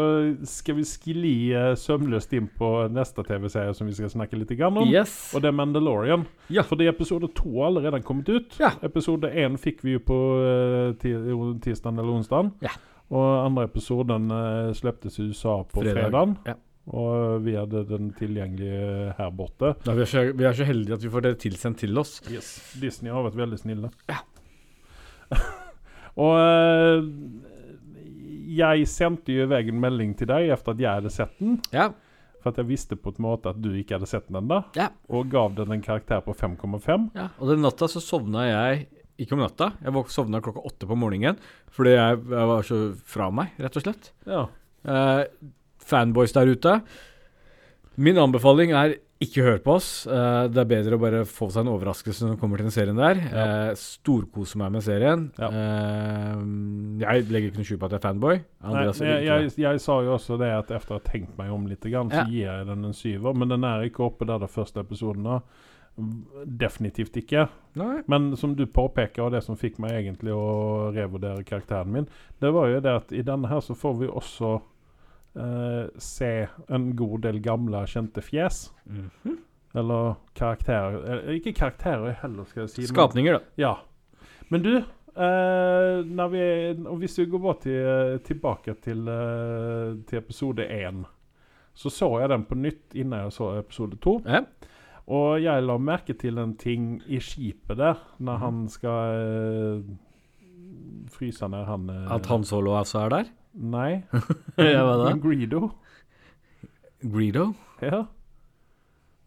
skal 0.49 0.79
vi 0.79 0.85
skli 0.89 1.33
eh, 1.53 1.75
sømløst 1.77 2.31
inn 2.33 2.47
på 2.57 2.71
neste 2.89 3.21
TV-serie 3.27 3.75
som 3.77 3.85
vi 3.85 3.93
skal 3.93 4.09
snakke 4.09 4.39
litt 4.39 4.55
om. 4.65 4.79
Yes. 4.89 5.13
Og 5.35 5.43
det 5.43 5.51
er 5.51 5.57
Mandalorian. 5.59 6.25
Ja. 6.49 6.65
Fordi 6.65 6.87
episode 6.89 7.29
to 7.37 7.59
har 7.59 7.69
allerede 7.69 8.01
kommet 8.01 8.31
ut. 8.33 8.57
Ja. 8.57 8.73
Episode 8.81 9.29
én 9.29 9.59
fikk 9.61 9.85
vi 9.85 9.93
jo 9.99 10.01
på 10.07 10.17
uh, 10.41 10.95
tirsdag 10.97 11.93
eller 11.93 12.15
onsdag. 12.15 12.49
Ja. 12.65 12.73
Og 13.11 13.45
andre 13.45 13.67
episoden 13.67 14.31
uh, 14.31 14.71
slipptes 14.75 15.19
i 15.19 15.27
USA 15.29 15.61
på 15.67 15.83
Fredag. 15.83 16.35
Ja. 16.47 16.57
Og 16.91 17.43
vi 17.45 17.53
hadde 17.53 17.83
den 17.85 18.07
tilgjengelig 18.17 18.71
eh, 18.73 19.11
her 19.13 19.29
borte. 19.37 19.75
Ja, 19.85 19.93
vi, 19.93 20.01
er 20.01 20.09
så, 20.09 20.23
vi 20.33 20.47
er 20.49 20.55
så 20.57 20.65
heldige 20.65 20.97
at 20.97 21.03
vi 21.05 21.11
får 21.13 21.23
det 21.27 21.31
tilsendt 21.43 21.77
til 21.83 21.99
oss. 22.01 22.15
Disney 22.81 23.13
har 23.13 23.21
vært 23.27 23.37
veldig 23.37 23.59
snille. 23.61 23.91
Ja. 24.09 24.17
og 26.25 26.33
uh, 26.41 27.05
jeg 28.51 28.87
sendte 28.89 29.35
jo 29.35 29.45
i 29.45 29.51
vei 29.51 29.61
en 29.69 29.83
melding 29.83 30.15
til 30.17 30.31
deg 30.31 30.49
etter 30.55 30.73
at 30.73 30.81
jeg 30.81 31.01
hadde 31.03 31.13
sett 31.13 31.37
den. 31.39 31.59
Ja. 31.75 31.91
For 32.41 32.49
at 32.49 32.57
jeg 32.57 32.71
visste 32.71 32.97
på 32.97 33.13
en 33.13 33.23
måte 33.27 33.53
at 33.53 33.61
du 33.61 33.69
ikke 33.77 33.99
hadde 33.99 34.09
sett 34.09 34.25
den 34.27 34.41
ennå. 34.41 34.63
Ja. 34.75 34.89
Og 35.13 35.29
gav 35.31 35.53
den 35.59 35.75
en 35.75 35.85
karakter 35.85 36.23
på 36.25 36.33
5,5. 36.33 37.11
Ja, 37.13 37.29
og 37.37 37.53
den 37.53 37.61
natta 37.61 37.87
så 37.91 38.01
sovna 38.03 38.47
jeg 38.49 38.87
ikke 39.21 39.37
om 39.37 39.43
natta. 39.43 39.71
Jeg 39.83 40.05
sovna 40.13 40.41
klokka 40.43 40.63
åtte 40.67 40.89
på 40.89 40.97
morgenen 40.99 41.39
fordi 41.71 41.95
jeg, 41.95 42.19
jeg 42.33 42.49
var 42.51 42.67
så 42.67 42.81
fra 43.07 43.29
meg, 43.35 43.53
rett 43.61 43.77
og 43.79 43.85
slett. 43.85 44.11
Ja. 44.27 44.43
Eh, 44.83 45.23
fanboys 45.85 46.35
der 46.35 46.51
ute. 46.51 46.81
Min 48.01 48.19
anbefaling 48.19 48.73
er 48.75 48.97
ikke 49.21 49.43
hør 49.45 49.59
på 49.61 49.75
oss. 49.77 49.89
Eh, 50.09 50.47
det 50.49 50.61
er 50.63 50.69
bedre 50.69 50.97
å 50.97 51.01
bare 51.01 51.21
få 51.29 51.51
seg 51.53 51.65
en 51.65 51.71
overraskelse 51.75 52.25
når 52.25 52.33
det 52.33 52.41
kommer 52.41 52.61
til 52.61 52.67
den 52.67 52.73
serien 52.73 52.97
der. 52.97 53.19
Ja. 53.21 53.43
Eh, 53.69 53.73
storkose 53.77 54.57
meg 54.57 54.71
med 54.73 54.85
serien. 54.85 55.27
Ja. 55.37 55.49
Eh, 55.61 56.45
jeg 57.03 57.27
legger 57.29 57.51
ikke 57.51 57.61
noe 57.61 57.69
skjul 57.69 57.81
på 57.81 57.89
at 57.89 57.95
jeg 57.95 58.01
er 58.01 58.07
fanboy. 58.07 58.39
Nei, 58.41 58.71
Andreas 58.71 59.01
er 59.03 59.11
jeg, 59.11 59.27
jeg, 59.29 59.51
jeg 59.61 59.83
sa 59.83 59.99
jo 60.07 60.15
også 60.15 60.39
det 60.41 60.49
at 60.55 60.73
etter 60.73 60.95
å 60.95 60.97
ha 60.97 61.05
tenkt 61.05 61.35
meg 61.37 61.53
om 61.53 61.67
litt, 61.69 61.85
så 61.85 62.25
gir 62.31 62.47
jeg 62.47 62.69
den 62.71 62.89
en 62.89 62.97
syver. 62.97 63.37
Men 63.37 63.53
den 63.53 63.67
er 63.69 63.85
ikke 63.85 64.07
oppe 64.07 64.29
der 64.29 64.41
de 64.41 64.49
første 64.49 64.81
episodene. 64.81 65.41
Definitivt 66.45 67.17
ikke. 67.19 67.45
Nei. 67.77 68.01
Men 68.07 68.31
som 68.37 68.55
du 68.55 68.63
påpeker, 68.65 69.25
og 69.25 69.35
det 69.35 69.43
som 69.45 69.59
fikk 69.59 69.77
meg 69.83 69.97
egentlig 69.99 70.33
å 70.33 70.89
revurdere 70.95 71.43
karakteren 71.47 71.91
min, 71.93 72.07
det 72.41 72.51
var 72.55 72.71
jo 72.71 72.79
det 72.83 72.93
at 73.03 73.13
i 73.15 73.23
denne 73.27 73.51
her 73.51 73.61
så 73.63 73.75
får 73.77 73.97
vi 73.99 74.09
også 74.09 74.53
eh, 75.35 75.91
se 76.01 76.31
en 76.71 76.89
god 76.97 77.27
del 77.27 77.41
gamle, 77.43 77.83
kjente 77.91 78.23
fjes. 78.25 78.69
Mhm. 78.89 79.39
Eller 79.71 80.17
karakterer 80.35 80.97
eh, 80.99 81.37
Ikke 81.37 81.53
karakterer 81.55 82.17
heller, 82.23 82.47
skal 82.49 82.65
jeg 82.65 82.73
si. 82.73 82.87
Skapninger, 82.89 83.37
da. 83.37 83.39
Ja. 83.61 83.75
Men 84.51 84.65
du, 84.65 84.73
eh, 84.81 86.27
vi, 86.33 86.43
hvis 86.99 87.19
vi 87.19 87.29
går 87.31 87.43
bare 87.45 87.61
til, 87.63 88.19
tilbake 88.27 88.75
til, 88.83 89.07
eh, 89.07 89.95
til 90.07 90.19
episode 90.19 90.67
én, 90.67 91.05
så 91.73 91.89
så 91.89 92.09
jeg 92.19 92.29
den 92.29 92.43
på 92.45 92.55
nytt 92.59 92.95
innan 92.99 93.25
jeg 93.27 93.37
så 93.37 93.53
episode 93.59 93.95
to. 94.03 94.19
Ja. 94.25 94.43
Og 95.11 95.41
jeg 95.43 95.65
la 95.65 95.75
merke 95.81 96.15
til 96.15 96.39
en 96.39 96.53
ting 96.59 97.01
i 97.11 97.19
skipet 97.23 97.79
der, 97.81 97.99
når 98.23 98.39
han 98.45 98.61
skal 98.71 99.17
eh, 99.19 99.91
fryse 101.11 101.49
ned 101.51 101.67
han 101.67 101.89
eh, 101.91 102.07
At 102.15 102.29
Han 102.31 102.47
Solo 102.47 102.77
altså 102.79 103.03
er 103.05 103.13
der? 103.15 103.31
Nei. 103.53 103.91
ja, 104.57 104.85
hva 104.87 104.95
da? 105.01 105.11
Greedo. 105.19 105.65
Greedo? 107.03 107.49
Ja. 107.83 108.05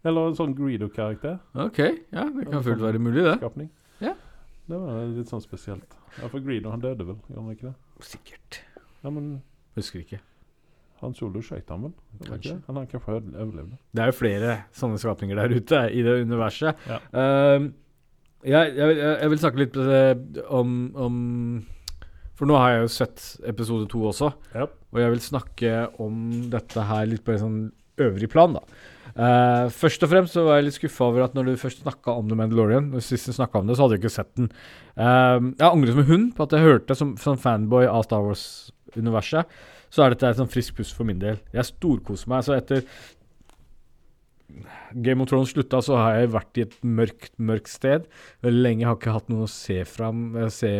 Eller 0.05 0.31
en 0.31 0.37
sånn 0.37 0.53
Greedo-karakter. 0.57 1.37
Ok, 1.67 1.81
ja, 2.13 2.25
det 2.33 2.47
kan 2.49 2.65
fullt 2.65 2.81
være 2.81 3.01
mulig, 3.01 3.23
det. 3.25 3.37
Skapning. 3.41 3.69
Ja. 4.01 4.13
Det 4.65 4.79
var 4.81 5.03
litt 5.13 5.29
sånn 5.29 5.43
spesielt. 5.43 5.97
Ja, 6.17 6.29
For 6.29 6.41
Greedo, 6.41 6.71
han 6.73 6.81
døde 6.81 7.05
vel? 7.05 7.19
Gjorde 7.29 7.43
han 7.43 7.57
ikke 7.57 7.69
det? 7.69 7.75
Sikkert. 8.09 8.61
Ja, 9.03 9.11
men 9.13 9.35
Husker 9.75 10.01
ikke. 10.01 10.21
Han 11.05 11.15
Solo 11.17 11.41
han 11.45 11.87
vel? 11.87 11.95
Kanskje. 12.25 12.57
Han 12.67 12.79
har 12.79 12.89
kanskje 12.91 13.15
overlevd. 13.15 13.77
Det 13.95 14.03
er 14.03 14.11
jo 14.11 14.17
flere 14.17 14.57
sånne 14.75 14.99
skapninger 15.01 15.39
der 15.39 15.55
ute 15.55 15.81
i 15.93 16.03
det 16.05 16.19
universet. 16.25 16.85
Ja. 16.89 16.99
Jeg, 18.45 18.75
jeg, 18.77 18.97
jeg 18.99 19.13
jeg 19.23 19.31
vil 19.31 19.41
snakke 19.41 19.61
litt 19.63 19.77
eh, 19.81 20.41
om, 20.53 20.73
om 20.93 21.15
For 22.37 22.45
nå 22.49 22.57
har 22.59 22.75
jeg 22.75 22.83
jo 22.83 22.91
sett 22.93 23.23
episode 23.49 23.87
to 23.89 24.03
også, 24.11 24.33
Yep. 24.53 24.75
og 24.93 24.99
jeg 25.01 25.13
vil 25.13 25.23
snakke 25.23 25.71
om 26.03 26.19
dette 26.51 26.83
her 26.89 27.07
litt 27.09 27.23
på 27.25 27.33
en 27.33 27.41
sånn 27.41 27.57
øvrig 28.05 28.27
plan, 28.29 28.57
da. 28.57 28.61
Uh, 29.15 29.69
først 29.71 30.03
og 30.03 30.09
fremst 30.11 30.35
så 30.35 30.43
var 30.43 30.57
jeg 30.57 30.65
litt 30.67 30.75
skuffa 30.75 31.05
over 31.07 31.23
at 31.23 31.35
når 31.37 31.47
du 31.47 31.61
først 31.61 31.85
snakka 31.85 32.17
om 32.19 32.27
The 32.27 32.35
Mandalorian, 32.35 32.89
og 32.91 33.05
sist 33.05 33.29
du 33.29 33.35
snakka 33.37 33.61
om 33.61 33.69
det, 33.69 33.77
så 33.77 33.85
hadde 33.85 33.95
jeg 33.95 34.03
ikke 34.03 34.11
sett 34.17 34.33
den. 34.35 34.49
Uh, 34.99 35.53
jeg 35.55 35.69
angrer 35.69 35.93
som 35.93 36.01
en 36.03 36.09
hund 36.09 36.25
på 36.35 36.43
at 36.43 36.55
jeg 36.57 36.65
hørte 36.67 36.97
som, 36.99 37.13
som 37.21 37.39
fanboy 37.39 37.87
av 37.87 38.03
Star 38.03 38.25
Wars-universet, 38.25 39.55
så 39.93 40.05
er 40.05 40.13
dette 40.13 40.31
et 40.31 40.39
sånn 40.39 40.51
frisk 40.51 40.77
pust 40.79 40.95
for 40.97 41.07
min 41.07 41.21
del. 41.21 41.39
Jeg 41.55 41.69
storkoser 41.69 42.31
meg. 42.31 42.45
Så 42.47 42.55
etter 42.57 42.85
Game 44.93 45.23
of 45.23 45.29
Thrones 45.29 45.51
slutta, 45.51 45.81
så 45.83 45.97
har 45.99 46.19
jeg 46.19 46.31
vært 46.35 46.59
i 46.59 46.65
et 46.65 46.77
mørkt, 46.85 47.33
mørkt 47.41 47.71
sted. 47.71 48.05
Veldig 48.45 48.63
lenge 48.63 48.87
har 48.87 48.95
jeg 48.95 49.03
ikke 49.03 49.17
hatt 49.17 49.33
noe 49.33 49.47
å 49.47 49.51
se 49.51 49.81
fram, 49.89 50.29
eh, 50.37 50.51
se 50.53 50.71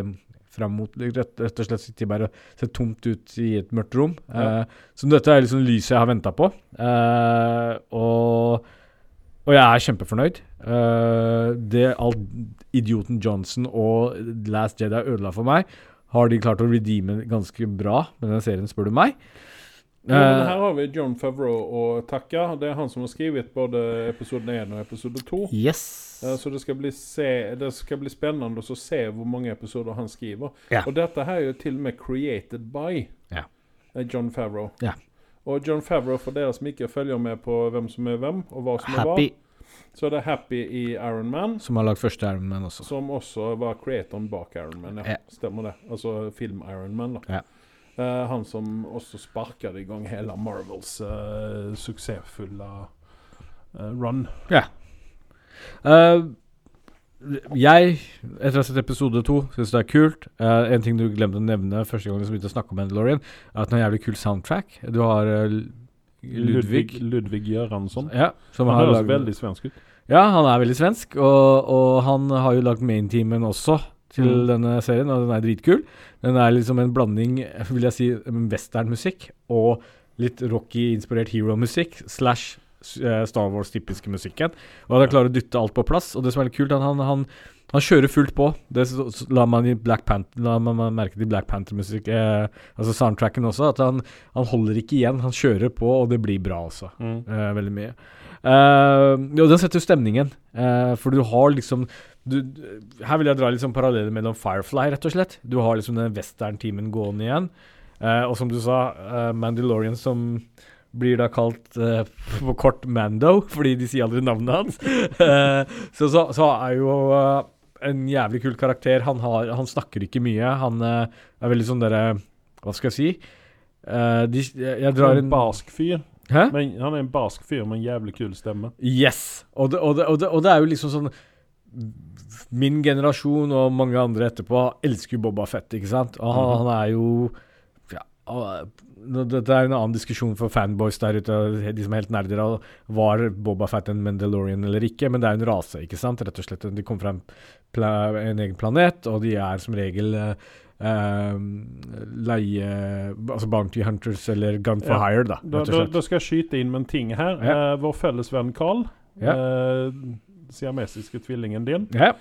fram 0.55 0.77
mot. 0.79 0.91
Rett, 0.95 1.33
rett 1.41 1.59
og 1.59 1.67
slett 1.67 1.83
sitter 1.83 2.09
bare 2.09 2.29
og 2.29 2.39
ser 2.59 2.71
tomt 2.71 3.05
ut 3.05 3.37
i 3.41 3.57
et 3.59 3.75
mørkt 3.75 3.97
rom. 3.99 4.15
Ja. 4.29 4.61
Eh, 4.61 4.81
så 4.95 5.11
dette 5.11 5.33
er 5.33 5.43
liksom 5.43 5.65
lyset 5.65 5.95
jeg 5.95 5.99
har 5.99 6.11
venta 6.11 6.31
på. 6.35 6.51
Eh, 6.79 7.73
og, 7.91 8.69
og 9.45 9.53
jeg 9.53 9.63
er 9.63 9.87
kjempefornøyd. 9.89 10.43
Uh, 10.65 11.53
det 11.53 11.91
alt 12.01 12.21
idioten 12.73 13.19
Johnson 13.21 13.67
og 13.69 14.15
Last 14.49 14.79
Jedi 14.81 14.97
ødela 14.97 15.29
for 15.35 15.45
meg, 15.45 15.67
har 16.15 16.29
de 16.31 16.39
klart 16.43 16.63
å 16.63 16.69
redeeme 16.71 17.19
ganske 17.29 17.67
bra 17.77 18.05
med 18.21 18.31
den 18.33 18.41
serien, 18.45 18.67
spør 18.71 18.89
du 18.89 18.95
meg. 18.95 19.15
Ja, 20.05 20.13
men 20.13 20.41
Eh, 20.41 20.47
her 20.51 20.59
har 20.61 20.73
vi 20.77 20.83
John 20.93 21.15
Favreau 21.17 21.55
å 21.73 21.83
takke. 22.05 22.43
Det 22.61 22.67
er 22.69 22.75
han 22.77 22.89
som 22.93 23.01
har 23.01 23.09
skrevet 23.09 23.47
både 23.55 23.79
episode 24.11 24.45
1 24.53 24.73
og 24.75 24.81
episode 24.83 25.23
2. 25.25 25.39
yes. 25.51 25.81
Eh, 26.23 26.35
Så 26.37 26.51
det 26.53 26.61
skal 26.61 26.75
bli, 26.77 26.91
se, 26.93 27.55
det 27.57 27.71
skal 27.73 27.97
bli 27.97 28.09
spennende 28.13 28.61
å 28.61 28.77
se 28.77 28.99
hvor 29.09 29.25
mange 29.25 29.49
episoder 29.51 29.93
han 29.97 30.05
skriver. 30.07 30.51
Ja. 30.69 30.83
Og 30.85 30.93
dette 30.93 31.25
her 31.25 31.39
er 31.41 31.47
jo 31.47 31.53
til 31.53 31.73
og 31.79 31.81
med 31.87 31.97
created 31.97 32.71
by 32.71 33.07
Ja. 33.33 33.45
eh, 33.95 34.05
John 34.13 34.29
Favreau. 34.29 34.69
Ja. 34.81 34.93
Og 35.47 35.65
John 35.67 35.81
Favreau, 35.81 36.17
for 36.21 36.31
dere 36.31 36.53
som 36.53 36.67
ikke 36.67 36.87
følger 36.87 37.17
med 37.19 37.41
på 37.41 37.69
hvem 37.71 37.89
som 37.89 38.07
er 38.07 38.17
hvem, 38.17 38.43
og 38.51 38.63
hva 38.63 38.77
som 38.81 38.93
er 38.93 39.03
hva, 39.05 39.15
Happy, 39.17 39.33
så 39.95 40.09
det 40.11 40.19
er 40.19 40.25
Happy 40.27 40.59
i 40.65 40.83
Iron 40.93 41.29
Man, 41.31 41.59
som 41.63 41.77
har 41.79 41.87
lagd 41.87 42.01
første 42.01 42.27
Iron 42.27 42.47
Man 42.51 42.67
også. 42.67 42.83
som 42.87 43.09
også 43.09 43.53
var 43.61 43.77
creatoren 43.83 44.29
bak 44.29 44.55
Iron 44.59 44.81
Man. 44.81 44.97
Ja, 45.03 45.15
Ja. 45.15 45.17
Stemmer 45.31 45.69
det. 45.69 45.73
Altså 45.89 46.31
film 46.35 46.63
Iron 46.67 46.95
Man, 46.95 47.13
da. 47.19 47.39
Ja. 47.39 47.41
Uh, 47.95 48.27
han 48.27 48.43
som 48.43 48.83
også 48.85 49.17
sparket 49.17 49.77
i 49.79 49.85
gang 49.87 50.03
hele 50.09 50.33
Marvels 50.35 50.97
uh, 50.99 51.71
suksessfulle 51.79 52.65
uh, 53.79 53.91
run. 53.95 54.25
Ja. 54.51 54.65
Jeg, 57.55 57.93
etter 58.35 58.57
å 58.57 58.59
ha 58.59 58.65
sett 58.67 58.77
episode 58.77 59.23
to, 59.25 59.37
syns 59.55 59.71
det 59.71 59.79
er 59.79 59.87
kult. 59.87 60.27
En 60.37 60.83
ting 60.83 60.99
du 60.99 61.07
glemte 61.09 61.39
å 61.39 61.41
nevne 61.41 61.85
første 61.87 62.11
gang 62.11 62.19
du 62.19 62.27
begynte 62.27 62.51
å 62.51 62.53
snakke 62.53 62.75
om 62.75 62.81
Mandalorian, 62.83 63.23
er 63.55 63.63
at 63.63 63.71
den 63.71 63.79
har 63.79 63.87
jævlig 63.87 64.01
kul 64.03 64.17
soundtrack. 64.19 64.75
Du 64.93 64.99
har 65.01 65.31
Ludvig, 66.33 66.95
Ludvig, 67.01 67.43
Göransson. 67.47 68.09
Ja, 68.13 68.31
Han 68.57 68.67
høres 68.67 68.97
laget- 69.01 69.11
veldig 69.13 69.35
svensk 69.35 69.65
ut. 69.65 69.73
Ja, 70.09 70.29
han 70.29 70.45
er 70.45 70.59
veldig 70.65 70.75
svensk, 70.77 71.15
og, 71.17 71.65
og 71.69 72.03
han 72.05 72.29
har 72.29 72.53
jo 72.53 72.61
lagd 72.61 72.81
mainteamen 72.81 73.41
også 73.43 73.79
til 74.13 74.25
Mm. 74.25 74.47
denne 74.47 74.81
serien, 74.81 75.09
og 75.09 75.27
den 75.27 75.35
er 75.35 75.41
dritkul. 75.41 75.81
Den 76.23 76.35
er 76.37 76.51
liksom 76.51 76.79
en 76.79 76.93
blanding, 76.93 77.43
vil 77.71 77.81
jeg 77.83 77.93
si, 77.93 78.11
westernmusikk 78.49 79.29
og 79.49 79.81
litt 80.17 80.39
Rocky-inspirert 80.41 81.29
hero-musikk 81.33 82.03
slash 82.07 82.57
eh, 83.01 83.25
Star 83.25 83.49
Wars-typiske 83.49 84.07
musikken. 84.13 84.51
Og 84.89 84.99
han 85.01 85.09
klarer 85.09 85.29
å 85.29 85.33
dytte 85.33 85.57
alt 85.59 85.73
på 85.73 85.83
plass. 85.83 86.15
Og 86.15 86.23
det 86.23 86.33
som 86.33 86.41
er 86.43 86.49
litt 86.49 86.55
kult, 86.55 86.71
han, 86.71 86.99
han, 87.01 87.25
han 87.73 87.83
kjører 87.83 88.11
fullt 88.11 88.35
på. 88.37 88.51
Det 88.69 88.85
la 89.33 89.45
man 89.49 89.65
i 89.67 89.73
Black 89.75 90.05
Panther 90.07 90.43
La 90.45 90.57
man 90.61 90.79
merke 90.95 91.17
til 91.17 91.29
Black 91.29 91.47
Panther-musikk, 91.49 92.07
eh, 92.13 92.45
altså 92.77 92.93
soundtracken 92.95 93.47
også, 93.49 93.71
at 93.73 93.81
han, 93.83 94.03
han 94.37 94.49
holder 94.51 94.77
ikke 94.79 94.99
igjen. 94.99 95.23
Han 95.25 95.33
kjører 95.35 95.73
på, 95.73 95.89
og 96.03 96.11
det 96.13 96.21
blir 96.23 96.43
bra 96.43 96.61
også. 96.69 96.91
Mm. 97.01 97.17
Eh, 97.25 97.49
veldig 97.57 97.75
mye. 97.75 97.95
Uh, 98.45 99.17
jo, 99.33 99.47
den 99.49 99.57
setter 99.57 99.81
jo 99.81 99.87
stemningen. 99.87 100.29
uh, 100.53 100.93
for 101.01 101.09
du 101.09 101.23
har 101.25 101.47
liksom 101.49 101.87
du, 102.29 102.43
Her 103.01 103.17
vil 103.17 103.31
jeg 103.31 103.39
dra 103.39 103.49
sånn 103.57 103.73
paralleller 103.73 104.13
mellom 104.13 104.37
Firefly, 104.37 104.91
rett 104.93 105.07
og 105.09 105.15
slett. 105.15 105.39
Du 105.41 105.57
har 105.65 105.77
liksom 105.77 105.97
den 105.97 106.13
western-teamen 106.13 106.91
gående 106.93 107.25
igjen. 107.25 107.49
Uh, 108.01 108.25
og 108.29 108.35
som 108.37 108.49
du 108.51 108.57
sa, 108.59 108.89
eh, 108.91 109.31
Mandalorian 109.31 109.95
som 109.95 110.41
blir 110.95 111.17
da 111.19 111.27
kalt 111.31 111.77
uh, 111.79 112.03
på 112.39 112.55
kort 112.59 112.85
Mando, 112.87 113.39
fordi 113.55 113.75
de 113.79 113.87
sier 113.89 114.07
aldri 114.07 114.23
navnet 114.23 114.55
hans. 114.55 114.79
Uh, 115.19 115.63
så, 115.97 116.09
så, 116.09 116.27
så 116.35 116.49
er 116.55 116.77
jo 116.79 116.97
eh, 117.15 117.41
en 117.83 118.05
jævlig 118.09 118.41
kul 118.45 118.55
karakter. 118.59 119.03
Han, 119.07 119.19
har, 119.23 119.51
han 119.57 119.67
snakker 119.69 120.05
ikke 120.05 120.21
mye. 120.23 120.55
Han 120.61 120.83
eh, 120.85 121.23
er 121.41 121.51
veldig 121.51 121.67
sånn 121.67 121.83
derre 121.83 122.03
Hva 122.63 122.73
skal 122.75 122.91
jeg 122.91 122.97
si? 122.97 123.09
Eh, 123.85 124.23
de, 124.31 124.43
jeg, 124.55 124.81
jeg 124.85 124.97
drar 124.97 125.19
En 125.19 125.31
barsk 125.31 125.71
fyr. 125.73 125.99
Hæ? 126.31 126.47
Men 126.53 126.73
han 126.81 126.95
er 126.95 127.03
en 127.03 127.11
barsk 127.13 127.43
fyr 127.45 127.65
med 127.69 127.79
en 127.79 127.85
jævlig 127.85 128.15
kul 128.17 128.33
stemme. 128.37 128.73
Yes! 128.81 129.45
Og 129.53 129.71
det, 129.73 129.81
og, 129.81 129.97
det, 129.99 130.07
og, 130.09 130.19
det, 130.21 130.29
og 130.33 130.45
det 130.45 130.53
er 130.53 130.63
jo 130.63 130.71
liksom 130.71 130.93
sånn 130.93 131.11
Min 132.55 132.81
generasjon 132.85 133.53
og 133.53 133.75
mange 133.75 133.99
andre 133.99 134.31
etterpå 134.31 134.63
elsker 134.85 135.17
jo 135.17 135.25
Boba 135.27 135.45
Fett, 135.49 135.77
ikke 135.77 135.91
sant? 135.91 136.17
Og 136.21 136.33
han, 136.33 136.51
han 136.63 136.71
er 136.79 136.89
jo 136.95 137.05
ja, 137.93 138.01
Dette 139.35 139.53
er 139.53 139.67
en 139.67 139.75
annen 139.75 139.93
diskusjon 139.93 140.33
for 140.39 140.49
fanboys 140.49 140.97
der 141.03 141.19
ute, 141.21 141.37
de 141.67 141.85
som 141.85 141.93
er 141.93 142.01
helt 142.01 142.15
nerder 142.15 142.41
var 142.97 143.27
Boba 143.29 143.69
Fett 143.69 143.91
en 143.93 144.01
Mandalorian 144.05 144.65
eller 144.65 144.87
ikke, 144.87 145.11
men 145.11 145.21
det 145.21 145.29
er 145.29 145.37
jo 145.37 145.43
en 145.43 145.49
rase, 145.51 145.83
ikke 145.85 145.99
sant? 145.99 146.25
Rett 146.25 146.41
og 146.41 146.47
slett. 146.47 146.65
De 146.73 146.85
kom 146.87 146.97
fra 147.01 147.13
en, 147.83 148.39
egen 148.39 148.55
planet, 148.55 149.07
og 149.07 149.21
de 149.21 149.35
er 149.35 149.57
som 149.57 149.73
regel 149.73 150.13
eh, 150.15 151.35
leie 152.27 152.69
Altså 153.29 153.47
Bounty 153.49 153.83
Hunters 153.83 154.29
eller 154.29 154.57
Gun 154.57 154.81
for 154.81 154.93
Ja. 154.93 154.99
hire, 155.09 155.23
da. 155.23 155.39
Da, 155.43 155.63
da, 155.63 155.85
da 155.85 156.01
skal 156.01 156.19
jeg 156.19 156.27
skyte 156.27 156.59
inn 156.59 156.71
med 156.71 156.81
en 156.81 156.85
ting 156.85 157.15
her. 157.15 157.39
Ja. 157.43 157.57
Uh, 157.73 157.81
vår 157.81 157.93
felles 157.93 158.31
venn 158.33 158.53
Carl, 158.53 158.85
Ja. 159.21 159.35
uh, 159.35 159.91
siamesiske 160.51 161.19
tvillingen 161.25 161.65
din, 161.65 161.87
Ja. 161.93 162.13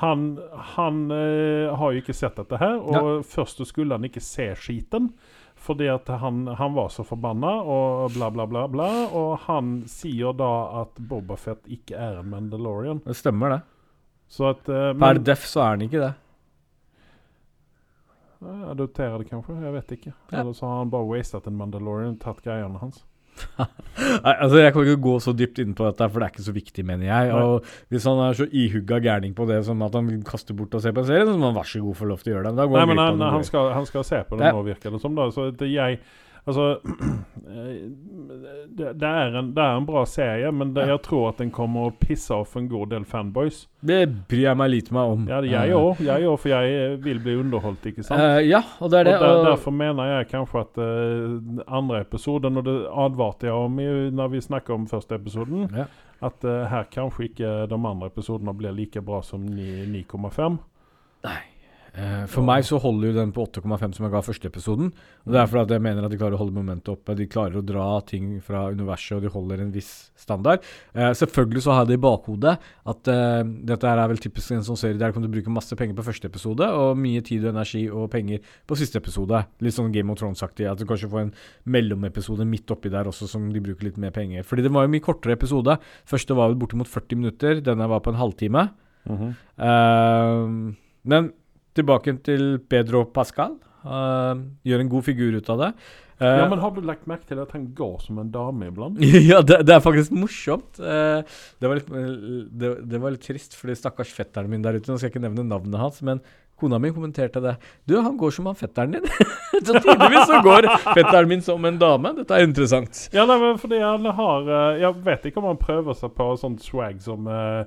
han, 0.00 0.38
han 0.76 1.10
har 1.10 1.92
jo 1.92 2.00
ikke 2.00 2.14
sett 2.14 2.36
dette 2.36 2.56
her. 2.58 2.78
Og 2.78 3.24
først 3.24 3.64
skulle 3.66 3.92
han 3.92 4.04
ikke 4.04 4.20
se 4.20 4.54
skiten. 4.56 5.12
Fordi 5.62 5.86
at 5.86 6.08
han, 6.08 6.46
han 6.58 6.74
var 6.74 6.88
så 6.90 7.04
forbanna 7.06 7.60
og 7.62 8.10
bla, 8.16 8.30
bla, 8.34 8.46
bla. 8.50 8.64
bla 8.66 8.88
Og 9.14 9.38
han 9.46 9.84
sier 9.86 10.32
da 10.34 10.80
at 10.80 10.98
Bobafett 10.98 11.68
ikke 11.70 11.94
er 11.94 12.18
en 12.18 12.30
Mandalorian. 12.32 13.02
Det 13.04 13.14
stemmer, 13.14 13.48
det. 13.54 13.60
Så 14.32 14.48
at 14.48 14.68
eh, 14.72 14.90
Per 14.96 15.20
def 15.20 15.46
så 15.48 15.60
er 15.66 15.74
han 15.76 15.86
ikke 15.86 16.00
det. 16.02 16.12
Adopterer 18.72 19.20
det 19.22 19.28
kanskje, 19.30 19.54
jeg 19.62 19.72
vet 19.76 19.92
ikke. 19.94 20.12
Ja. 20.32 20.40
Eller 20.40 20.54
så 20.56 20.66
har 20.66 20.80
han 20.80 20.90
bare 20.90 21.06
wastet 21.06 21.46
en 21.46 21.58
Mandalorian, 21.60 22.16
tatt 22.18 22.40
greiene 22.42 22.80
hans. 22.80 23.04
Nei, 23.56 24.32
altså 24.34 24.58
Jeg 24.60 24.74
kan 24.74 24.84
ikke 24.84 25.02
gå 25.06 25.12
så 25.24 25.32
dypt 25.36 25.60
inn 25.62 25.76
på 25.76 25.86
dette, 25.86 26.08
for 26.10 26.20
det 26.20 26.26
er 26.26 26.32
ikke 26.34 26.44
så 26.48 26.52
viktig, 26.56 26.84
mener 26.88 27.06
jeg. 27.06 27.30
Og 27.38 27.68
Hvis 27.92 28.08
han 28.08 28.18
er 28.24 28.36
så 28.36 28.48
ihugga 28.50 28.98
gærning 29.04 29.36
på 29.38 29.46
det 29.48 29.60
som 29.68 29.80
at 29.86 29.94
han 29.96 30.10
vil 30.10 30.24
kaste 30.26 30.56
bort 30.58 30.74
og 30.76 30.82
se 30.84 30.92
på 30.92 31.04
en 31.04 31.08
serie, 31.08 31.28
så 31.28 31.36
må 31.38 31.52
han 31.52 31.56
vær 31.60 31.70
så 31.70 31.84
god 31.84 32.00
få 32.00 32.10
lov 32.10 32.24
til 32.24 32.32
å 32.32 32.36
gjøre 32.36 32.50
det. 32.50 32.66
Nei, 32.74 32.84
men 32.90 33.00
han, 33.00 33.24
han, 33.38 33.46
skal, 33.46 33.70
han 33.76 33.88
skal 33.88 34.04
se 34.08 34.20
på 34.28 34.40
det 34.40 34.50
Ja. 34.50 34.56
nå, 34.56 34.66
virker 34.66 34.96
det 34.96 35.00
som. 35.04 35.14
da 35.16 35.30
Så 35.32 35.48
det, 35.54 35.70
jeg 35.72 36.00
Altså 36.44 36.64
eh, 37.54 37.82
det, 38.66 38.92
det, 38.98 39.08
er 39.08 39.36
en, 39.38 39.52
det 39.54 39.62
er 39.62 39.76
en 39.76 39.86
bra 39.86 40.02
serie, 40.08 40.50
men 40.50 40.72
det, 40.74 40.88
jeg 40.90 41.02
tror 41.04 41.28
at 41.30 41.38
den 41.38 41.52
kommer 41.54 41.86
å 41.86 41.92
pisse 42.00 42.34
off 42.34 42.56
en 42.58 42.66
god 42.70 42.90
del 42.90 43.04
fanboys. 43.06 43.60
Det 43.78 44.00
bryr 44.30 44.48
jeg 44.48 44.58
meg 44.58 44.72
lite 44.72 44.96
meg 44.96 45.12
om. 45.14 45.28
Ja, 45.30 45.38
jeg 45.46 45.70
Eh, 45.72 45.78
òg, 45.78 46.02
jeg 46.02 46.32
for 46.42 46.50
jeg 46.50 46.72
eh, 46.80 46.96
vil 47.04 47.20
bli 47.22 47.36
underholdt, 47.38 47.86
ikke 47.92 48.06
sant? 48.06 48.18
Uh, 48.18 48.40
ja, 48.42 48.62
og 48.82 48.90
det 48.90 49.02
er 49.02 49.10
det. 49.10 49.14
og 49.20 49.22
der, 49.22 49.50
Derfor 49.52 49.76
mener 49.76 50.10
jeg 50.10 50.30
kanskje 50.32 50.64
at 50.64 50.82
uh, 50.82 51.62
andre 51.78 52.02
episoden, 52.02 52.58
og 52.58 52.66
det 52.66 52.76
advarte 53.04 53.46
jeg 53.46 53.68
om 53.68 53.78
i, 53.78 53.88
når 54.10 54.34
vi 54.34 54.42
snakker 54.42 54.74
om 54.74 54.90
første 54.90 55.18
episoden, 55.20 55.68
ja. 55.70 55.86
at 56.26 56.48
uh, 56.48 56.64
her 56.72 56.90
kanskje 56.90 57.30
ikke 57.30 57.54
de 57.70 57.78
andre 57.78 58.10
episodene 58.10 58.56
blir 58.58 58.74
like 58.74 59.02
bra 59.04 59.22
som 59.22 59.46
9,5. 59.46 60.58
Eh, 61.22 61.42
for 62.32 62.40
meg 62.46 62.64
så 62.64 62.78
holder 62.80 63.10
jo 63.10 63.16
den 63.18 63.32
på 63.36 63.44
8,5 63.44 63.96
som 63.98 64.06
jeg 64.06 64.12
ga 64.14 64.22
første 64.24 64.48
episoden. 64.48 64.86
Og 65.26 65.32
Det 65.34 65.40
er 65.40 65.48
fordi 65.50 65.62
at 65.66 65.74
jeg 65.76 65.84
mener 65.84 66.06
at 66.06 66.10
de 66.10 66.16
klarer 66.16 66.38
å 66.38 66.40
holde 66.40 66.56
momentet 66.56 66.88
oppe. 66.88 67.16
De 67.18 67.26
klarer 67.28 67.58
å 67.60 67.64
dra 67.64 68.00
ting 68.08 68.38
fra 68.40 68.64
universet, 68.72 69.18
og 69.18 69.26
de 69.26 69.32
holder 69.32 69.60
en 69.60 69.72
viss 69.74 69.90
standard. 70.16 70.64
Eh, 70.94 71.10
selvfølgelig 71.18 71.64
så 71.66 71.74
har 71.74 71.84
jeg 71.84 71.92
det 71.92 71.98
i 71.98 72.02
bakhodet 72.06 72.54
at 72.92 73.10
eh, 73.12 73.42
dette 73.68 73.88
her 73.90 74.00
er 74.00 74.08
vel 74.08 74.22
typisk 74.22 74.54
en 74.56 74.64
sånn 74.64 74.80
serie 74.80 74.96
der 74.96 75.12
du 75.12 75.18
kan 75.18 75.26
du 75.26 75.30
bruke 75.32 75.52
masse 75.52 75.76
penger 75.76 75.98
på 75.98 76.06
første 76.06 76.30
episode, 76.30 76.64
og 76.64 76.96
mye 76.96 77.20
tid 77.26 77.44
og 77.44 77.52
energi 77.52 77.84
og 77.90 78.08
penger 78.14 78.40
på 78.66 78.78
siste 78.80 79.00
episode. 79.02 79.42
Litt 79.60 79.76
sånn 79.76 79.92
Game 79.92 80.12
of 80.14 80.20
Thrones-aktig. 80.22 80.70
At 80.70 80.80
du 80.80 80.86
kanskje 80.88 81.10
får 81.12 81.26
en 81.26 81.34
mellomepisode 81.76 82.46
midt 82.48 82.72
oppi 82.72 82.92
der 82.92 83.10
også 83.10 83.28
som 83.30 83.50
de 83.52 83.60
bruker 83.64 83.90
litt 83.90 84.00
mer 84.00 84.14
penger. 84.16 84.46
Fordi 84.48 84.64
det 84.64 84.72
var 84.72 84.88
jo 84.88 84.94
mye 84.94 85.04
kortere 85.04 85.36
episode. 85.36 85.76
Første 86.08 86.38
var 86.38 86.48
vel 86.52 86.60
bortimot 86.62 86.88
40 86.88 87.20
minutter. 87.20 87.60
Denne 87.60 87.90
var 87.92 88.00
på 88.00 88.14
en 88.14 88.20
halvtime. 88.22 88.70
Mhm. 89.10 89.36
Eh, 89.58 90.74
men 91.02 91.32
tilbake 91.76 92.16
til 92.26 92.56
Pedro 92.70 93.04
Pascal. 93.14 93.56
Uh, 93.82 94.38
gjør 94.66 94.84
en 94.84 94.90
god 94.92 95.06
figur 95.08 95.34
ut 95.34 95.48
av 95.52 95.62
det. 95.64 95.70
Uh, 96.22 96.36
Ja, 96.38 96.44
men 96.46 96.60
har 96.62 96.70
du 96.70 96.84
lagt 96.86 97.08
merke 97.10 97.26
til 97.26 97.40
at 97.42 97.50
han 97.50 97.64
går 97.74 97.96
som 98.04 98.20
en 98.22 98.30
dame 98.30 98.68
iblant? 98.70 99.00
ja, 99.30 99.40
det, 99.42 99.64
det 99.66 99.74
er 99.74 99.82
faktisk 99.82 100.14
morsomt. 100.14 100.78
Uh, 100.78 101.24
det, 101.58 101.66
var 101.66 101.80
litt, 101.80 101.90
det, 102.52 102.70
det 102.92 103.02
var 103.02 103.16
litt 103.16 103.26
trist, 103.26 103.56
fordi 103.58 103.74
stakkars 103.80 104.12
fetteren 104.14 104.52
min 104.52 104.62
der 104.62 104.78
ute 104.78 104.92
Nå 104.92 105.00
skal 105.00 105.10
jeg 105.10 105.16
ikke 105.16 105.24
nevne 105.26 105.48
navnet 105.48 105.82
hans, 105.82 105.98
men 106.06 106.22
kona 106.62 106.78
mi 106.78 106.92
kommenterte 106.94 107.42
det. 107.42 107.56
Du, 107.90 107.96
han 107.98 108.14
går 108.20 108.36
som 108.36 108.46
han 108.46 108.58
fetteren 108.60 108.94
din. 108.94 109.08
så 109.66 109.80
tydeligvis 109.80 110.28
så 110.30 110.38
går 110.46 110.68
fetteren 110.92 111.32
min 111.32 111.42
som 111.42 111.64
en 111.66 111.80
dame. 111.80 112.12
Dette 112.20 112.38
er 112.38 112.46
interessant. 112.46 113.08
Ja, 113.10 113.26
nei, 113.26 113.40
men 113.42 113.58
fordi 113.58 113.82
han 113.82 114.06
har 114.06 114.52
Jeg 114.78 115.00
vet 115.02 115.26
ikke 115.26 115.42
om 115.42 115.50
han 115.50 115.58
prøver 115.58 115.98
seg 115.98 116.14
på 116.14 116.28
sånt 116.38 116.62
swag 116.62 117.02
som 117.02 117.26
eh, 117.26 117.64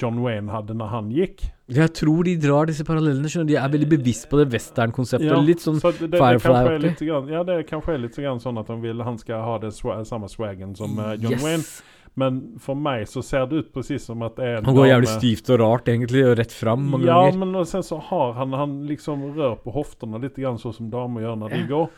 John 0.00 0.18
Wayne 0.24 0.50
hadde 0.50 0.74
når 0.74 0.88
han 0.90 1.10
gikk. 1.14 1.44
Jeg 1.70 1.92
tror 1.94 2.24
de 2.26 2.32
drar 2.42 2.66
disse 2.66 2.82
parallellene. 2.82 3.28
skjønner. 3.30 3.46
De 3.46 3.54
er 3.60 3.68
veldig 3.70 3.88
bevisst 3.92 4.26
på 4.28 4.40
det 4.40 4.48
western-konseptet. 4.50 5.44
litt 5.46 5.62
sånn 5.62 5.78
så 5.78 5.92
Firefly-aktig. 5.92 7.06
Ja, 7.30 7.44
det 7.46 7.60
kanskje 7.68 7.94
er 7.94 8.02
litt 8.02 8.16
grann 8.18 8.40
sånn 8.42 8.58
at 8.58 8.68
han 8.72 8.82
vil 8.82 9.00
han 9.06 9.18
skal 9.20 9.44
ha 9.46 9.58
det 9.62 9.70
swa 9.76 10.00
samme 10.04 10.28
swagen 10.28 10.74
som 10.74 10.98
uh, 10.98 11.14
John 11.14 11.32
yes. 11.38 11.42
Wayne. 11.44 11.64
Men 12.18 12.40
for 12.58 12.74
meg 12.74 13.06
så 13.06 13.22
ser 13.22 13.46
det 13.46 13.56
ut 13.62 13.72
presis 13.72 14.02
som 14.10 14.20
at 14.26 14.34
det 14.36 14.44
er 14.44 14.56
en 14.58 14.64
Han 14.66 14.74
går 14.74 14.88
dame- 14.88 14.94
jævlig 14.96 15.10
stivt 15.14 15.50
og 15.54 15.60
rart, 15.62 15.86
egentlig, 15.88 16.24
og 16.26 16.36
rett 16.40 16.52
fram 16.52 16.82
mange 16.90 17.06
Ja, 17.06 17.20
ganger. 17.30 17.38
men 17.38 17.54
og 17.54 17.66
sen 17.70 17.82
så 17.86 18.00
har 18.02 18.32
han 18.34 18.52
Han 18.52 18.74
liksom 18.88 19.22
rør 19.36 19.54
på 19.62 19.72
hoftene 19.72 20.20
litt 20.20 20.34
grann 20.34 20.58
sånn 20.58 20.74
som 20.74 20.90
damer 20.90 21.22
gjør 21.22 21.38
når 21.38 21.50
de 21.54 21.60
Ja. 21.62 21.66
går. 21.70 21.88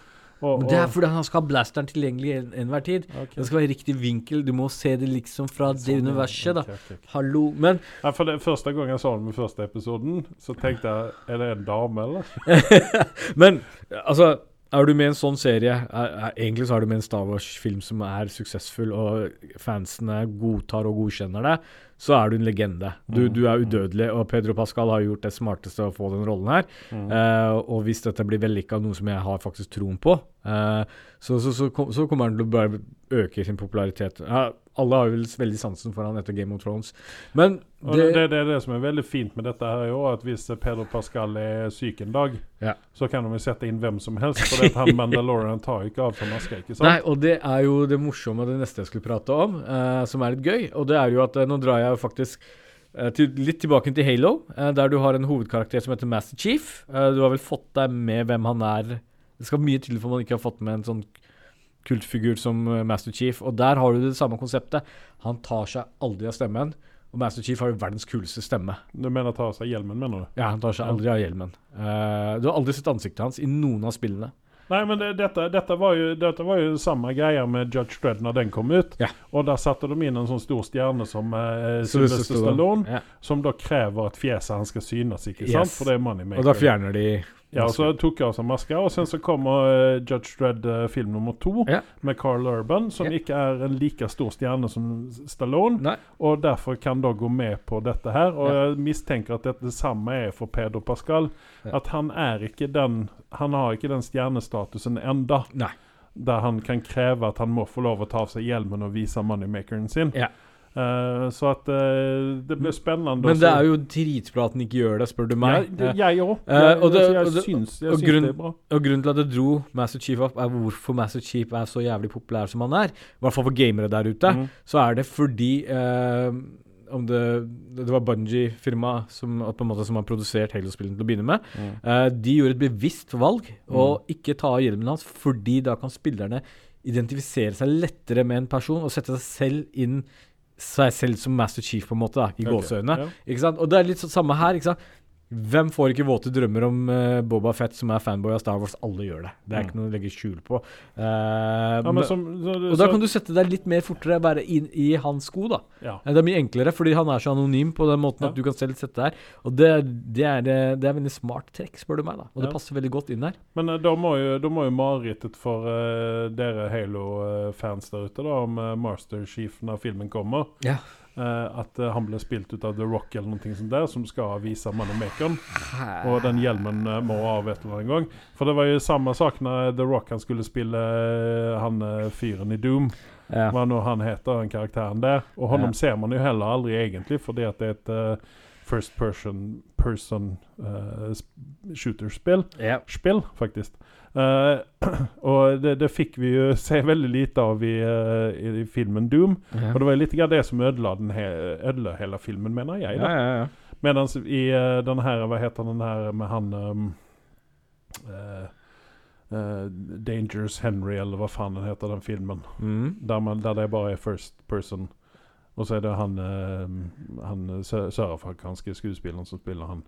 Og, 0.43 0.59
Men 0.61 0.69
det 0.73 0.79
er 0.79 0.87
fordi 0.91 1.07
han 1.15 1.25
skal 1.25 1.41
ha 1.41 1.47
blasteren 1.47 1.87
tilgjengelig 1.87 2.33
en- 2.37 2.53
enhver 2.65 2.83
tid. 2.85 3.05
Okay. 3.11 3.37
Det 3.37 3.47
skal 3.47 3.61
være 3.61 3.69
riktig 3.71 3.95
vinkel. 4.01 4.43
Du 4.45 4.53
må 4.53 4.69
se 4.71 4.97
det 4.97 5.09
liksom 5.09 5.49
fra 5.49 5.73
det 5.73 5.81
Sånn, 5.85 5.87
det 5.87 6.03
universet, 6.03 6.55
da. 6.55 6.97
Hallo. 7.15 7.45
Men 7.57 7.79
Ja, 8.03 8.11
for 8.11 8.25
det, 8.25 8.41
Første 8.43 8.73
gang 8.75 8.89
jeg 8.89 8.99
så 8.99 9.15
den 9.17 9.25
med 9.31 9.35
første 9.39 9.63
episoden, 9.63 10.27
så 10.43 10.55
tenkte 10.59 10.83
jeg 10.89 11.13
Er 11.29 11.39
det 11.39 11.51
en 11.59 11.65
dame, 11.65 12.03
eller? 12.03 12.25
Men 13.37 13.63
altså 14.07 14.39
er 14.73 14.87
du 14.89 14.95
med 14.95 15.05
i 15.05 15.09
en 15.13 15.17
sånn 15.19 15.37
serie 15.37 15.73
er, 15.85 16.13
er, 16.27 16.33
Egentlig 16.37 16.67
så 16.71 16.77
er 16.77 16.81
du 16.81 16.87
med 16.89 16.97
i 16.97 17.01
en 17.03 17.07
Star 17.07 17.27
Wars-film 17.29 17.81
som 17.85 18.01
er 18.07 18.31
suksessfull, 18.33 18.93
og 18.97 19.51
fansene 19.61 20.23
godtar 20.41 20.89
og 20.89 20.97
godkjenner 21.03 21.43
det, 21.45 21.57
så 21.99 22.15
er 22.19 22.31
du 22.31 22.37
en 22.37 22.45
legende. 22.47 22.95
Du, 23.09 23.21
Mm, 23.29 23.33
du 23.35 23.43
er 23.47 23.63
udødelig, 23.63 24.09
og 24.13 24.29
Pedro 24.29 24.55
Pascal 24.55 24.91
har 24.91 25.01
gjort 25.05 25.23
det 25.23 25.33
smarteste 25.33 25.83
å 25.87 25.93
få 25.95 26.11
den 26.15 26.25
rollen 26.27 26.49
her. 26.51 26.65
Mm. 26.91 27.11
Eh, 27.13 27.61
og 27.67 27.85
hvis 27.87 28.03
dette 28.03 28.25
blir 28.27 28.39
vellykka, 28.43 28.81
noe 28.83 28.95
som 28.95 29.07
jeg 29.09 29.21
har 29.23 29.39
faktisk 29.39 29.71
troen 29.79 29.99
på, 29.99 30.19
eh, 30.45 30.83
så, 31.23 31.39
så, 31.39 31.53
så, 31.55 31.71
kom, 31.71 31.93
så 31.95 32.09
kommer 32.11 32.29
han 32.31 32.37
til 32.41 32.47
å 32.47 32.51
bare 32.51 32.81
øke 33.13 33.45
sin 33.45 33.57
popularitet. 33.61 34.19
Ja, 34.27 34.51
alle 34.81 34.97
har 34.97 35.11
vel 35.13 35.27
veldig 35.29 35.59
sansen 35.61 35.93
for 35.93 36.07
han 36.09 36.17
etter 36.17 36.33
Game 36.33 36.55
of 36.57 36.63
Thrones. 36.65 36.95
Men 37.37 37.59
det, 37.85 38.07
det, 38.15 38.23
det 38.33 38.39
er 38.41 38.47
det 38.49 38.57
som 38.65 38.73
er 38.73 38.81
veldig 38.81 39.03
fint 39.05 39.35
med 39.37 39.45
dette 39.45 39.69
her 39.69 39.91
jo, 39.91 39.99
at 40.09 40.23
hvis 40.25 40.47
Pedro 40.63 40.87
Pascal 40.89 41.37
er 41.37 41.69
syk 41.75 42.01
en 42.01 42.15
dag, 42.15 42.39
Ja. 42.63 42.73
så 42.97 43.09
kan 43.11 43.27
de 43.29 43.39
sette 43.43 43.67
inn 43.69 43.81
hvem 43.83 43.99
som 44.01 44.17
helst. 44.23 44.41
For 44.49 44.63
det 44.63 44.71
at 44.73 44.79
han 44.81 44.97
Mandalorian 45.03 45.61
tar 45.61 45.85
ikke 45.91 46.07
av 46.07 46.17
seg 46.17 46.31
maska, 46.33 46.63
ikke 46.63 46.75
sant? 46.79 46.87
Nei, 46.89 46.97
og 47.05 47.21
det 47.21 47.35
er 47.45 47.67
jo 47.67 47.75
det 47.91 47.99
morsomme, 48.01 48.47
det 48.49 48.57
neste 48.63 48.81
jeg 48.81 48.89
skulle 48.89 49.05
prate 49.05 49.37
om, 49.45 49.59
eh, 49.61 50.05
som 50.09 50.25
er 50.25 50.39
litt 50.39 50.47
gøy. 50.49 50.65
Og 50.73 50.89
det 50.89 50.97
er 51.03 51.13
jo 51.19 51.23
at 51.27 51.37
nå 51.53 51.61
drar 51.61 51.83
jeg 51.85 51.92
jo 51.97 52.03
faktisk 52.03 52.43
Eh, 52.93 53.09
til, 53.17 53.31
litt 53.41 53.63
tilbake 53.63 53.93
til 53.97 54.05
Halo, 54.05 54.33
eh, 54.53 54.71
der 54.77 54.91
du 54.93 54.99
har 55.01 55.17
en 55.17 55.25
hovedkarakter 55.25 55.81
som 55.81 55.95
heter 55.95 56.09
Master 56.09 56.37
Chief. 56.37 56.85
Eh, 56.93 57.11
du 57.17 57.23
har 57.23 57.33
vel 57.33 57.41
fått 57.41 57.71
deg 57.79 57.91
med 57.91 58.27
hvem 58.29 58.45
han 58.51 58.63
er. 58.69 59.01
Det 59.39 59.49
skal 59.49 59.63
mye 59.65 59.81
til 59.81 59.99
for 59.99 60.13
man 60.13 60.25
ikke 60.25 60.37
har 60.37 60.45
fått 60.45 60.61
med 60.61 60.81
en 60.81 60.85
sånn 60.85 61.05
kultfigur 61.89 62.37
som 62.39 62.61
Master 62.87 63.13
Chief. 63.13 63.41
Og 63.43 63.57
der 63.57 63.81
har 63.81 63.93
du 63.93 64.05
det 64.05 64.17
samme 64.17 64.39
konseptet. 64.39 64.85
Han 65.25 65.41
tar 65.43 65.67
seg 65.67 65.89
aldri 66.05 66.29
av 66.29 66.37
stemmen. 66.37 66.75
Og 67.13 67.19
Master 67.19 67.43
Chief 67.43 67.59
har 67.61 67.73
jo 67.73 67.81
verdens 67.81 68.07
kuleste 68.07 68.45
stemme. 68.45 68.77
Du 68.93 69.09
mener 69.11 69.33
ta 69.33 69.49
av 69.49 69.57
seg 69.57 69.73
hjelmen, 69.73 69.99
mener 69.99 70.23
du? 70.23 70.27
Ja, 70.37 70.53
Han 70.53 70.61
tar 70.61 70.77
seg 70.77 70.87
aldri 70.87 71.11
av 71.11 71.19
hjelmen. 71.19 71.51
Du 71.75 72.47
har 72.47 72.55
aldri 72.55 72.73
sett 72.73 72.89
ansiktet 72.89 73.25
hans 73.25 73.41
i 73.43 73.49
noen 73.51 73.83
av 73.85 73.93
spillene. 73.97 74.31
Nei, 74.73 74.81
men 74.89 74.99
det, 75.03 75.11
dette, 75.21 75.47
dette, 75.53 75.77
var 75.77 75.95
jo, 75.99 76.15
dette 76.17 76.45
var 76.49 76.61
jo 76.63 76.79
samme 76.81 77.13
greia 77.17 77.43
med 77.47 77.75
Judge 77.75 77.99
Dredd 78.01 78.23
når 78.25 78.39
den 78.41 78.53
kom 78.55 78.71
ut. 78.73 78.95
Ja. 79.03 79.11
Og 79.37 79.45
der 79.49 79.61
satte 79.61 79.91
de 79.91 79.99
inn 80.09 80.17
en 80.17 80.29
sånn 80.31 80.41
stor 80.41 80.63
stjerne 80.65 81.05
som 81.09 81.35
eh, 81.37 81.83
Sylvester 81.89 82.41
Stallone, 82.41 82.87
Ja. 82.89 83.03
som 83.21 83.43
da 83.45 83.53
krever 83.53 84.09
at 84.09 84.17
fjeset 84.17 84.57
hans 84.57 84.73
skal 84.73 84.85
synes, 84.87 85.29
ikke 85.29 85.45
Yes. 85.45 85.53
sant? 85.59 85.77
For 85.77 85.91
det 85.91 85.99
er 85.99 86.05
moneymaker. 86.09 86.41
Og 86.41 86.49
da 86.49 86.57
fjerner 86.57 86.97
de 86.97 87.07
Ja, 87.55 87.67
så 87.69 87.91
tok 88.01 88.19
jeg 88.21 88.27
av 88.31 88.33
seg 88.33 88.47
maska, 88.49 88.79
og 88.81 88.91
sen 88.95 89.05
så 89.05 89.19
kommer 89.21 89.67
uh, 89.69 90.01
Judge 90.01 90.37
Dredd 90.39 90.65
uh, 90.65 90.87
film 90.89 91.11
nummer 91.13 91.35
to 91.39 91.65
Ja. 91.69 91.83
med 92.01 92.17
Carl 92.17 92.47
Urban, 92.49 92.91
som 92.91 93.07
Ja. 93.11 93.19
ikke 93.19 93.35
er 93.37 93.65
en 93.67 93.77
like 93.79 94.09
stor 94.09 94.31
stjerne 94.33 94.71
som 94.73 95.11
Stallone, 95.29 95.79
Nei. 95.85 95.97
og 96.19 96.41
derfor 96.43 96.77
kan 96.81 97.03
da 97.05 97.13
gå 97.13 97.29
med 97.29 97.59
på 97.67 97.83
dette 97.85 98.11
her. 98.13 98.33
Og 98.33 98.49
Ja. 98.49 98.65
jeg 98.71 98.79
mistenker 98.79 99.35
at 99.35 99.43
det, 99.43 99.61
det 99.61 99.73
samme 99.73 100.13
er 100.29 100.31
for 100.33 100.47
Peder 100.47 100.81
Pascal. 100.81 101.29
At 101.65 101.89
han 101.89 102.11
er 102.11 102.39
ikke 102.49 102.73
den 102.73 103.09
Han 103.33 103.53
har 103.53 103.73
ikke 103.73 103.89
den 103.89 104.03
stjernestatusen 104.03 104.99
enda. 104.99 105.45
Nei. 105.55 105.71
Der 106.15 106.41
han 106.41 106.61
kan 106.61 106.81
kreve 106.83 107.29
at 107.29 107.39
han 107.39 107.49
må 107.49 107.65
få 107.67 107.81
lov 107.83 108.01
å 108.01 108.09
ta 108.09 108.19
av 108.19 108.29
seg 108.29 108.45
hjelmen 108.45 108.83
og 108.83 108.93
vise 108.93 109.23
moneymakeren 109.23 109.89
sin. 109.89 110.13
Ja. 110.15 110.29
Eh, 110.73 111.27
så 111.37 111.51
at 111.53 111.69
uh, 111.69 112.41
det 112.49 112.57
blir 112.57 112.73
spennende. 112.73 113.17
Men 113.21 113.41
det 113.41 113.49
er 113.49 113.67
jo 113.69 113.77
dritbra 113.77 114.47
at 114.49 114.55
den 114.57 114.65
ikke 114.65 114.81
gjør 114.81 115.03
det, 115.03 115.09
spør 115.11 115.29
du 115.29 115.37
meg. 115.37 115.67
Ja, 115.69 115.75
det- 115.83 115.97
jeg 115.99 116.23
òg. 116.25 116.33
Uh, 116.49 116.85
og 116.85 116.93
det- 116.93 117.03
og 117.11 117.13
det- 117.13 117.21
og 117.23 117.33
det 117.33 118.83
grunnen 118.83 119.03
til 119.03 119.11
at 119.11 119.17
jeg 119.17 119.31
dro 119.37 119.63
Master 119.73 119.99
Chief 120.01 120.19
opp, 120.19 120.37
er 120.37 120.49
hvorfor 120.49 120.95
Master 120.95 121.21
Chief 121.21 121.53
er 121.53 121.67
så 121.67 121.85
jævlig 121.85 122.11
populær 122.11 122.49
som 122.49 122.61
han 122.63 122.73
er. 122.73 122.89
I 122.89 123.21
hvert 123.21 123.33
fall 123.35 123.45
for 123.45 123.51
gamere 123.55 123.89
der 123.89 124.09
ute. 124.09 124.33
Mm. 124.33 124.49
Så 124.65 124.79
er 124.79 124.95
det 124.95 125.07
fordi 125.07 125.67
eh, 125.69 126.33
om 126.93 127.07
det, 127.07 127.23
det 127.77 127.89
var 127.89 128.01
Bungie-firmaet 128.01 129.11
som, 129.11 129.41
som 129.85 129.97
har 129.97 130.05
produsert 130.09 130.53
Halo-spillene 130.53 130.97
til 130.97 131.05
å 131.05 131.09
begynne 131.09 131.25
med. 131.25 131.41
Mm. 131.57 131.71
Eh, 131.85 132.09
de 132.11 132.37
gjorde 132.39 132.57
et 132.57 132.71
bevisst 132.71 133.13
valg 133.13 133.49
å 133.69 134.03
ikke 134.09 134.37
ta 134.37 134.57
av 134.57 134.61
hjelmen 134.65 134.93
hans, 134.93 135.03
fordi 135.05 135.61
da 135.63 135.77
kan 135.77 135.93
spillerne 135.93 136.43
identifisere 136.85 137.55
seg 137.55 137.69
lettere 137.69 138.25
med 138.27 138.43
en 138.43 138.51
person 138.51 138.83
og 138.83 138.91
sette 138.91 139.15
seg 139.15 139.23
selv 139.23 139.67
inn 139.79 140.03
seg 140.63 140.93
selv 140.97 141.21
som 141.21 141.35
Master 141.37 141.65
Chief, 141.65 141.85
på 141.89 141.97
en 141.97 142.03
måte, 142.03 142.21
da, 142.21 142.31
i 142.37 142.47
okay. 142.47 142.53
gåseøynene. 142.55 142.99
ja. 143.03 143.09
Ikke 143.27 143.45
sant? 143.45 143.61
Og 143.63 143.71
det 143.71 143.81
er 143.81 143.89
litt 143.89 144.03
sånn 144.03 144.13
samme 144.13 144.37
her. 144.41 144.59
ikke 144.59 144.71
sant? 144.73 144.91
Hvem 145.33 145.71
får 145.73 145.95
ikke 145.95 146.05
våte 146.05 146.29
drømmer 146.35 146.65
om 146.67 146.81
uh, 146.93 147.21
Boba 147.25 147.55
Fett, 147.57 147.73
som 147.79 147.89
er 147.95 148.03
fanboy 148.05 148.35
av 148.37 148.43
Star 148.43 148.59
Wars? 148.61 148.75
Alle 148.85 149.07
gjør 149.07 149.23
det. 149.25 149.31
Det 149.49 149.57
er 149.57 149.63
Mm. 149.63 149.69
ikke 149.69 149.79
noe 149.79 149.89
å 149.89 149.93
legge 149.95 150.11
skjul 150.13 150.39
på. 150.45 150.59
Uh, 150.99 151.81
Ja, 151.83 152.03
som, 152.05 152.23
så, 152.45 152.57
og 152.73 152.77
da 152.77 152.89
kan 152.93 153.01
du 153.01 153.07
sette 153.09 153.33
deg 153.33 153.49
litt 153.49 153.65
mer 153.71 153.81
fortere 153.87 154.19
bare 154.21 154.43
inn 154.45 154.67
i 154.77 154.91
hans 155.01 155.31
sko, 155.31 155.49
da. 155.49 155.61
ja. 155.81 155.95
Eh, 156.05 156.13
Det 156.13 156.21
er 156.21 156.27
mye 156.29 156.41
enklere, 156.43 156.73
fordi 156.77 156.93
han 156.95 157.09
er 157.09 157.19
så 157.25 157.33
anonym 157.33 157.73
på 157.73 157.87
den 157.89 158.01
måten 158.05 158.27
Ja. 158.27 158.29
at 158.29 158.35
du 158.37 158.43
kan 158.45 158.53
selv 158.53 158.77
sette 158.77 158.95
deg 159.01 159.13
her. 159.13 159.15
Og 159.49 159.57
det, 159.57 159.71
det, 160.13 160.25
er, 160.25 160.43
det 160.77 160.85
er 160.85 160.99
veldig 161.01 161.11
smart 161.15 161.49
trekk, 161.57 161.81
spør 161.81 162.03
du 162.03 162.03
meg, 162.11 162.19
da. 162.21 162.29
Og 162.37 162.43
det 162.45 162.53
passer 162.53 162.75
veldig 162.77 162.91
godt 162.93 163.11
inn 163.17 163.23
her. 163.25 163.35
Men 163.57 163.71
uh, 163.73 163.79
da 163.79 163.95
må 163.97 164.17
jo, 164.21 164.37
da 164.43 164.49
må 164.53 164.65
jo 164.69 164.75
marerittet 164.77 165.37
for 165.41 165.65
dere 166.37 166.69
Halo-fans 166.73 167.89
der 167.91 168.09
ute, 168.11 168.23
da, 168.23 168.41
om 168.45 168.59
uh, 168.61 168.75
Master 168.77 169.25
Chief 169.27 169.57
når 169.65 169.81
filmen 169.81 170.11
kommer, 170.13 170.47
Ja. 170.67 170.77
At 171.21 171.79
eh, 171.79 171.91
han 171.93 172.07
ble 172.09 172.19
spilt 172.23 172.53
ut 172.55 172.65
av 172.65 172.77
The 172.79 172.87
Rock 172.89 173.15
eller 173.15 173.29
noe 173.35 173.55
sånt 173.55 173.71
der, 173.73 173.87
som 173.87 174.05
skal 174.09 174.39
vise 174.41 174.73
moneymakeren. 174.73 175.35
Og 176.09 176.23
den 176.25 176.39
hjelmen 176.41 176.87
eh, 176.89 177.01
må 177.05 177.19
av 177.29 177.49
et 177.53 177.65
eller 177.65 177.81
annet 177.81 177.91
gang. 177.93 178.07
For 178.39 178.49
det 178.49 178.55
var 178.57 178.71
jo 178.71 178.79
samme 178.81 179.15
sak 179.15 179.41
når 179.45 179.75
The 179.77 179.89
Rock 179.89 180.11
han 180.15 180.23
skulle 180.23 180.47
spille 180.47 180.79
eh, 180.79 181.59
han 181.61 181.83
eh, 181.83 182.09
fyren 182.11 182.53
i 182.53 182.61
Doom. 182.61 182.89
Ja. 183.33 183.51
Hva 183.53 183.65
nå 183.65 183.79
han 183.81 184.01
heter, 184.05 184.43
den 184.43 184.51
karakteren 184.53 185.01
der. 185.01 185.23
Og 185.37 185.49
honom 185.55 185.71
Ja. 185.73 185.79
ser 185.79 185.97
man 185.97 186.13
jo 186.13 186.19
heller 186.21 186.47
aldri 186.57 186.75
egentlig, 186.77 187.21
fordi 187.25 187.47
at 187.49 187.59
det 187.63 187.69
er 187.69 187.77
et 187.79 187.89
uh, 187.89 188.17
first 188.69 188.93
person, 188.99 189.63
person 189.81 190.37
uh, 190.61 191.15
shooter-spill. 191.73 192.45
Ja. 192.61 192.81
Spill, 192.89 193.23
faktisk. 193.39 193.73
Eh, 194.15 194.59
og 195.33 195.63
det, 195.63 195.79
det 195.81 195.91
fikk 195.91 196.19
vi 196.21 196.35
jo 196.35 196.47
se 196.67 196.83
veldig 196.85 197.11
lite 197.11 197.45
av 197.45 197.65
i, 197.65 197.75
eh, 197.81 198.29
i, 198.37 198.55
i 198.63 198.65
filmen 198.69 199.09
Doom. 199.13 199.39
Og 199.73 199.81
det 199.81 199.89
var 199.89 200.01
litt 200.01 200.17
det 200.35 200.43
som 200.47 200.61
ødela, 200.61 200.97
he 201.17 201.29
ødela 201.73 201.97
hele 202.01 202.19
filmen, 202.19 202.55
mener 202.55 202.83
jeg. 202.83 203.01
Ja, 203.01 203.03
da. 203.03 203.13
ja, 203.13 203.37
ja. 203.43 203.47
Mens 203.83 204.17
i 204.17 204.49
eh, 204.55 204.81
den 204.87 205.03
her, 205.03 205.27
hva 205.27 205.39
heter 205.43 205.67
den 205.67 205.81
her 205.83 206.13
med 206.13 206.29
han 206.31 206.53
um, 206.55 206.91
uh, 208.09 208.51
Uh, 209.33 209.71
Dangerous 210.05 210.59
Henry, 210.61 210.99
eller 211.01 211.17
hva 211.17 211.25
faen 211.25 211.55
den 211.57 211.65
heter, 211.65 211.89
den 211.89 212.03
filmen. 212.05 212.43
Mm. 212.61 212.99
Der, 213.01 213.21
man, 213.25 213.41
der 213.41 213.55
det 213.57 213.71
bare 213.73 213.95
er 213.95 213.97
first 213.97 214.35
person. 214.45 214.91
Og 215.57 215.67
så 215.67 215.79
er 215.79 215.81
det 215.81 215.95
han, 215.97 216.19
uh, 216.19 217.25
han 217.25 217.65
sørafrikanske 217.65 218.75
skuespilleren 218.77 219.25
som 219.25 219.41
spiller 219.41 219.71
han. 219.71 219.81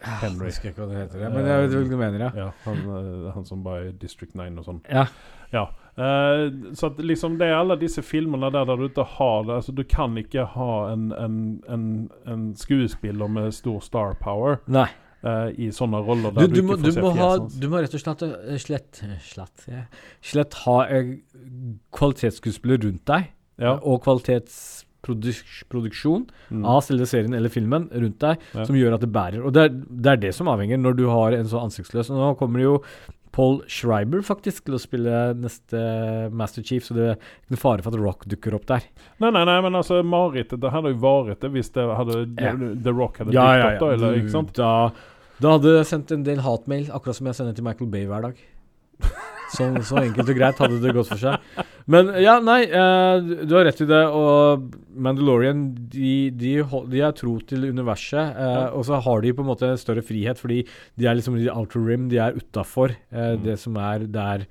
Henry. 0.00 0.48
Jeg 0.48 0.52
husker 0.52 0.68
ikke 0.72 0.82
hva 0.82 0.90
det 0.90 0.98
heter, 1.04 1.30
men 1.32 1.46
jeg 1.48 1.62
vet 1.62 1.74
hva 1.76 1.84
du 1.88 1.96
mener, 1.96 2.26
ja. 2.26 2.30
Ja, 2.36 2.50
han, 2.64 2.82
eh, 2.98 3.30
han 3.34 3.44
som 3.48 3.62
var 3.64 3.86
i 3.86 3.92
District 4.00 4.34
9 4.34 4.50
og 4.60 4.66
sånn. 4.68 4.82
Ja. 4.90 5.06
Ja. 5.54 5.68
Uh, 5.94 6.74
så 6.74 6.88
at 6.90 6.98
liksom 6.98 7.36
det 7.38 7.46
er 7.46 7.60
alle 7.60 7.76
disse 7.78 8.02
filmene 8.02 8.48
der, 8.50 8.64
der 8.66 8.80
du 8.80 8.88
ikke 8.88 9.04
har 9.06 9.44
det. 9.46 9.60
Altså, 9.60 9.72
du 9.72 9.84
kan 9.86 10.16
ikke 10.18 10.42
ha 10.56 10.70
en, 10.90 11.12
en, 11.14 11.36
en, 11.70 11.84
en 12.26 12.42
skuespiller 12.58 13.30
med 13.30 13.52
stor 13.54 13.78
star 13.84 14.16
power 14.18 14.58
Nei. 14.66 14.88
Uh, 15.24 15.54
i 15.56 15.70
sånne 15.72 16.00
roller 16.04 16.34
Du, 16.34 16.40
der 16.42 16.50
du, 16.50 16.56
du, 16.58 16.62
må, 16.66 16.74
ikke 16.76 16.90
du, 16.90 16.96
se 16.98 17.04
fjeset 17.14 17.54
du 17.62 17.68
må 17.70 17.78
rett 17.80 17.94
og 17.96 18.02
slett 18.02 18.24
slett, 18.60 18.98
slett, 19.24 19.62
slett 20.20 20.58
ha 20.66 20.74
eh, 20.92 21.14
kvalitetsskuespillere 21.96 22.82
rundt 22.88 23.06
deg, 23.08 23.30
Ja. 23.62 23.76
og 23.78 24.02
kvalitetsproduksjon 25.04 26.26
Mm. 26.50 26.64
av 26.66 26.82
selve 26.82 27.06
serien 27.08 27.34
eller 27.34 27.48
filmen 27.52 27.88
rundt 27.92 28.18
deg, 28.18 28.38
Ja. 28.54 28.64
som 28.64 28.76
gjør 28.76 28.94
at 28.94 29.00
det 29.00 29.12
bærer. 29.12 29.44
Og 29.44 29.52
det 29.52 29.62
er, 29.64 29.68
det 29.68 30.06
er 30.12 30.16
det 30.16 30.34
som 30.34 30.46
avhenger 30.48 30.78
når 30.80 30.96
du 30.96 31.06
har 31.08 31.32
en 31.32 31.44
så 31.46 31.60
ansiktsløs. 31.64 32.10
Og 32.10 32.16
nå 32.16 32.38
kommer 32.38 32.60
jo 32.60 32.82
Paul 33.34 33.62
Schreiber 33.66 34.22
faktisk 34.22 34.64
til 34.64 34.74
å 34.76 34.78
spille 34.78 35.34
neste 35.34 36.30
Master 36.30 36.62
Chief, 36.62 36.84
så 36.86 36.94
det 36.94 37.06
er 37.10 37.16
ikke 37.50 37.58
fare 37.58 37.82
for 37.82 37.90
at 37.90 37.98
Rock 37.98 38.26
dukker 38.30 38.54
opp 38.54 38.66
der. 38.66 38.84
Nei, 39.18 39.30
nei, 39.30 39.44
nei, 39.44 39.60
men 39.60 39.72
altså 39.74 40.04
marerittet 40.06 40.60
Det 40.60 40.70
hadde 40.70 40.92
jo 40.94 41.00
vært 41.02 41.40
det 41.40 41.50
hvis 41.50 41.72
det 41.74 41.82
hadde 41.96 42.40
Ja. 42.40 42.52
The 42.54 42.92
Rock 42.92 43.18
hadde 43.18 43.32
dukket 43.32 43.74
opp, 43.74 43.80
da. 43.80 43.90
Eller, 43.90 44.14
ikke 44.22 44.30
sant? 44.30 44.52
Da, 44.54 44.92
da 45.40 45.58
hadde 45.58 45.72
jeg 45.78 45.86
sendt 45.86 46.12
en 46.12 46.22
del 46.22 46.38
hatmail, 46.38 46.86
akkurat 46.94 47.16
som 47.16 47.26
jeg 47.26 47.34
sender 47.34 47.54
til 47.56 47.64
Michael 47.64 47.90
Bay 47.90 48.06
hver 48.06 48.22
dag. 48.22 48.36
Så, 49.54 49.68
så 49.86 50.00
enkelt 50.00 50.30
og 50.32 50.34
greit 50.38 50.58
hadde 50.58 50.80
det 50.82 50.92
gått 50.96 51.06
for 51.12 51.20
seg. 51.20 51.36
Men 51.86 52.08
ja, 52.18 52.38
nei, 52.42 52.62
eh, 52.64 53.20
du- 53.46 53.52
har 53.54 53.64
rett 53.68 53.80
i 53.84 53.86
det. 53.86 54.00
Og 54.10 54.64
Mandalorian 54.96 55.60
de, 55.92 56.30
de, 56.34 56.54
de 56.90 57.02
er 57.06 57.12
tro 57.14 57.36
til 57.46 57.68
universet. 57.70 58.34
Eh, 58.34 58.54
Ja. 58.54 58.64
Og 58.74 58.84
så 58.88 58.98
har 59.04 59.20
de 59.22 59.32
på 59.36 59.44
en 59.44 59.50
måte 59.52 59.68
en 59.68 59.78
større 59.78 60.02
frihet, 60.02 60.40
fordi 60.40 60.64
de 60.98 61.06
er 61.06 61.14
liksom 61.20 61.36
i 61.38 61.46
outer 61.52 61.84
rim. 61.86 62.08
De 62.10 62.18
er 62.18 62.34
utafor 62.40 62.96
eh, 63.12 63.36
Mm. 63.36 63.42
det 63.44 63.58
som 63.62 63.76
er 63.76 64.06
der. 64.10 64.46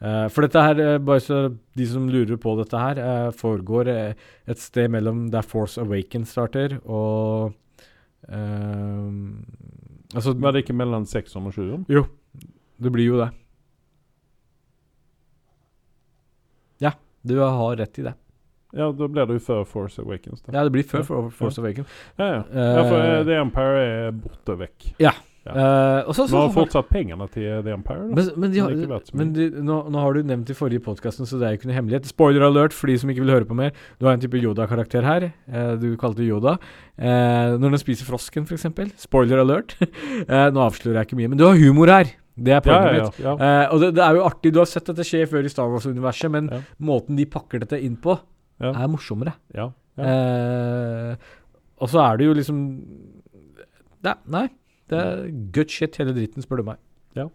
Eh, 0.00 0.28
for 0.32 0.42
dette 0.46 0.62
her, 0.62 0.80
eh, 0.80 0.98
bare 0.98 1.20
så 1.20 1.42
de 1.76 1.86
som 1.86 2.08
lurer 2.08 2.36
på 2.40 2.56
dette 2.56 2.78
her, 2.80 2.96
eh, 2.98 3.30
foregår 3.36 3.88
et 4.46 4.58
sted 4.58 4.88
mellom 4.90 5.28
der 5.30 5.42
Force 5.42 5.76
Awakens 5.80 6.30
starter, 6.32 6.78
og 6.86 7.52
Altså 10.16 10.32
Var 10.40 10.52
det 10.52 10.64
ikke 10.64 10.74
mellom 10.74 11.04
600 11.06 11.46
og 11.46 11.54
700? 11.54 11.84
Jo, 11.88 12.06
det 12.82 12.90
blir 12.92 13.06
jo 13.06 13.18
det. 13.20 13.28
Ja, 16.82 16.90
du 17.26 17.36
har 17.42 17.76
rett 17.80 18.00
i 18.00 18.06
det. 18.06 18.16
Ja, 18.76 18.90
da 18.92 19.06
blir 19.08 19.28
det 19.28 19.38
jo 19.38 19.44
før 19.46 19.62
Force 19.68 20.02
Awakens. 20.02 20.42
Da. 20.42 20.52
Ja, 20.58 20.66
det 20.66 20.74
blir 20.74 20.84
før 20.84 21.00
Ja. 21.00 21.06
For 21.08 21.30
Force 21.30 21.62
Awakens. 21.62 21.88
Ja, 22.18 22.26
ja. 22.26 22.42
ja 22.52 22.84
for 22.84 22.98
eh, 22.98 23.22
The 23.24 23.40
Empire 23.40 23.86
er 23.86 24.12
borte 24.18 24.58
vekk. 24.66 24.92
Ja. 25.02 25.14
Ja. 25.46 25.52
Uh, 25.54 26.08
så, 26.10 26.24
Vi 26.26 26.34
har 26.34 26.50
fortsatt 26.50 26.88
pengene 26.90 27.28
til 27.30 27.62
The 27.62 27.70
Empire. 27.76 28.08
Da. 28.08 28.16
men, 28.16 28.30
men, 28.42 28.50
de 28.50 28.62
har, 28.64 28.96
men 29.14 29.30
de, 29.36 29.46
nå, 29.62 29.76
nå 29.94 30.02
har 30.02 30.16
du 30.16 30.26
nevnt 30.26 30.50
i 30.50 30.56
forrige 30.58 30.82
podkast, 30.82 31.22
så 31.22 31.38
det 31.38 31.46
er 31.46 31.54
jo 31.54 31.60
ikke 31.60 31.70
noe 31.70 31.78
hemmelighet. 31.78 32.10
Spoiler 32.10 32.48
alert 32.48 32.74
for 32.74 32.90
de 32.90 32.98
som 32.98 33.12
ikke 33.12 33.22
vil 33.22 33.30
høre 33.36 33.46
på 33.46 33.54
mer. 33.54 33.70
Du 34.00 34.08
har 34.08 34.18
en 34.18 34.24
type 34.24 34.42
Yoda-karakter 34.42 35.06
her. 35.06 35.30
Uh, 35.46 35.76
du 35.78 35.92
kalte 36.00 36.26
Yoda. 36.26 36.58
Når 36.98 37.62
den 37.62 37.78
spiser 37.78 38.08
frosken, 38.08 38.48
f.eks. 38.48 38.66
Spoiler 38.98 39.44
alert. 39.44 39.76
nå 40.56 40.66
avslører 40.66 41.04
jeg 41.04 41.12
ikke 41.12 41.20
mye, 41.22 41.30
men 41.30 41.38
du 41.38 41.46
har 41.46 41.60
humor 41.60 41.92
her. 41.94 42.10
Det 42.36 42.52
er 42.52 42.60
poenget 42.60 42.96
ja, 42.98 43.04
mitt. 43.06 43.18
ja. 43.22 43.32
ja. 43.32 43.50
Eh, 43.64 43.72
og 43.72 43.80
det, 43.80 43.90
det 43.96 44.02
er 44.04 44.18
jo 44.18 44.24
artig. 44.28 44.52
Du 44.52 44.58
har 44.60 44.68
sett 44.68 44.88
dette 44.90 45.04
skje 45.08 45.22
før 45.30 45.46
i 45.48 45.52
Star 45.52 45.70
Wars-universet, 45.72 46.30
men 46.34 46.50
måten 46.84 47.16
de 47.16 47.24
pakker 47.32 47.62
dette 47.64 47.80
inn 47.80 47.96
på, 47.96 48.18
er 48.60 48.86
morsommere. 48.92 49.36
ja. 49.56 49.70
Eh, 49.96 51.16
og 51.80 51.88
så 51.92 52.00
er 52.02 52.18
det 52.20 52.26
jo 52.26 52.34
liksom 52.36 52.58
Nei, 54.04 54.12
nei. 54.32 54.46
Det 54.88 54.98
er 55.00 55.22
good 55.54 55.72
shit, 55.72 55.96
hele 55.98 56.12
dritten, 56.14 56.44
spør 56.44 56.60
du 56.60 56.66
meg. 56.68 56.78
Ja. 57.16 57.26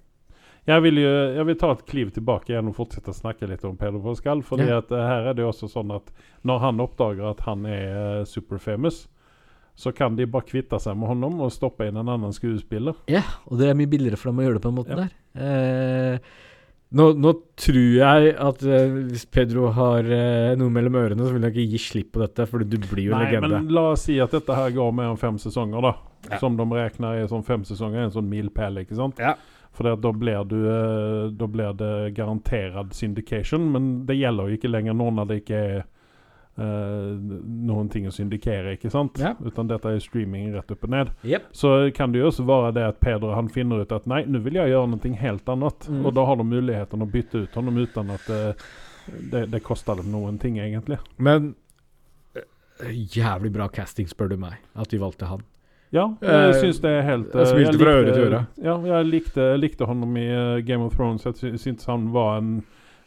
Jeg 0.70 0.84
vil, 0.86 1.00
jo, 1.02 1.10
jeg 1.36 1.46
vil 1.50 1.58
ta 1.60 1.72
et 1.74 1.82
kliv 1.90 2.12
tilbake 2.16 2.54
igjen 2.54 2.70
og 2.70 2.78
fortsette 2.78 3.12
å 3.12 3.18
snakke 3.18 3.50
litt 3.50 3.66
om 3.68 3.76
Pedro 3.80 4.00
Pascal. 4.06 4.44
Fordi 4.46 4.70
Ja. 4.70 4.78
at 4.80 4.94
eh, 4.94 5.08
her 5.10 5.32
er 5.32 5.38
det 5.38 5.44
også 5.50 5.68
sånn 5.74 5.92
at 5.98 6.14
når 6.48 6.62
han 6.64 6.80
oppdager 6.86 7.28
at 7.34 7.42
han 7.50 7.66
er 7.66 8.22
uh, 8.22 8.24
super 8.30 8.62
famous, 8.62 9.08
så 9.76 9.92
kan 9.96 10.16
de 10.16 10.26
bare 10.30 10.46
kvitte 10.46 10.78
seg 10.80 10.98
med 11.00 11.08
honom 11.10 11.40
og 11.42 11.52
stoppe 11.56 11.88
inn 11.88 11.98
en 11.98 12.10
annen 12.12 12.34
skuespiller. 12.36 12.96
Ja, 13.10 13.24
og 13.48 13.58
det 13.62 13.70
er 13.72 13.78
mye 13.80 13.90
billigere 13.90 14.18
for 14.20 14.32
dem 14.32 14.40
å 14.42 14.46
gjøre 14.48 14.60
det 14.60 14.64
på 14.66 14.70
den 14.72 14.80
måten 14.80 14.98
Ja. 14.98 15.06
der. 15.06 15.12
Eh, 15.42 16.20
nå, 16.92 17.06
nå 17.16 17.32
tror 17.56 17.78
jeg 17.96 18.34
at 18.36 18.64
eh, 18.68 18.96
hvis 19.08 19.24
Pedro 19.32 19.70
har 19.72 20.04
eh, 20.12 20.56
noe 20.60 20.70
mellom 20.76 20.98
ørene, 21.00 21.24
så 21.24 21.32
vil 21.38 21.46
han 21.48 21.54
ikke 21.54 21.70
gi 21.72 21.80
slipp 21.80 22.12
på 22.18 22.20
dette, 22.26 22.46
for 22.52 22.66
du 22.68 22.76
blir 22.84 23.08
jo 23.08 23.14
en 23.16 23.24
Nei, 23.24 23.30
legende. 23.32 23.62
men 23.62 23.72
la 23.78 23.86
oss 23.94 24.04
si 24.10 24.18
at 24.20 24.36
dette 24.36 24.58
her 24.58 24.74
går 24.76 24.92
mer 24.98 25.14
enn 25.14 25.22
fem 25.22 25.40
sesonger, 25.40 25.82
da. 25.88 25.94
Ja. 26.30 26.38
Som 26.44 26.60
de 26.60 26.68
regner 26.68 27.22
er 27.24 27.32
sånn 27.32 27.46
fem 27.48 27.64
sesonger, 27.66 28.04
en 28.06 28.12
sånn 28.14 28.28
milepæl, 28.30 28.84
ikke 28.84 29.00
sant? 29.00 29.18
Ja. 29.24 29.38
For 29.72 29.88
da, 29.88 30.12
blir 30.12 30.44
du, 30.52 30.58
eh, 30.68 31.30
da 31.32 31.48
blir 31.48 31.72
det 31.80 31.94
garantert 32.20 32.92
syndication, 32.94 33.70
men 33.72 34.06
det 34.06 34.20
gjelder 34.20 34.52
jo 34.52 34.60
ikke 34.60 34.70
lenger 34.76 34.94
nå 35.00 35.08
når 35.16 35.30
det 35.32 35.38
ikke 35.46 35.62
er 35.78 35.82
eh, 36.58 37.12
noen 37.70 37.90
ting 37.94 38.08
å 38.10 38.14
syndikere, 38.16 38.76
ikke 38.78 38.92
sant? 38.92 39.20
Ja. 39.22 39.34
Utan 39.46 39.70
dette 39.70 39.94
er 39.96 40.00
streaming 40.04 40.52
rett 40.56 40.72
opp 40.72 40.84
og 40.88 40.94
ned. 40.94 41.14
Yep. 41.24 41.50
Så 41.56 41.74
kan 41.96 42.12
det 42.12 42.22
jo 42.24 42.30
også 42.32 42.46
være 42.48 42.74
det 42.78 42.86
at 42.90 43.00
Peder 43.04 43.36
han 43.38 43.50
finner 43.50 43.84
ut 43.86 43.92
at 43.96 44.08
nei, 44.10 44.24
nå 44.26 44.42
vil 44.46 44.60
jeg 44.60 44.74
gjøre 44.74 44.92
noe 44.94 45.14
helt 45.22 45.52
annet. 45.56 45.90
Mm. 45.90 46.06
Og 46.06 46.16
da 46.18 46.26
har 46.30 46.42
de 46.42 46.48
muligheten 46.52 47.06
å 47.06 47.10
bytte 47.12 47.46
ut 47.46 47.60
honom 47.60 47.78
uten 47.82 48.12
at 48.18 48.30
uh, 48.30 48.74
det, 49.32 49.46
det 49.54 49.64
koster 49.66 50.02
dem 50.02 50.12
noen 50.14 50.38
ting, 50.42 50.60
egentlig. 50.60 51.00
Men 51.18 51.54
uh, 52.38 52.92
jævlig 52.92 53.54
bra 53.56 53.70
casting, 53.70 54.10
spør 54.12 54.34
du 54.36 54.38
meg, 54.42 54.60
at 54.76 54.92
de 54.92 55.00
valgte 55.02 55.30
han. 55.32 55.46
Ja, 55.92 56.06
jeg 56.24 56.54
syns 56.62 56.78
det 56.80 56.88
er 56.88 57.02
helt 57.04 57.34
jeg 57.36 57.50
smilte 57.50 57.80
fra 57.82 57.94
øre 58.00 58.12
til 58.16 58.26
øre. 58.30 58.38
Ja, 58.64 58.78
jeg 58.94 59.08
likte, 59.10 59.48
likte 59.60 59.88
honom 59.90 60.14
i 60.16 60.24
Game 60.64 60.86
of 60.86 60.94
Thrones. 60.96 61.26
Jeg 61.28 61.36
sy- 61.36 61.58
syntes 61.60 61.90
han 61.92 62.06
var 62.14 62.38
en, 62.40 62.62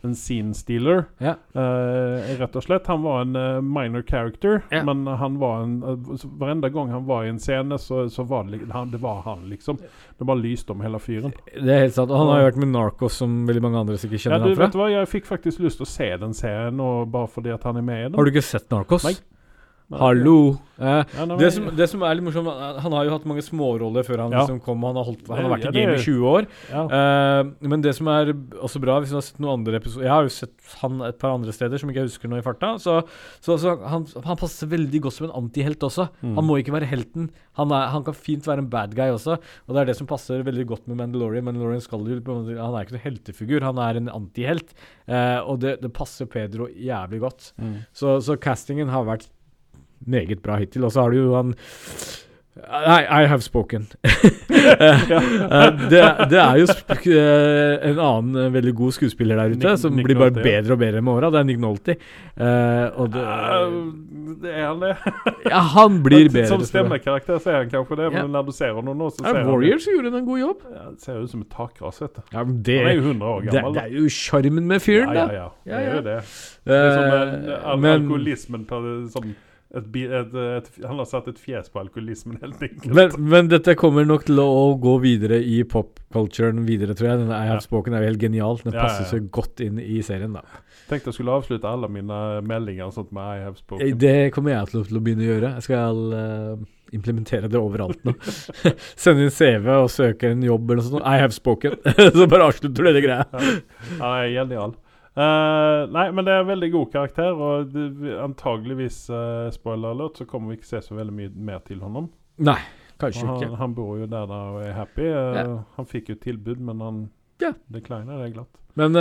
en 0.05 0.15
scene 0.19 0.55
stealer. 0.55 1.05
Ja. 1.23 1.35
Eh, 1.55 2.35
rett 2.41 2.57
og 2.57 2.65
slett. 2.67 2.87
Han 2.91 3.03
var 3.03 3.23
en 3.25 3.37
uh, 3.37 3.61
minor 3.65 4.03
character, 4.07 4.63
Ja. 4.71 4.83
men 4.85 5.07
han 5.07 5.39
var 5.41 5.63
en 5.65 5.75
uh, 5.83 6.25
Varenda 6.41 6.69
gang 6.69 6.91
han 6.93 7.05
var 7.09 7.25
i 7.25 7.29
en 7.33 7.39
scene, 7.43 7.79
så, 7.79 8.05
så 8.11 8.23
var 8.29 8.45
det, 8.51 8.61
han, 8.73 8.91
det 8.91 9.01
var 9.03 9.23
han, 9.27 9.47
liksom. 9.51 9.79
Det 10.19 10.25
bare 10.29 10.39
lyste 10.45 10.73
om 10.73 10.81
hele 10.85 10.99
fyren. 11.03 11.33
Det 11.55 11.69
er 11.75 11.85
helt 11.87 11.95
sant. 11.97 12.11
Og 12.11 12.19
han 12.21 12.29
har 12.33 12.43
jo 12.45 12.49
vært 12.51 12.63
med 12.65 12.73
Narcos, 12.75 13.19
som 13.23 13.41
veldig 13.49 13.63
mange 13.65 13.81
andre 13.85 13.99
sikkert 13.99 14.21
Ja, 14.21 14.25
kjenner 14.31 14.45
du, 14.45 14.49
han 14.53 14.57
fra. 14.57 14.65
vet 14.69 14.73
du 14.77 14.83
hva? 14.83 14.91
Jeg 14.95 15.11
fikk 15.17 15.27
faktisk 15.31 15.65
lyst 15.65 15.81
til 15.83 15.89
å 15.89 15.93
se 15.95 16.11
den 16.25 16.35
serien, 16.37 16.81
og 16.81 17.09
bare 17.15 17.31
fordi 17.31 17.55
at 17.55 17.65
han 17.67 17.81
er 17.81 17.87
med 17.87 18.01
i 18.01 18.09
den. 18.11 18.19
Har 18.21 18.25
du 18.29 18.31
ikke 18.35 18.45
sett 18.47 18.69
Narcos? 18.71 19.05
Nei. 19.09 19.17
Hallo! 19.93 20.57
Eh, 20.81 21.05
Ja, 21.15 21.25
det, 21.39 21.53
som, 21.55 21.67
det 21.77 21.87
som 21.87 22.03
er 22.03 22.17
litt 22.17 22.25
morsomt, 22.27 22.49
han 22.83 22.95
har 22.97 23.05
jo 23.07 23.11
hatt 23.13 23.27
mange 23.31 23.43
småroller 23.47 24.03
før 24.03 24.23
han 24.25 24.33
Ja. 24.33 24.41
liksom 24.43 24.57
kom. 24.65 24.81
Han 24.83 24.97
har, 24.97 25.05
holdt, 25.05 25.29
han 25.29 25.45
har 25.45 25.53
vært 25.53 25.67
i 25.69 25.71
det- 25.71 25.75
game 25.75 25.95
i 25.95 26.03
20 26.03 26.25
år. 26.27 26.47
ja. 26.73 26.83
Eh, 26.89 27.45
men 27.61 27.81
det 27.85 27.93
som 27.95 28.09
er 28.09 28.33
også 28.33 28.81
bra, 28.81 28.99
hvis 28.99 29.11
du 29.11 29.15
har 29.15 29.23
sett 29.23 29.39
noen 29.39 29.61
andre 29.61 29.77
episoder 29.79 30.03
Jeg 30.03 30.11
har 30.11 30.23
jo 30.25 30.29
sett 30.31 30.51
han 30.81 31.01
et 31.03 31.19
par 31.19 31.35
andre 31.37 31.53
steder 31.53 31.79
som 31.79 31.89
ikke 31.91 32.01
jeg 32.03 32.09
husker 32.09 32.29
nå 32.29 32.39
i 32.39 32.43
farta. 32.43 32.75
Så, 32.81 33.07
så, 33.41 33.57
så 33.61 33.77
han, 33.87 34.07
han 34.25 34.37
passer 34.37 34.67
veldig 34.67 35.01
godt 35.03 35.13
som 35.13 35.29
en 35.31 35.37
antihelt 35.45 35.79
også. 35.79 36.09
Mm. 36.25 36.35
Han 36.35 36.45
må 36.45 36.59
ikke 36.59 36.73
være 36.75 36.89
helten. 36.91 37.31
Han, 37.61 37.71
er, 37.71 37.87
han 37.93 38.03
kan 38.03 38.15
fint 38.15 38.43
være 38.45 38.59
en 38.65 38.71
bad 38.71 38.95
guy 38.97 39.13
også. 39.15 39.39
Og 39.69 39.75
det 39.77 39.81
er 39.83 39.85
det 39.93 39.97
som 39.97 40.07
passer 40.09 40.43
veldig 40.43 40.67
godt 40.67 40.89
med 40.89 40.97
Mandalorian. 40.97 41.45
Mandalorian 41.45 41.81
skal 41.85 42.01
jo, 42.01 42.19
Han 42.25 42.49
er 42.75 42.83
ikke 42.83 42.97
noen 42.99 43.05
heltefigur, 43.05 43.61
han 43.63 43.79
er 43.79 43.97
en 44.01 44.09
antihelt. 44.09 44.75
Eh, 45.07 45.39
og 45.45 45.61
det, 45.61 45.81
det 45.83 45.93
passer 45.93 46.27
Pedro 46.27 46.67
jævlig 46.73 47.21
godt. 47.21 47.53
Mm. 47.61 47.85
Så, 47.93 48.19
så 48.25 48.35
castingen 48.41 48.89
har 48.89 49.05
vært 49.05 49.29
meget 50.07 50.43
bra 50.43 50.57
hittil. 50.61 50.85
Og 50.85 50.93
så 50.93 51.03
har 51.07 51.11
du 51.11 51.23
jo 51.23 51.35
han 51.35 51.55
Nei, 52.55 53.03
I 53.03 53.27
have 53.27 53.43
spoken. 53.43 53.89
Eh, 54.65 55.77
det, 55.91 56.01
det 56.31 56.39
er 56.41 56.57
jo 56.61 56.67
eh, 56.71 57.83
en 57.91 57.99
annen 58.01 58.37
eh, 58.45 58.53
veldig 58.55 58.73
god 58.79 58.95
skuespiller 58.97 59.37
der 59.37 59.53
ute, 59.53 59.59
Nick- 59.61 59.81
som 59.83 59.93
Nick 59.97 60.07
blir 60.07 60.17
bare 60.17 60.31
Nolte, 60.33 60.45
bedre 60.47 60.73
og 60.77 60.81
bedre 60.81 61.03
med 61.05 61.13
åra. 61.13 61.31
Det 61.35 61.41
er 61.41 61.47
Nick 61.49 61.61
Nolte. 61.61 61.97
Uh, 62.39 63.05
det, 63.13 63.25
Eh, 64.45 64.55
er 64.55 64.67
han 64.71 64.81
det. 64.83 64.93
ja, 65.53 65.61
han 65.75 65.99
blir 66.07 66.31
bedre. 66.33 66.47
Som 66.51 66.65
stemmekarakter 66.67 67.39
så 67.43 67.53
er 67.53 67.59
han 67.65 67.71
kanskje 67.75 67.99
det, 68.01 68.09
Ja. 68.15 68.23
men 68.23 68.33
når 68.35 68.47
du 68.49 68.53
ser 68.57 68.73
ham 68.79 68.89
nå, 68.89 69.11
så 69.15 69.25
Ja, 69.27 69.45
Warriors 69.51 69.87
han 69.91 69.95
gjorde 69.99 70.17
en 70.23 70.27
god 70.31 70.41
jobb. 70.41 70.65
Ja, 70.75 70.85
det 70.91 71.01
ser 71.05 71.21
ut 71.23 71.31
som 71.35 71.45
et 71.45 71.51
takras, 71.55 72.01
vet 72.03 72.15
du. 72.17 72.23
Ja, 72.33 72.45
men 72.45 72.63
det, 72.67 72.79
Han 72.79 72.91
er 72.91 72.95
jo 72.95 73.07
100 73.09 73.33
år 73.35 73.49
gammel. 73.51 73.75
det 73.75 73.83
det 73.83 73.89
er 73.91 73.97
jo 74.01 74.09
sjarmen 74.09 74.67
med 74.73 74.83
fyren, 74.85 75.15
ja, 75.15 75.27
ja, 75.33 75.49
ja. 75.65 75.75
Det 75.75 75.81
er 75.81 75.97
jo 75.97 76.05
det. 76.09 76.19
Det 76.65 76.79
er 76.81 76.95
som 76.95 77.05
en, 77.05 77.51
Eh, 77.51 77.67
al 77.75 77.79
men, 77.85 78.01
alkoholismen 78.03 78.65
på 78.71 78.81
det, 78.87 78.95
sånn 79.17 79.35
et, 79.75 79.97
et, 80.07 80.35
et, 80.59 80.69
Han 80.87 81.01
har 81.03 81.09
satt 81.11 81.29
et 81.33 81.39
fjes 81.41 81.71
på 81.73 81.81
alkoholismen, 81.83 82.39
helt 82.43 82.63
enkelt. 82.63 82.93
men, 82.95 83.17
men 83.33 83.49
dette 83.53 83.75
kommer 83.81 84.07
nok 84.09 84.27
til 84.29 84.39
å 84.43 84.75
gå 84.81 84.95
videre 85.03 85.41
i 85.43 85.61
popculturen 85.69 86.63
videre, 86.69 86.95
tror 86.99 87.11
jeg. 87.13 87.23
Denne 87.25 87.35
I 87.41 87.49
Ja. 87.49 87.55
Have 87.57 87.65
Spoken 87.67 87.95
er 87.97 88.05
jo 88.05 88.13
helt 88.13 88.23
genial. 88.23 88.61
Den 88.63 88.73
Ja, 88.77 88.85
passer 88.87 89.03
ja, 89.05 89.09
ja. 89.09 89.13
så 89.17 89.33
godt 89.35 89.61
inn 89.65 89.81
i 89.83 89.99
serien, 90.07 90.37
da. 90.39 90.45
Tenkte 90.89 91.09
jeg 91.11 91.17
skulle 91.19 91.33
avslutte 91.39 91.65
alle 91.71 91.89
mine 91.89 92.21
meldinger 92.45 92.87
og 92.91 92.95
sånt 92.97 93.13
med 93.17 93.25
I 93.25 93.43
have 93.47 93.57
Eh, 93.57 93.63
spoken. 93.65 93.99
Det 93.99 94.17
kommer 94.35 94.53
jeg 94.55 94.71
til 94.71 94.81
å, 94.81 94.87
til 94.91 95.01
å 95.01 95.05
begynne 95.07 95.25
å 95.25 95.31
gjøre. 95.33 95.53
Jeg 95.57 95.67
skal 95.67 96.01
uh, 96.13 96.65
implementere 96.95 97.49
det 97.51 97.59
overalt 97.59 98.05
nå. 98.07 98.13
Sende 99.03 99.25
inn 99.27 99.33
CV 99.35 99.69
og 99.81 99.89
søke 99.93 100.31
en 100.35 100.45
jobb 100.45 100.71
eller 100.71 100.85
noe 100.85 100.93
sånt. 100.99 101.07
I 101.09 101.23
have 101.23 101.35
spoken. 101.35 101.79
så 102.19 102.29
bare 102.31 102.51
avslutter 102.53 102.85
du 102.85 102.93
det 102.95 103.05
greia. 103.07 103.25
Han 103.33 104.11
er 104.13 104.29
genial. 104.37 104.77
Eh, 105.15 105.81
nei, 105.95 106.09
men 106.11 106.27
det 106.27 106.33
er 106.35 106.41
en 106.43 106.49
veldig 106.51 106.71
god 106.73 106.89
karakter, 106.91 107.37
og 107.39 107.69
det, 107.71 108.15
antageligvis, 108.19 109.05
uh, 109.15 109.51
spoiler 109.55 109.95
alert, 109.95 110.19
så 110.19 110.27
kommer 110.27 110.51
vi 110.51 110.59
ikke 110.59 110.73
se 110.73 110.81
så 110.83 110.97
veldig 110.99 111.15
mye 111.15 111.35
mer 111.51 111.61
til 111.69 111.85
honom. 111.85 112.09
Nei, 112.43 112.59
kanskje 112.99 113.29
han, 113.29 113.37
ikke. 113.39 113.59
Han, 113.61 113.77
bor 113.77 113.93
jo 114.01 114.09
der 114.11 114.27
da 114.31 114.41
og 114.57 114.65
er 114.65 114.75
happy. 114.75 115.07
Uh, 115.07 115.37
Ja. 115.39 115.45
Han 115.77 115.87
fikk 115.91 116.11
jo 116.11 116.19
tilbud, 116.25 116.59
men 116.59 116.83
han 116.83 117.05
Ja. 117.43 117.53
decliner 117.71 118.25
det 118.25 118.33
glatt. 118.35 118.59
Men 118.75 118.99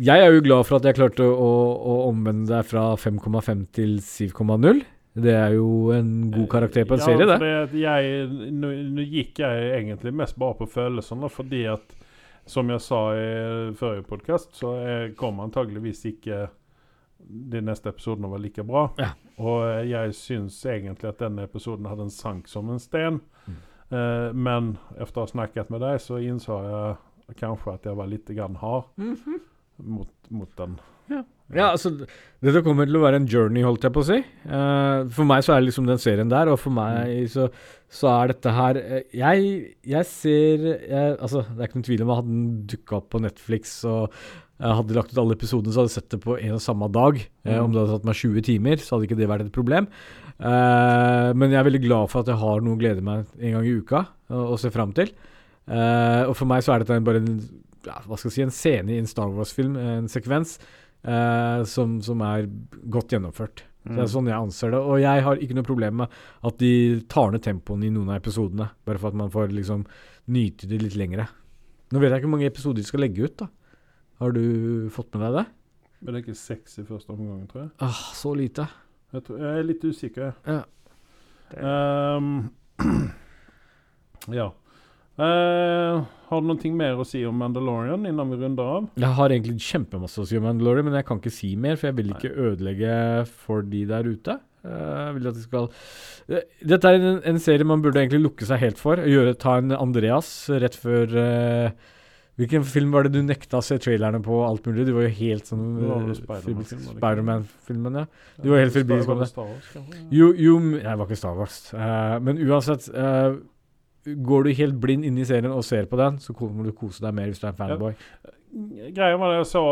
jeg 0.00 0.16
er 0.24 0.32
jo 0.32 0.40
glad 0.40 0.64
for 0.64 0.78
at 0.78 0.86
jeg 0.88 0.96
klarte 0.96 1.26
å, 1.28 1.50
å 1.76 1.96
omvende 2.08 2.48
deg 2.48 2.64
fra 2.64 2.94
5,5 2.96 3.66
til 3.76 3.98
7,0. 4.00 4.80
Det 5.20 5.34
er 5.34 5.56
jo 5.58 5.90
en 5.92 6.30
god 6.32 6.48
karakter 6.48 6.86
på 6.88 6.96
en 6.96 7.02
ja, 7.02 7.08
serie, 7.10 7.26
det. 7.26 7.80
jeg, 7.82 8.28
nå, 8.54 8.70
nå 8.94 9.04
gikk 9.04 9.42
jeg 9.42 9.72
egentlig 9.74 10.14
mest 10.16 10.38
bare 10.40 10.56
på 10.62 10.68
følelsene, 10.70 11.28
fordi 11.28 11.64
at 11.68 11.96
som 12.50 12.70
jeg 12.72 12.82
sa 12.82 13.00
i 13.14 13.28
forrige 13.78 14.06
podkast, 14.08 14.54
så 14.58 14.74
er, 14.82 15.12
kommer 15.18 15.46
antageligvis 15.46 16.04
ikke 16.10 16.48
de 17.20 17.60
neste 17.62 17.92
episodene 17.92 18.30
være 18.32 18.44
like 18.46 18.64
bra. 18.66 18.86
Ja. 18.98 19.12
Og 19.40 19.88
jeg 19.88 20.14
syns 20.16 20.58
egentlig 20.66 21.10
at 21.12 21.20
denne 21.22 21.46
episoden 21.46 21.88
hadde 21.88 22.08
en 22.08 22.14
sank 22.14 22.48
som 22.50 22.70
en 22.72 22.82
sten. 22.82 23.20
Mm. 23.46 23.58
Eh, 23.90 24.28
men 24.36 24.74
etter 24.96 25.22
å 25.22 25.26
ha 25.26 25.32
snakket 25.32 25.72
med 25.72 25.84
deg, 25.84 26.00
så 26.02 26.20
innså 26.22 26.60
jeg 26.66 27.38
kanskje 27.40 27.76
at 27.76 27.86
jeg 27.86 27.98
var 27.98 28.10
litt 28.10 28.30
grann 28.34 28.58
hard 28.60 28.90
mot, 29.78 30.10
mot 30.28 30.56
den. 30.58 30.80
Ja, 31.50 31.72
altså 31.72 31.90
Dette 31.98 32.62
kommer 32.62 32.86
til 32.86 33.00
å 33.00 33.02
være 33.02 33.18
en 33.18 33.26
journey, 33.26 33.64
holdt 33.66 33.82
jeg 33.82 33.94
på 33.94 34.04
å 34.04 34.06
si. 34.06 34.20
Eh, 34.20 34.98
for 35.10 35.26
meg 35.26 35.42
så 35.42 35.54
er 35.54 35.62
det 35.62 35.70
liksom 35.70 35.88
den 35.88 36.00
serien 36.02 36.30
der, 36.30 36.52
og 36.52 36.60
for 36.62 36.74
meg 36.74 37.26
så, 37.32 37.48
så 37.90 38.06
er 38.12 38.30
dette 38.30 38.52
her 38.54 38.76
eh, 38.78 39.00
Jeg, 39.18 39.48
jeg 39.90 40.06
ser 40.06 40.62
jeg, 40.86 41.16
Altså, 41.18 41.42
det 41.48 41.58
er 41.58 41.66
ikke 41.68 41.80
noen 41.80 41.88
tvil 41.88 42.04
om 42.04 42.12
at 42.14 42.20
hadde 42.20 42.30
den 42.36 42.44
dukka 42.70 43.00
opp 43.00 43.08
på 43.10 43.20
Netflix 43.24 43.72
og 43.90 44.14
jeg 44.60 44.76
hadde 44.76 44.92
lagt 44.94 45.14
ut 45.14 45.18
alle 45.22 45.32
episodene, 45.38 45.72
så 45.72 45.80
hadde 45.80 45.88
jeg 45.88 45.96
sett 46.02 46.10
det 46.12 46.18
på 46.20 46.34
en 46.36 46.52
og 46.52 46.60
samme 46.60 46.86
dag. 46.92 47.16
Eh, 47.46 47.54
Mm. 47.56 47.62
om 47.64 47.72
det 47.72 47.80
hadde 47.80 47.94
tatt 47.96 48.04
meg 48.10 48.18
20 48.20 48.42
timer, 48.44 48.76
så 48.84 48.92
hadde 48.94 49.06
ikke 49.08 49.16
det 49.16 49.28
vært 49.30 49.46
et 49.46 49.54
problem. 49.56 49.86
Eh, 50.38 51.30
men 51.32 51.50
jeg 51.50 51.58
er 51.60 51.66
veldig 51.70 51.80
glad 51.86 52.10
for 52.12 52.20
at 52.22 52.28
jeg 52.28 52.40
har 52.42 52.60
noe 52.64 52.76
å 52.76 52.80
glede 52.80 53.02
meg 53.04 53.24
en 53.40 53.54
gang 53.56 53.64
i 53.66 53.72
uka 53.80 54.02
og, 54.28 54.44
og 54.54 54.58
se 54.60 54.70
fram 54.74 54.92
til. 54.96 55.10
Eh, 55.64 56.22
og 56.28 56.34
for 56.36 56.48
meg 56.50 56.60
så 56.66 56.74
er 56.74 56.84
dette 56.84 57.00
bare 57.06 57.22
en, 57.22 57.40
ja, 57.88 57.96
hva 58.04 58.18
skal 58.20 58.28
jeg 58.30 58.36
si, 58.36 58.44
en 58.44 58.54
scene 58.54 58.94
i 58.94 59.00
en 59.00 59.08
Star 59.08 59.32
Wars-film, 59.32 59.76
en 59.80 60.08
sekvens, 60.12 60.58
eh, 61.08 61.64
som, 61.64 61.98
som 62.04 62.20
er 62.28 62.44
godt 62.92 63.16
gjennomført. 63.16 63.64
Så 63.80 63.96
Det 63.96 64.02
er 64.02 64.10
sånn 64.12 64.28
jeg 64.28 64.36
anser 64.36 64.74
det. 64.74 64.80
Og 64.80 64.98
jeg 65.00 65.22
har 65.24 65.40
ikke 65.40 65.56
noe 65.56 65.66
problem 65.66 65.94
med 66.02 66.16
at 66.44 66.58
de 66.60 66.72
tar 67.08 67.30
ned 67.32 67.42
tempoen 67.44 67.84
i 67.86 67.92
noen 67.92 68.10
av 68.12 68.18
episodene, 68.20 68.68
bare 68.84 69.00
for 69.00 69.08
at 69.08 69.16
man 69.16 69.32
får 69.32 69.54
liksom 69.56 69.86
nyte 70.30 70.68
det 70.68 70.82
litt 70.82 70.98
lengre. 71.00 71.26
Nå 71.90 71.98
vet 72.02 72.12
jeg 72.12 72.20
ikke 72.20 72.28
hvor 72.28 72.36
mange 72.36 72.50
episoder 72.50 72.82
de 72.82 72.86
skal 72.86 73.02
legge 73.02 73.24
ut, 73.24 73.38
da. 73.40 73.48
Har 74.20 74.36
du 74.36 74.42
fått 74.92 75.14
med 75.16 75.24
deg 75.24 75.38
det? 75.38 75.46
Men 76.00 76.12
det 76.12 76.18
er 76.20 76.24
ikke 76.26 76.38
seks 76.38 76.78
i 76.80 76.84
første 76.88 77.12
omgang, 77.14 77.40
tror 77.48 77.62
jeg. 77.64 77.70
Ah, 77.84 78.02
så 78.16 78.34
lite. 78.36 78.68
Jeg, 79.12 79.24
tror, 79.26 79.40
jeg 79.42 79.58
er 79.58 79.66
litt 79.66 79.84
usikker. 79.84 80.28
jeg. 80.44 80.60
Ja. 81.56 82.16
Um, 82.16 82.50
ja. 84.40 84.50
Eh, 85.20 86.04
har 86.30 86.40
du 86.40 86.46
noe 86.48 86.72
mer 86.78 87.00
å 87.00 87.04
si 87.04 87.20
om 87.28 87.36
Mandalorian 87.42 88.06
innan 88.08 88.30
vi 88.32 88.38
runder 88.40 88.76
av? 88.78 88.86
Jeg 89.02 89.16
har 89.18 89.34
egentlig 89.34 89.58
kjempemasse 89.66 90.22
å 90.22 90.28
si 90.28 90.38
om 90.38 90.46
Mandalorian, 90.48 90.86
men 90.88 90.96
jeg 90.96 91.08
kan 91.08 91.20
ikke 91.20 91.34
si 91.34 91.50
mer, 91.60 91.76
for 91.76 91.90
jeg 91.90 91.98
vil 91.98 92.14
ikke 92.14 92.30
ødelegge 92.48 92.94
for 93.28 93.66
de 93.66 93.82
der 93.90 94.08
ute. 94.08 94.38
Uh, 94.60 95.16
de 95.16 95.32
skal 95.40 95.70
Eh, 96.30 96.44
Dette 96.68 96.88
er 96.90 96.98
en, 97.00 97.22
en 97.26 97.38
serie 97.40 97.66
man 97.66 97.80
burde 97.82 97.98
egentlig 97.98 98.20
lukke 98.22 98.46
seg 98.48 98.60
helt 98.62 98.80
for. 98.80 99.00
Gjøre, 99.02 99.34
ta 99.40 99.56
en 99.58 99.72
Andreas 99.74 100.28
rett 100.62 100.76
før 100.78 101.16
uh, 101.16 101.96
Hvilken 102.40 102.62
film 102.64 102.92
var 102.94 103.04
det 103.04 103.12
du 103.12 103.20
nekta 103.26 103.58
å 103.58 103.64
se 103.64 103.76
trailerne 103.82 104.22
på? 104.24 104.38
alt 104.46 104.64
mulig? 104.64 104.86
Du 104.88 104.94
var 104.96 105.04
jo 105.04 105.12
helt 105.18 105.48
sånn? 105.50 105.64
Spider-Man-filmen, 106.22 107.98
ja. 108.00 108.04
Du 108.40 108.46
var 108.52 108.62
helt 108.62 108.78
Wars. 109.10 109.34
Jo, 110.08 110.30
jo 110.32 110.54
Nei, 110.62 110.84
det 110.86 110.94
var 110.94 111.08
ikke 111.08 111.18
Star 111.20 111.36
Wars. 111.36 111.58
Uh, 111.74 112.16
men 112.24 112.40
uansett 112.46 112.86
Går 114.04 114.44
du 114.44 114.52
helt 114.56 114.76
blind 114.80 115.04
inn 115.04 115.18
i 115.20 115.24
serien 115.28 115.52
og 115.52 115.64
ser 115.66 115.88
på 115.90 115.98
den, 116.00 116.18
så 116.24 116.32
kommer 116.36 116.64
du 116.64 116.72
kose 116.76 117.04
deg 117.04 117.16
mer 117.16 117.28
hvis 117.28 117.42
du 117.42 117.46
er 117.46 117.52
en 117.52 117.58
fanboy. 117.58 117.96
greia 118.96 119.18
var 119.20 119.34
at 119.34 119.42
jeg 119.42 119.48
så, 119.52 119.64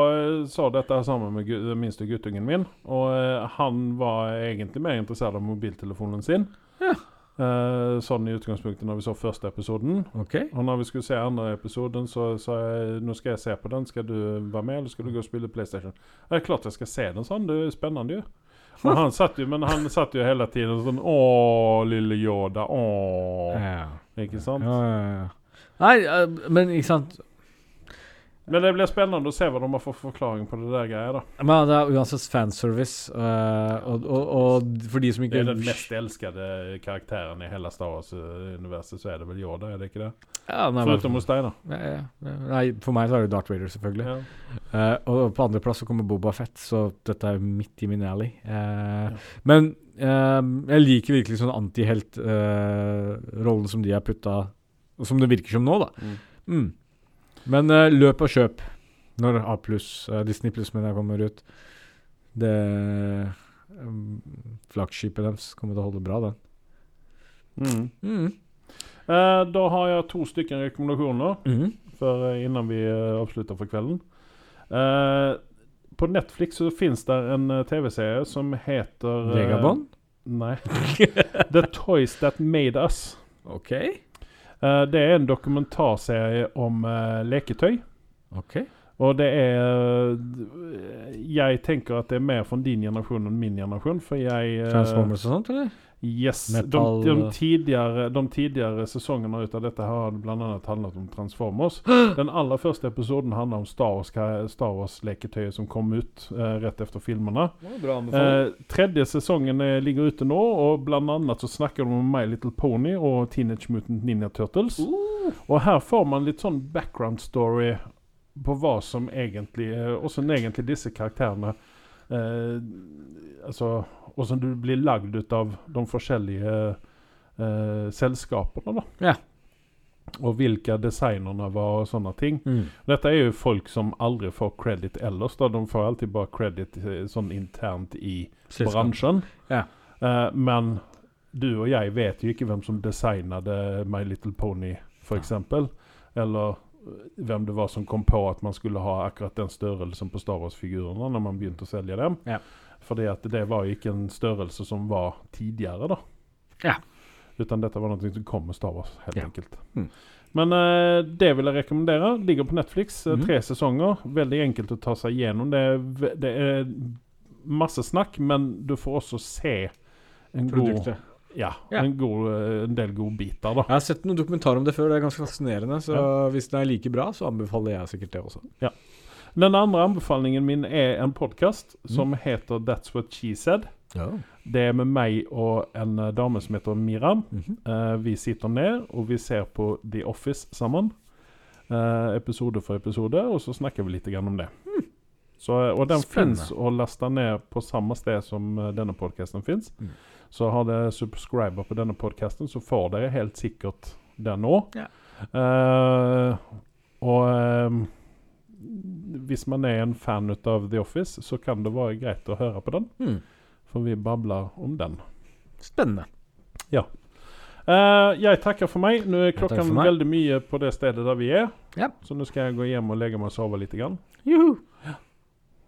så 0.52 0.68
dette 0.74 0.98
sammen 1.06 1.32
med 1.34 1.48
den 1.48 1.80
minste 1.80 2.06
guttungen 2.06 2.44
min. 2.44 2.66
Og 2.84 3.06
eh, 3.16 3.46
han 3.56 3.86
var 3.98 4.36
egentlig 4.36 4.82
mer 4.84 5.00
interessert 5.00 5.38
av 5.38 5.44
mobiltelefonen 5.44 6.24
sin. 6.24 6.48
Ja. 6.82 6.96
Uh, 7.38 8.00
sånn 8.02 8.24
i 8.26 8.32
utgangspunktet 8.34 8.82
når 8.82 8.96
vi 8.98 9.04
så 9.06 9.12
første 9.14 9.46
episoden. 9.46 10.00
Okay. 10.24 10.48
Og 10.50 10.64
når 10.66 10.80
vi 10.80 10.86
skulle 10.88 11.06
se 11.06 11.14
andre 11.14 11.52
episoden, 11.54 12.08
så 12.10 12.32
sa 12.42 12.56
jeg 12.64 12.96
nå 13.06 13.14
skal 13.14 13.36
jeg 13.36 13.42
se 13.44 13.54
på 13.62 13.70
den. 13.70 13.86
Skal 13.86 14.06
du 14.08 14.16
være 14.50 14.64
med, 14.66 14.80
eller 14.80 14.90
skal 14.90 15.06
du 15.06 15.12
gå 15.14 15.22
og 15.22 15.26
spille 15.26 15.50
PlayStation? 15.54 15.94
Det 16.26 16.40
er 16.40 16.44
klart 16.44 16.66
jeg 16.66 16.74
skal 16.74 16.90
se 16.90 17.06
den 17.14 17.28
sånn. 17.28 17.46
Det 17.46 17.60
er 17.62 17.70
spennende, 17.76 18.18
jo. 18.18 18.26
Og 18.82 18.94
han 18.94 19.14
satt 19.14 19.38
jo, 19.38 19.46
men 19.50 19.62
han 19.66 19.86
satt 19.90 20.12
jo 20.14 20.22
hele 20.22 20.46
tiden 20.50 20.82
sånn 20.84 21.00
Å, 21.02 21.14
lille 21.86 22.18
Yoda. 22.18 22.66
Å. 22.66 22.82
Ja. 23.54 23.86
Ikke 24.18 24.40
sant? 24.42 24.64
Ja, 24.64 24.78
ja, 24.82 25.00
ja. 25.18 25.26
Nei, 25.78 25.96
eh, 26.02 26.50
men 26.50 26.70
ikke 26.74 26.88
sant 26.88 27.18
Men 28.50 28.62
det 28.64 28.70
blir 28.76 28.88
spennende 28.90 29.28
å 29.30 29.34
se 29.34 29.46
hva 29.50 29.58
de 29.62 29.68
har 29.74 29.82
for 29.82 29.94
forklaring 29.96 30.44
på 30.48 30.54
det 30.60 30.68
der 30.72 30.86
greia, 30.90 31.10
da. 31.18 31.22
Men 31.44 31.56
det 31.68 31.74
er 31.78 31.84
uansett 31.94 32.24
fanservice, 32.32 32.96
eh, 33.12 33.76
og, 33.88 33.96
og, 34.08 34.24
og 34.38 34.52
for 34.92 35.00
de 35.04 35.10
som 35.14 35.22
ikke 35.26 35.36
Det 35.36 35.42
er 35.44 35.50
den 35.52 35.66
mest 35.66 35.88
elskede 35.98 36.44
karakteren 36.84 37.38
i 37.44 37.50
hele 37.52 37.68
Star 37.74 37.90
Wars-universet, 37.92 38.96
så 39.02 39.06
er 39.14 39.18
det 39.22 39.26
vel 39.28 39.42
Yoda, 39.44 39.66
er 39.74 39.78
det 39.82 39.86
ikke 39.92 40.02
det? 40.06 40.12
ja, 40.48 40.64
nei, 40.72 40.84
Foruten 40.88 41.16
hos 41.18 41.28
deg, 41.28 41.38
da. 41.44 41.50
ja, 41.74 41.80
ja. 41.98 42.02
Nei, 42.48 42.64
for 42.84 42.92
meg 42.96 43.04
så 43.10 43.14
er 43.18 43.22
det 43.26 43.32
Darth 43.34 43.50
Vader, 43.52 43.68
selvfølgelig. 43.74 44.06
Ja. 44.08 44.16
Uh, 44.72 44.96
og 45.12 45.18
på 45.36 45.44
andreplass 45.44 45.78
så 45.82 45.86
kommer 45.88 46.04
Boba 46.08 46.30
Fett, 46.36 46.56
så 46.60 46.78
dette 47.06 47.24
er 47.34 47.38
midt 47.42 47.76
i 47.84 47.86
min 47.90 48.04
alley. 48.08 48.30
Eh, 48.44 49.08
Men 49.48 49.62
jeg 49.98 50.80
liker 50.84 51.16
virkelig 51.16 51.38
sånn 51.40 51.50
antihelt-rollen 51.50 53.66
som 53.70 53.82
de 53.82 53.90
har 53.90 53.98
putta 54.06 54.34
Som 55.02 55.18
det 55.18 55.26
virker 55.32 55.50
som 55.56 55.64
nå, 55.66 55.74
da. 55.82 55.88
Mm. 55.98 56.14
Mm. 56.48 56.68
Men 57.52 57.72
uh, 57.72 57.88
løp 57.92 58.24
og 58.24 58.32
kjøp 58.32 58.62
når 59.22 59.40
A 59.42 59.56
uh, 59.56 60.20
Disney 60.26 60.52
pluss 60.54 60.72
mener 60.74 60.90
jeg 60.90 60.98
kommer 60.98 61.24
ut. 61.24 61.40
Det 62.38 62.54
um, 63.80 64.20
Flaggskipet 64.70 65.24
deres 65.24 65.50
kommer 65.58 65.74
til 65.74 65.82
å 65.82 65.88
holde 65.88 66.04
bra, 66.04 66.20
den. 66.28 66.36
Mm. 67.58 67.84
Mm. 68.02 68.28
Uh, 69.08 69.42
da 69.50 69.64
har 69.74 69.90
jeg 69.90 70.08
to 70.12 70.24
stykker 70.28 70.62
rekommendasjoner 70.68 71.38
mm. 71.48 71.68
eh, 72.04 72.40
innan 72.44 72.68
vi 72.68 72.82
avslutter 72.86 73.56
for 73.58 73.70
kvelden. 73.70 74.02
På 75.98 76.06
Netflix 76.06 76.60
så 76.60 76.68
finnes 76.70 77.00
det 77.08 77.16
en 77.32 77.48
TV-serie 77.66 78.26
som 78.28 78.52
heter 78.52 79.30
Vegabond? 79.32 79.88
Nei. 80.28 80.58
The 81.54 81.64
Toys 81.72 82.18
That 82.20 82.38
Made 82.38 82.76
Us. 82.78 83.16
OK. 83.48 83.72
Eh, 84.62 84.82
det 84.90 85.00
er 85.00 85.14
en 85.16 85.28
dokumentarserie 85.28 86.48
om 86.58 86.84
eh, 86.84 87.22
leketøy. 87.26 87.78
Okay. 88.38 88.64
Og 88.98 89.14
det 89.18 89.26
er 89.30 90.16
eh, 90.18 91.20
Jeg 91.36 91.60
tenker 91.62 92.00
at 92.00 92.08
det 92.10 92.18
er 92.18 92.24
mer 92.26 92.42
fra 92.44 92.58
din 92.64 92.82
generasjon 92.82 93.28
enn 93.30 93.38
min 93.38 93.60
generasjon, 93.60 94.00
for 94.02 94.18
jeg 94.18 94.70
Transformers 94.72 95.26
og 95.26 95.36
sånt, 95.36 95.52
eller? 95.54 95.70
Yes. 96.00 96.46
De, 96.46 96.62
Metal- 96.62 97.02
de, 97.04 97.30
tidligere, 97.34 98.08
de 98.08 98.28
tidligere 98.30 98.84
sesongene 98.86 99.40
ut 99.42 99.54
av 99.58 99.62
dette 99.64 99.82
har 99.82 100.12
annet 100.30 100.66
handlet 100.70 100.96
om 100.96 101.08
Transformers. 101.10 101.80
Den 102.16 102.30
aller 102.30 102.56
første 102.62 102.86
episoden 102.86 103.32
handler 103.34 103.64
om 103.64 103.66
Star 103.66 103.96
Wars- 103.96 104.12
Star 104.52 104.76
Wars-leketøyet 104.76 105.54
som 105.56 105.66
kom 105.66 105.90
ut 105.92 106.28
eh, 106.30 106.54
rett 106.62 106.80
etter 106.80 107.02
filmene. 107.02 107.48
Eh, 108.14 108.52
tredje 108.70 109.06
sesongen 109.10 109.60
eh, 109.60 109.80
ligger 109.82 110.12
ute 110.12 110.24
nå, 110.28 110.38
og 110.38 110.84
annet 111.18 111.42
så 111.42 111.50
snakker 111.50 111.82
de 111.82 111.98
om 111.98 112.12
My 112.14 112.22
Little 112.30 112.54
Pony 112.54 112.94
og 112.94 113.30
Teenage 113.34 113.66
Mutant 113.74 114.04
Ninja 114.06 114.28
Turtles. 114.30 114.78
Og 115.48 115.60
her 115.66 115.82
får 115.82 116.06
man 116.06 116.24
litt 116.30 116.40
sånn 116.46 116.60
background 116.72 117.18
story 117.20 117.74
på 118.46 118.54
hva 118.54 118.76
som 118.86 119.08
egentlig 119.10 119.72
eh, 119.74 119.96
Hvordan 119.98 120.30
egentlig 120.30 120.68
disse 120.70 120.94
karakterene 120.94 121.56
eh, 122.14 123.50
Altså 124.18 124.32
som 124.34 124.40
du 124.42 124.50
blir 124.58 124.76
lagd 124.82 125.14
ut 125.14 125.32
av 125.32 125.52
de 125.70 125.86
forskjellige 125.86 126.54
eh, 127.38 127.90
selskapene, 127.94 128.80
da. 128.80 128.82
Ja. 129.12 129.14
Og 130.24 130.38
hvilke 130.40 130.78
designerne 130.80 131.50
var 131.52 131.82
og 131.82 131.88
sånne 131.90 132.14
ting. 132.18 132.40
Mm. 132.48 132.64
Dette 132.88 133.10
er 133.12 133.18
jo 133.28 133.32
folk 133.36 133.68
som 133.70 133.92
aldri 134.02 134.30
får 134.34 134.54
credit 134.58 134.96
ellers. 135.04 135.36
da 135.36 135.48
De 135.52 135.60
får 135.68 135.84
alltid 135.86 136.12
bare 136.14 136.30
credit 136.32 136.78
eh, 136.82 137.02
sånn 137.06 137.30
internt 137.32 137.94
i 137.94 138.22
Selskap. 138.48 138.72
bransjen. 138.74 139.22
Ja. 139.52 139.66
Eh, 140.00 140.28
men 140.34 140.78
du 141.30 141.50
og 141.60 141.68
jeg 141.68 141.92
vet 141.94 142.24
jo 142.24 142.32
ikke 142.32 142.48
hvem 142.48 142.62
som 142.64 142.80
designet 142.82 143.46
My 143.86 144.00
Little 144.04 144.32
Pony, 144.32 144.72
f.eks. 145.04 145.32
Eller 146.16 146.48
eh, 146.48 146.56
hvem 147.16 147.44
det 147.46 147.52
var 147.54 147.68
som 147.68 147.86
kom 147.86 148.02
på 148.08 148.24
at 148.30 148.42
man 148.42 148.56
skulle 148.56 148.80
ha 148.82 149.04
akkurat 149.06 149.36
den 149.36 149.52
størrelsen 149.52 150.10
på 150.10 150.18
Star 150.18 150.40
Wars-figurene 150.40 151.12
når 151.12 151.20
man 151.28 151.38
begynte 151.38 151.68
å 151.68 151.70
selge 151.70 152.00
dem. 152.00 152.16
Ja. 152.26 152.40
Fordi 152.88 153.06
at 153.10 153.22
det 153.28 153.44
var 153.50 153.64
jo 153.68 153.74
ikke 153.76 153.90
en 153.92 154.06
størrelse 154.08 154.64
som 154.66 154.86
var 154.88 155.18
tidligere, 155.36 155.88
da. 155.92 155.98
Ja. 156.64 156.76
Utan 157.38 157.60
dette 157.62 157.78
var 157.78 157.92
noe 157.92 158.12
som 158.12 158.24
kom 158.26 158.46
med 158.48 158.56
Star 158.56 158.72
Wars, 158.74 158.94
helt 159.04 159.16
Ja. 159.20 159.26
enkelt. 159.28 159.58
Mm. 159.76 159.90
Men 160.34 160.52
eh, 160.52 161.02
det 161.20 161.30
vil 161.36 161.46
jeg 161.48 161.54
rekommendere. 161.62 162.14
Ligger 162.26 162.44
på 162.44 162.54
Netflix. 162.58 163.06
eh, 163.06 163.14
Mhm. 163.16 163.26
Tre 163.26 163.38
sesonger. 163.42 163.98
Veldig 164.04 164.40
enkelt 164.46 164.72
å 164.72 164.80
ta 164.80 164.94
seg 164.94 165.12
gjennom. 165.16 165.50
Det 165.50 165.58
er, 165.58 166.14
det 166.16 166.32
er 166.36 166.66
masse 167.46 167.82
snakk, 167.82 168.18
men 168.18 168.66
du 168.66 168.74
får 168.76 168.98
også 169.00 169.18
se 169.20 169.54
en 170.34 170.48
god 170.48 170.52
Produktet. 170.52 170.96
ja, 171.36 171.52
Ja. 171.70 171.82
En, 171.84 171.96
god, 171.96 172.26
eh, 172.32 172.64
en 172.64 172.74
del 172.74 172.92
godbiter, 172.92 173.54
da. 173.54 173.62
Jeg 173.62 173.68
har 173.76 173.80
sett 173.80 174.04
noen 174.04 174.16
dokumentarer 174.18 174.56
om 174.58 174.64
det 174.64 174.74
før, 174.74 174.88
det 174.90 174.96
er 174.98 175.06
ganske 175.06 175.24
fascinerende. 175.24 175.80
Så 175.80 175.94
hvis 176.32 176.48
den 176.50 176.60
er 176.60 176.64
like 176.66 176.90
bra, 176.90 177.10
så 177.12 177.26
anbefaler 177.30 177.78
jeg 177.78 177.88
sikkert 178.00 178.10
det 178.12 178.22
også. 178.24 178.40
Den 179.38 179.54
andre 179.54 179.82
anbefalingen 179.82 180.46
min 180.46 180.64
er 180.64 181.02
en 181.02 181.12
podkast 181.12 181.76
Mm. 181.84 181.94
som 181.94 182.14
heter 182.14 182.58
That's 182.58 182.94
What 182.94 183.14
She 183.14 183.36
Said. 183.36 183.68
Det 184.44 184.60
er 184.60 184.72
med 184.72 184.84
meg 184.84 185.26
og 185.30 185.68
en 185.76 185.98
eh, 185.98 186.10
dame 186.12 186.40
som 186.40 186.54
heter 186.54 186.74
Miram. 186.74 187.24
Mm 187.30 187.44
-hmm. 187.46 187.94
uh, 187.94 188.04
vi 188.04 188.16
sitter 188.16 188.48
ned 188.48 188.86
og 188.88 189.08
vi 189.08 189.18
ser 189.18 189.44
på 189.44 189.80
The 189.92 190.06
Office 190.06 190.48
sammen. 190.52 190.92
Uh, 191.70 192.16
episode 192.16 192.60
for 192.60 192.74
episode, 192.74 193.20
og 193.20 193.40
så 193.40 193.52
snakker 193.52 193.82
vi 193.82 193.90
litt 193.90 194.16
om 194.16 194.36
det. 194.36 194.48
Så, 195.38 195.52
og 195.52 195.88
den 195.88 196.02
fins 196.02 196.52
å 196.52 196.70
laste 196.70 197.08
ned 197.08 197.38
på 197.50 197.60
samme 197.60 197.94
sted 197.94 198.22
som 198.22 198.56
denne 198.76 198.92
podkasten 198.92 199.42
fins. 199.42 199.72
Mm. 199.78 199.88
Så 200.30 200.50
har 200.50 200.64
dere 200.64 200.90
subscriber 200.90 201.62
på 201.62 201.74
denne 201.74 201.94
podkasten, 201.94 202.48
så 202.48 202.60
får 202.60 202.88
dere 202.88 203.08
helt 203.08 203.36
sikkert 203.36 203.96
den 204.16 204.40
nå. 204.40 204.68
Ja. 204.74 204.86
Uh, 205.34 206.36
og 207.00 207.88
hvis 209.28 209.46
man 209.46 209.64
er 209.64 209.82
en 209.82 209.94
fan 209.94 210.30
av 210.30 210.68
The 210.70 210.80
Office, 210.80 211.22
så 211.22 211.38
kan 211.38 211.62
det 211.62 211.74
være 211.74 211.98
greit 212.00 212.28
å 212.28 212.38
høre 212.38 212.62
på 212.64 212.74
den. 212.74 212.88
Mm. 212.98 213.18
For 213.68 213.84
vi 213.84 213.94
babler 213.94 214.48
om 214.56 214.76
den. 214.80 214.96
Spennende. 215.62 216.06
Eh, 217.68 218.12
jeg 218.22 218.40
takker 218.40 218.68
for 218.70 218.80
meg. 218.80 219.04
Nå 219.04 219.26
er 219.26 219.34
klokken 219.36 219.74
veldig 219.76 220.06
mye 220.08 220.38
på 220.40 220.60
det 220.62 220.72
stedet 220.76 221.04
der 221.04 221.18
vi 221.20 221.28
er. 221.36 221.50
Ja. 221.76 221.90
Så 222.06 222.16
nå 222.16 222.24
skal 222.28 222.48
jeg 222.48 222.56
gå 222.56 222.68
hjem 222.70 222.94
og 222.94 223.00
legge 223.00 223.20
meg 223.20 223.28
og 223.28 223.34
sove 223.34 223.60
litt. 223.60 223.74
Grann. 223.76 223.98
Juhu. 224.24 224.56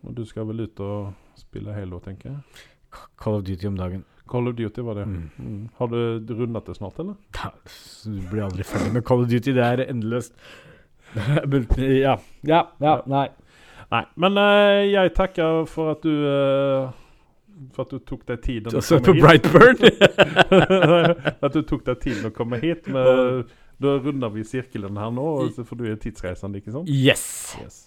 Og 0.00 0.14
du 0.16 0.22
skal 0.24 0.46
vel 0.48 0.64
ut 0.64 0.80
og 0.80 1.10
spille 1.36 1.74
Halo, 1.76 2.00
tenker 2.00 2.30
jeg. 2.32 2.64
Call 3.20 3.36
of 3.36 3.44
Duty 3.44 3.68
om 3.68 3.76
dagen. 3.76 4.06
Call 4.30 4.48
of 4.48 4.56
Duty 4.56 4.80
var 4.86 4.96
det. 4.96 5.04
Mm. 5.10 5.28
Mm. 5.36 5.68
Har 5.76 5.92
du 5.92 6.32
rundet 6.38 6.70
det 6.70 6.78
snart, 6.78 6.98
eller? 7.02 7.18
Ja, 7.36 7.50
Du 8.06 8.20
blir 8.30 8.46
aldri 8.46 8.64
ferdig 8.64 8.94
med 8.94 9.04
Call 9.04 9.26
of 9.26 9.28
Duty, 9.28 9.52
det 9.52 9.66
er 9.66 9.84
endeløst. 9.90 10.32
Ja. 12.00 12.16
Ja, 12.46 12.60
ja, 12.78 12.96
nei. 13.06 13.28
Nei. 13.90 14.04
Men 14.22 14.38
uh, 14.38 14.80
jeg 14.86 15.14
takker 15.16 15.64
for 15.66 15.96
at 15.96 16.04
du 16.06 16.12
uh, 16.22 16.92
For 17.74 17.88
at 17.88 17.90
du 17.90 17.98
tok 18.06 18.22
deg 18.28 18.44
tiden 18.44 18.82
sett 18.82 19.04
på 19.04 19.16
Brightburn? 19.18 19.82
at 21.44 21.56
du 21.56 21.62
tok 21.66 21.82
deg 21.88 21.98
tiden 22.04 22.30
å 22.30 22.34
komme 22.34 22.60
hit. 22.62 22.86
Men, 22.86 23.44
da 23.80 23.96
runder 23.96 24.32
vi 24.32 24.44
sirkelen 24.44 24.98
her 25.00 25.12
nå, 25.16 25.28
for 25.64 25.80
du 25.80 25.86
er 25.88 25.96
tidsreisende, 26.00 26.60
ikke 26.60 26.74
sant? 26.74 26.88
yes! 26.88 27.56
Yes. 27.62 27.86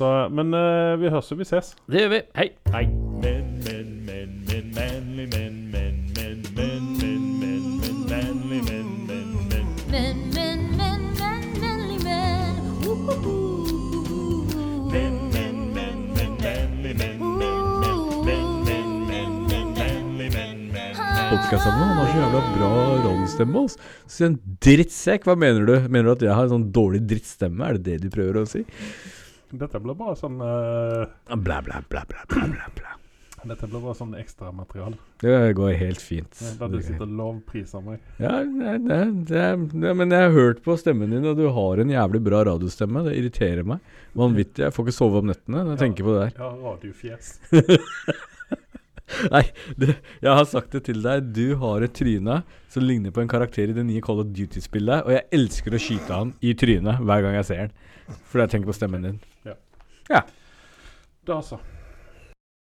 Så, 0.00 0.08
men 0.32 0.54
uh, 0.56 0.96
vi 0.96 1.10
høres 1.12 1.28
og 1.34 1.42
vi 1.42 1.44
ses. 1.44 1.74
Det 1.90 2.06
gjør 2.06 2.12
vi. 2.14 2.20
Hei. 2.38 2.46
Hei. 2.72 2.86
Men, 3.20 3.50
men, 3.66 3.90
men, 4.06 4.30
men, 4.48 4.70
men, 4.72 5.28
men, 5.28 5.59
men, 21.30 21.60
sammen. 21.62 21.88
Han 21.88 21.96
har 22.00 22.10
så 22.10 22.18
jævla 22.18 22.42
bra 22.56 22.70
radiostemme. 23.04 23.64
Altså. 23.64 23.90
Så 24.10 24.26
en 24.26 24.38
drittsekk. 24.66 25.26
Hva 25.28 25.36
mener 25.38 25.66
du? 25.66 25.74
Mener 25.86 26.10
du 26.10 26.14
at 26.16 26.24
jeg 26.26 26.34
har 26.34 26.48
en 26.48 26.54
sånn 26.56 26.70
dårlig 26.74 27.04
drittstemme? 27.10 27.66
Er 27.66 27.78
det 27.78 27.84
det 27.86 27.98
du 28.06 28.14
prøver 28.14 28.40
å 28.42 28.46
si? 28.50 28.64
Dette 29.50 29.82
blir 29.82 29.98
bare 29.98 30.16
sånn 30.18 30.40
uh... 30.42 31.04
Bla, 31.30 31.60
bla, 31.62 31.82
bla, 31.90 32.02
bla, 32.06 32.24
bla, 32.30 32.46
bla, 32.46 32.72
bla. 32.78 32.96
Dette 33.40 33.68
blir 33.70 33.80
bare 33.80 33.96
sånn 33.96 34.12
ekstramateriale. 34.18 34.98
Det 35.22 35.36
går 35.56 35.72
helt 35.80 36.02
fint. 36.04 36.42
Da 36.60 36.68
du 36.68 36.76
sitter 36.84 37.06
og 37.06 37.14
lovpriser 37.20 37.84
meg. 37.84 38.02
Ja, 38.20 38.42
det, 38.44 38.74
det, 38.84 38.98
det, 39.30 39.46
det, 39.72 39.94
men 39.96 40.12
jeg 40.12 40.26
har 40.26 40.34
hørt 40.34 40.60
på 40.66 40.76
stemmen 40.80 41.14
din, 41.14 41.24
og 41.30 41.38
du 41.38 41.46
har 41.54 41.80
en 41.80 41.94
jævlig 41.94 42.20
bra 42.26 42.42
radiostemme. 42.50 43.06
Det 43.06 43.16
irriterer 43.16 43.64
meg 43.70 43.80
vanvittig. 44.18 44.66
Jeg 44.66 44.76
får 44.76 44.86
ikke 44.86 44.98
sove 44.98 45.22
om 45.22 45.30
nettene 45.30 45.62
når 45.62 45.72
jeg 45.76 45.82
tenker 45.86 46.08
på 46.08 46.16
det 46.18 46.26
der. 46.26 46.36
Ja, 46.42 46.52
radiofjes. 46.66 47.32
Nei, 49.34 49.42
det, 49.80 49.96
jeg 50.22 50.36
har 50.38 50.46
sagt 50.48 50.74
det 50.76 50.84
til 50.88 51.02
deg. 51.04 51.32
Du 51.34 51.56
har 51.62 51.86
et 51.86 51.94
tryne 51.96 52.40
som 52.70 52.86
ligner 52.86 53.14
på 53.14 53.24
en 53.24 53.30
karakter 53.30 53.72
i 53.72 53.76
det 53.76 53.84
nye 53.88 54.02
Call 54.04 54.22
of 54.22 54.30
Duty-spillet, 54.36 55.06
og 55.06 55.14
jeg 55.16 55.26
elsker 55.40 55.74
å 55.74 55.82
skyte 55.82 56.20
han 56.22 56.34
i 56.44 56.54
trynet 56.58 57.02
hver 57.02 57.26
gang 57.26 57.36
jeg 57.40 57.48
ser 57.50 57.64
han. 57.64 57.74
Fordi 58.30 58.46
jeg 58.46 58.54
tenker 58.56 58.72
på 58.72 58.78
stemmen 58.78 59.06
din. 59.06 59.20
Ja 60.10 60.24
Da 61.26 61.42
så. 61.44 61.60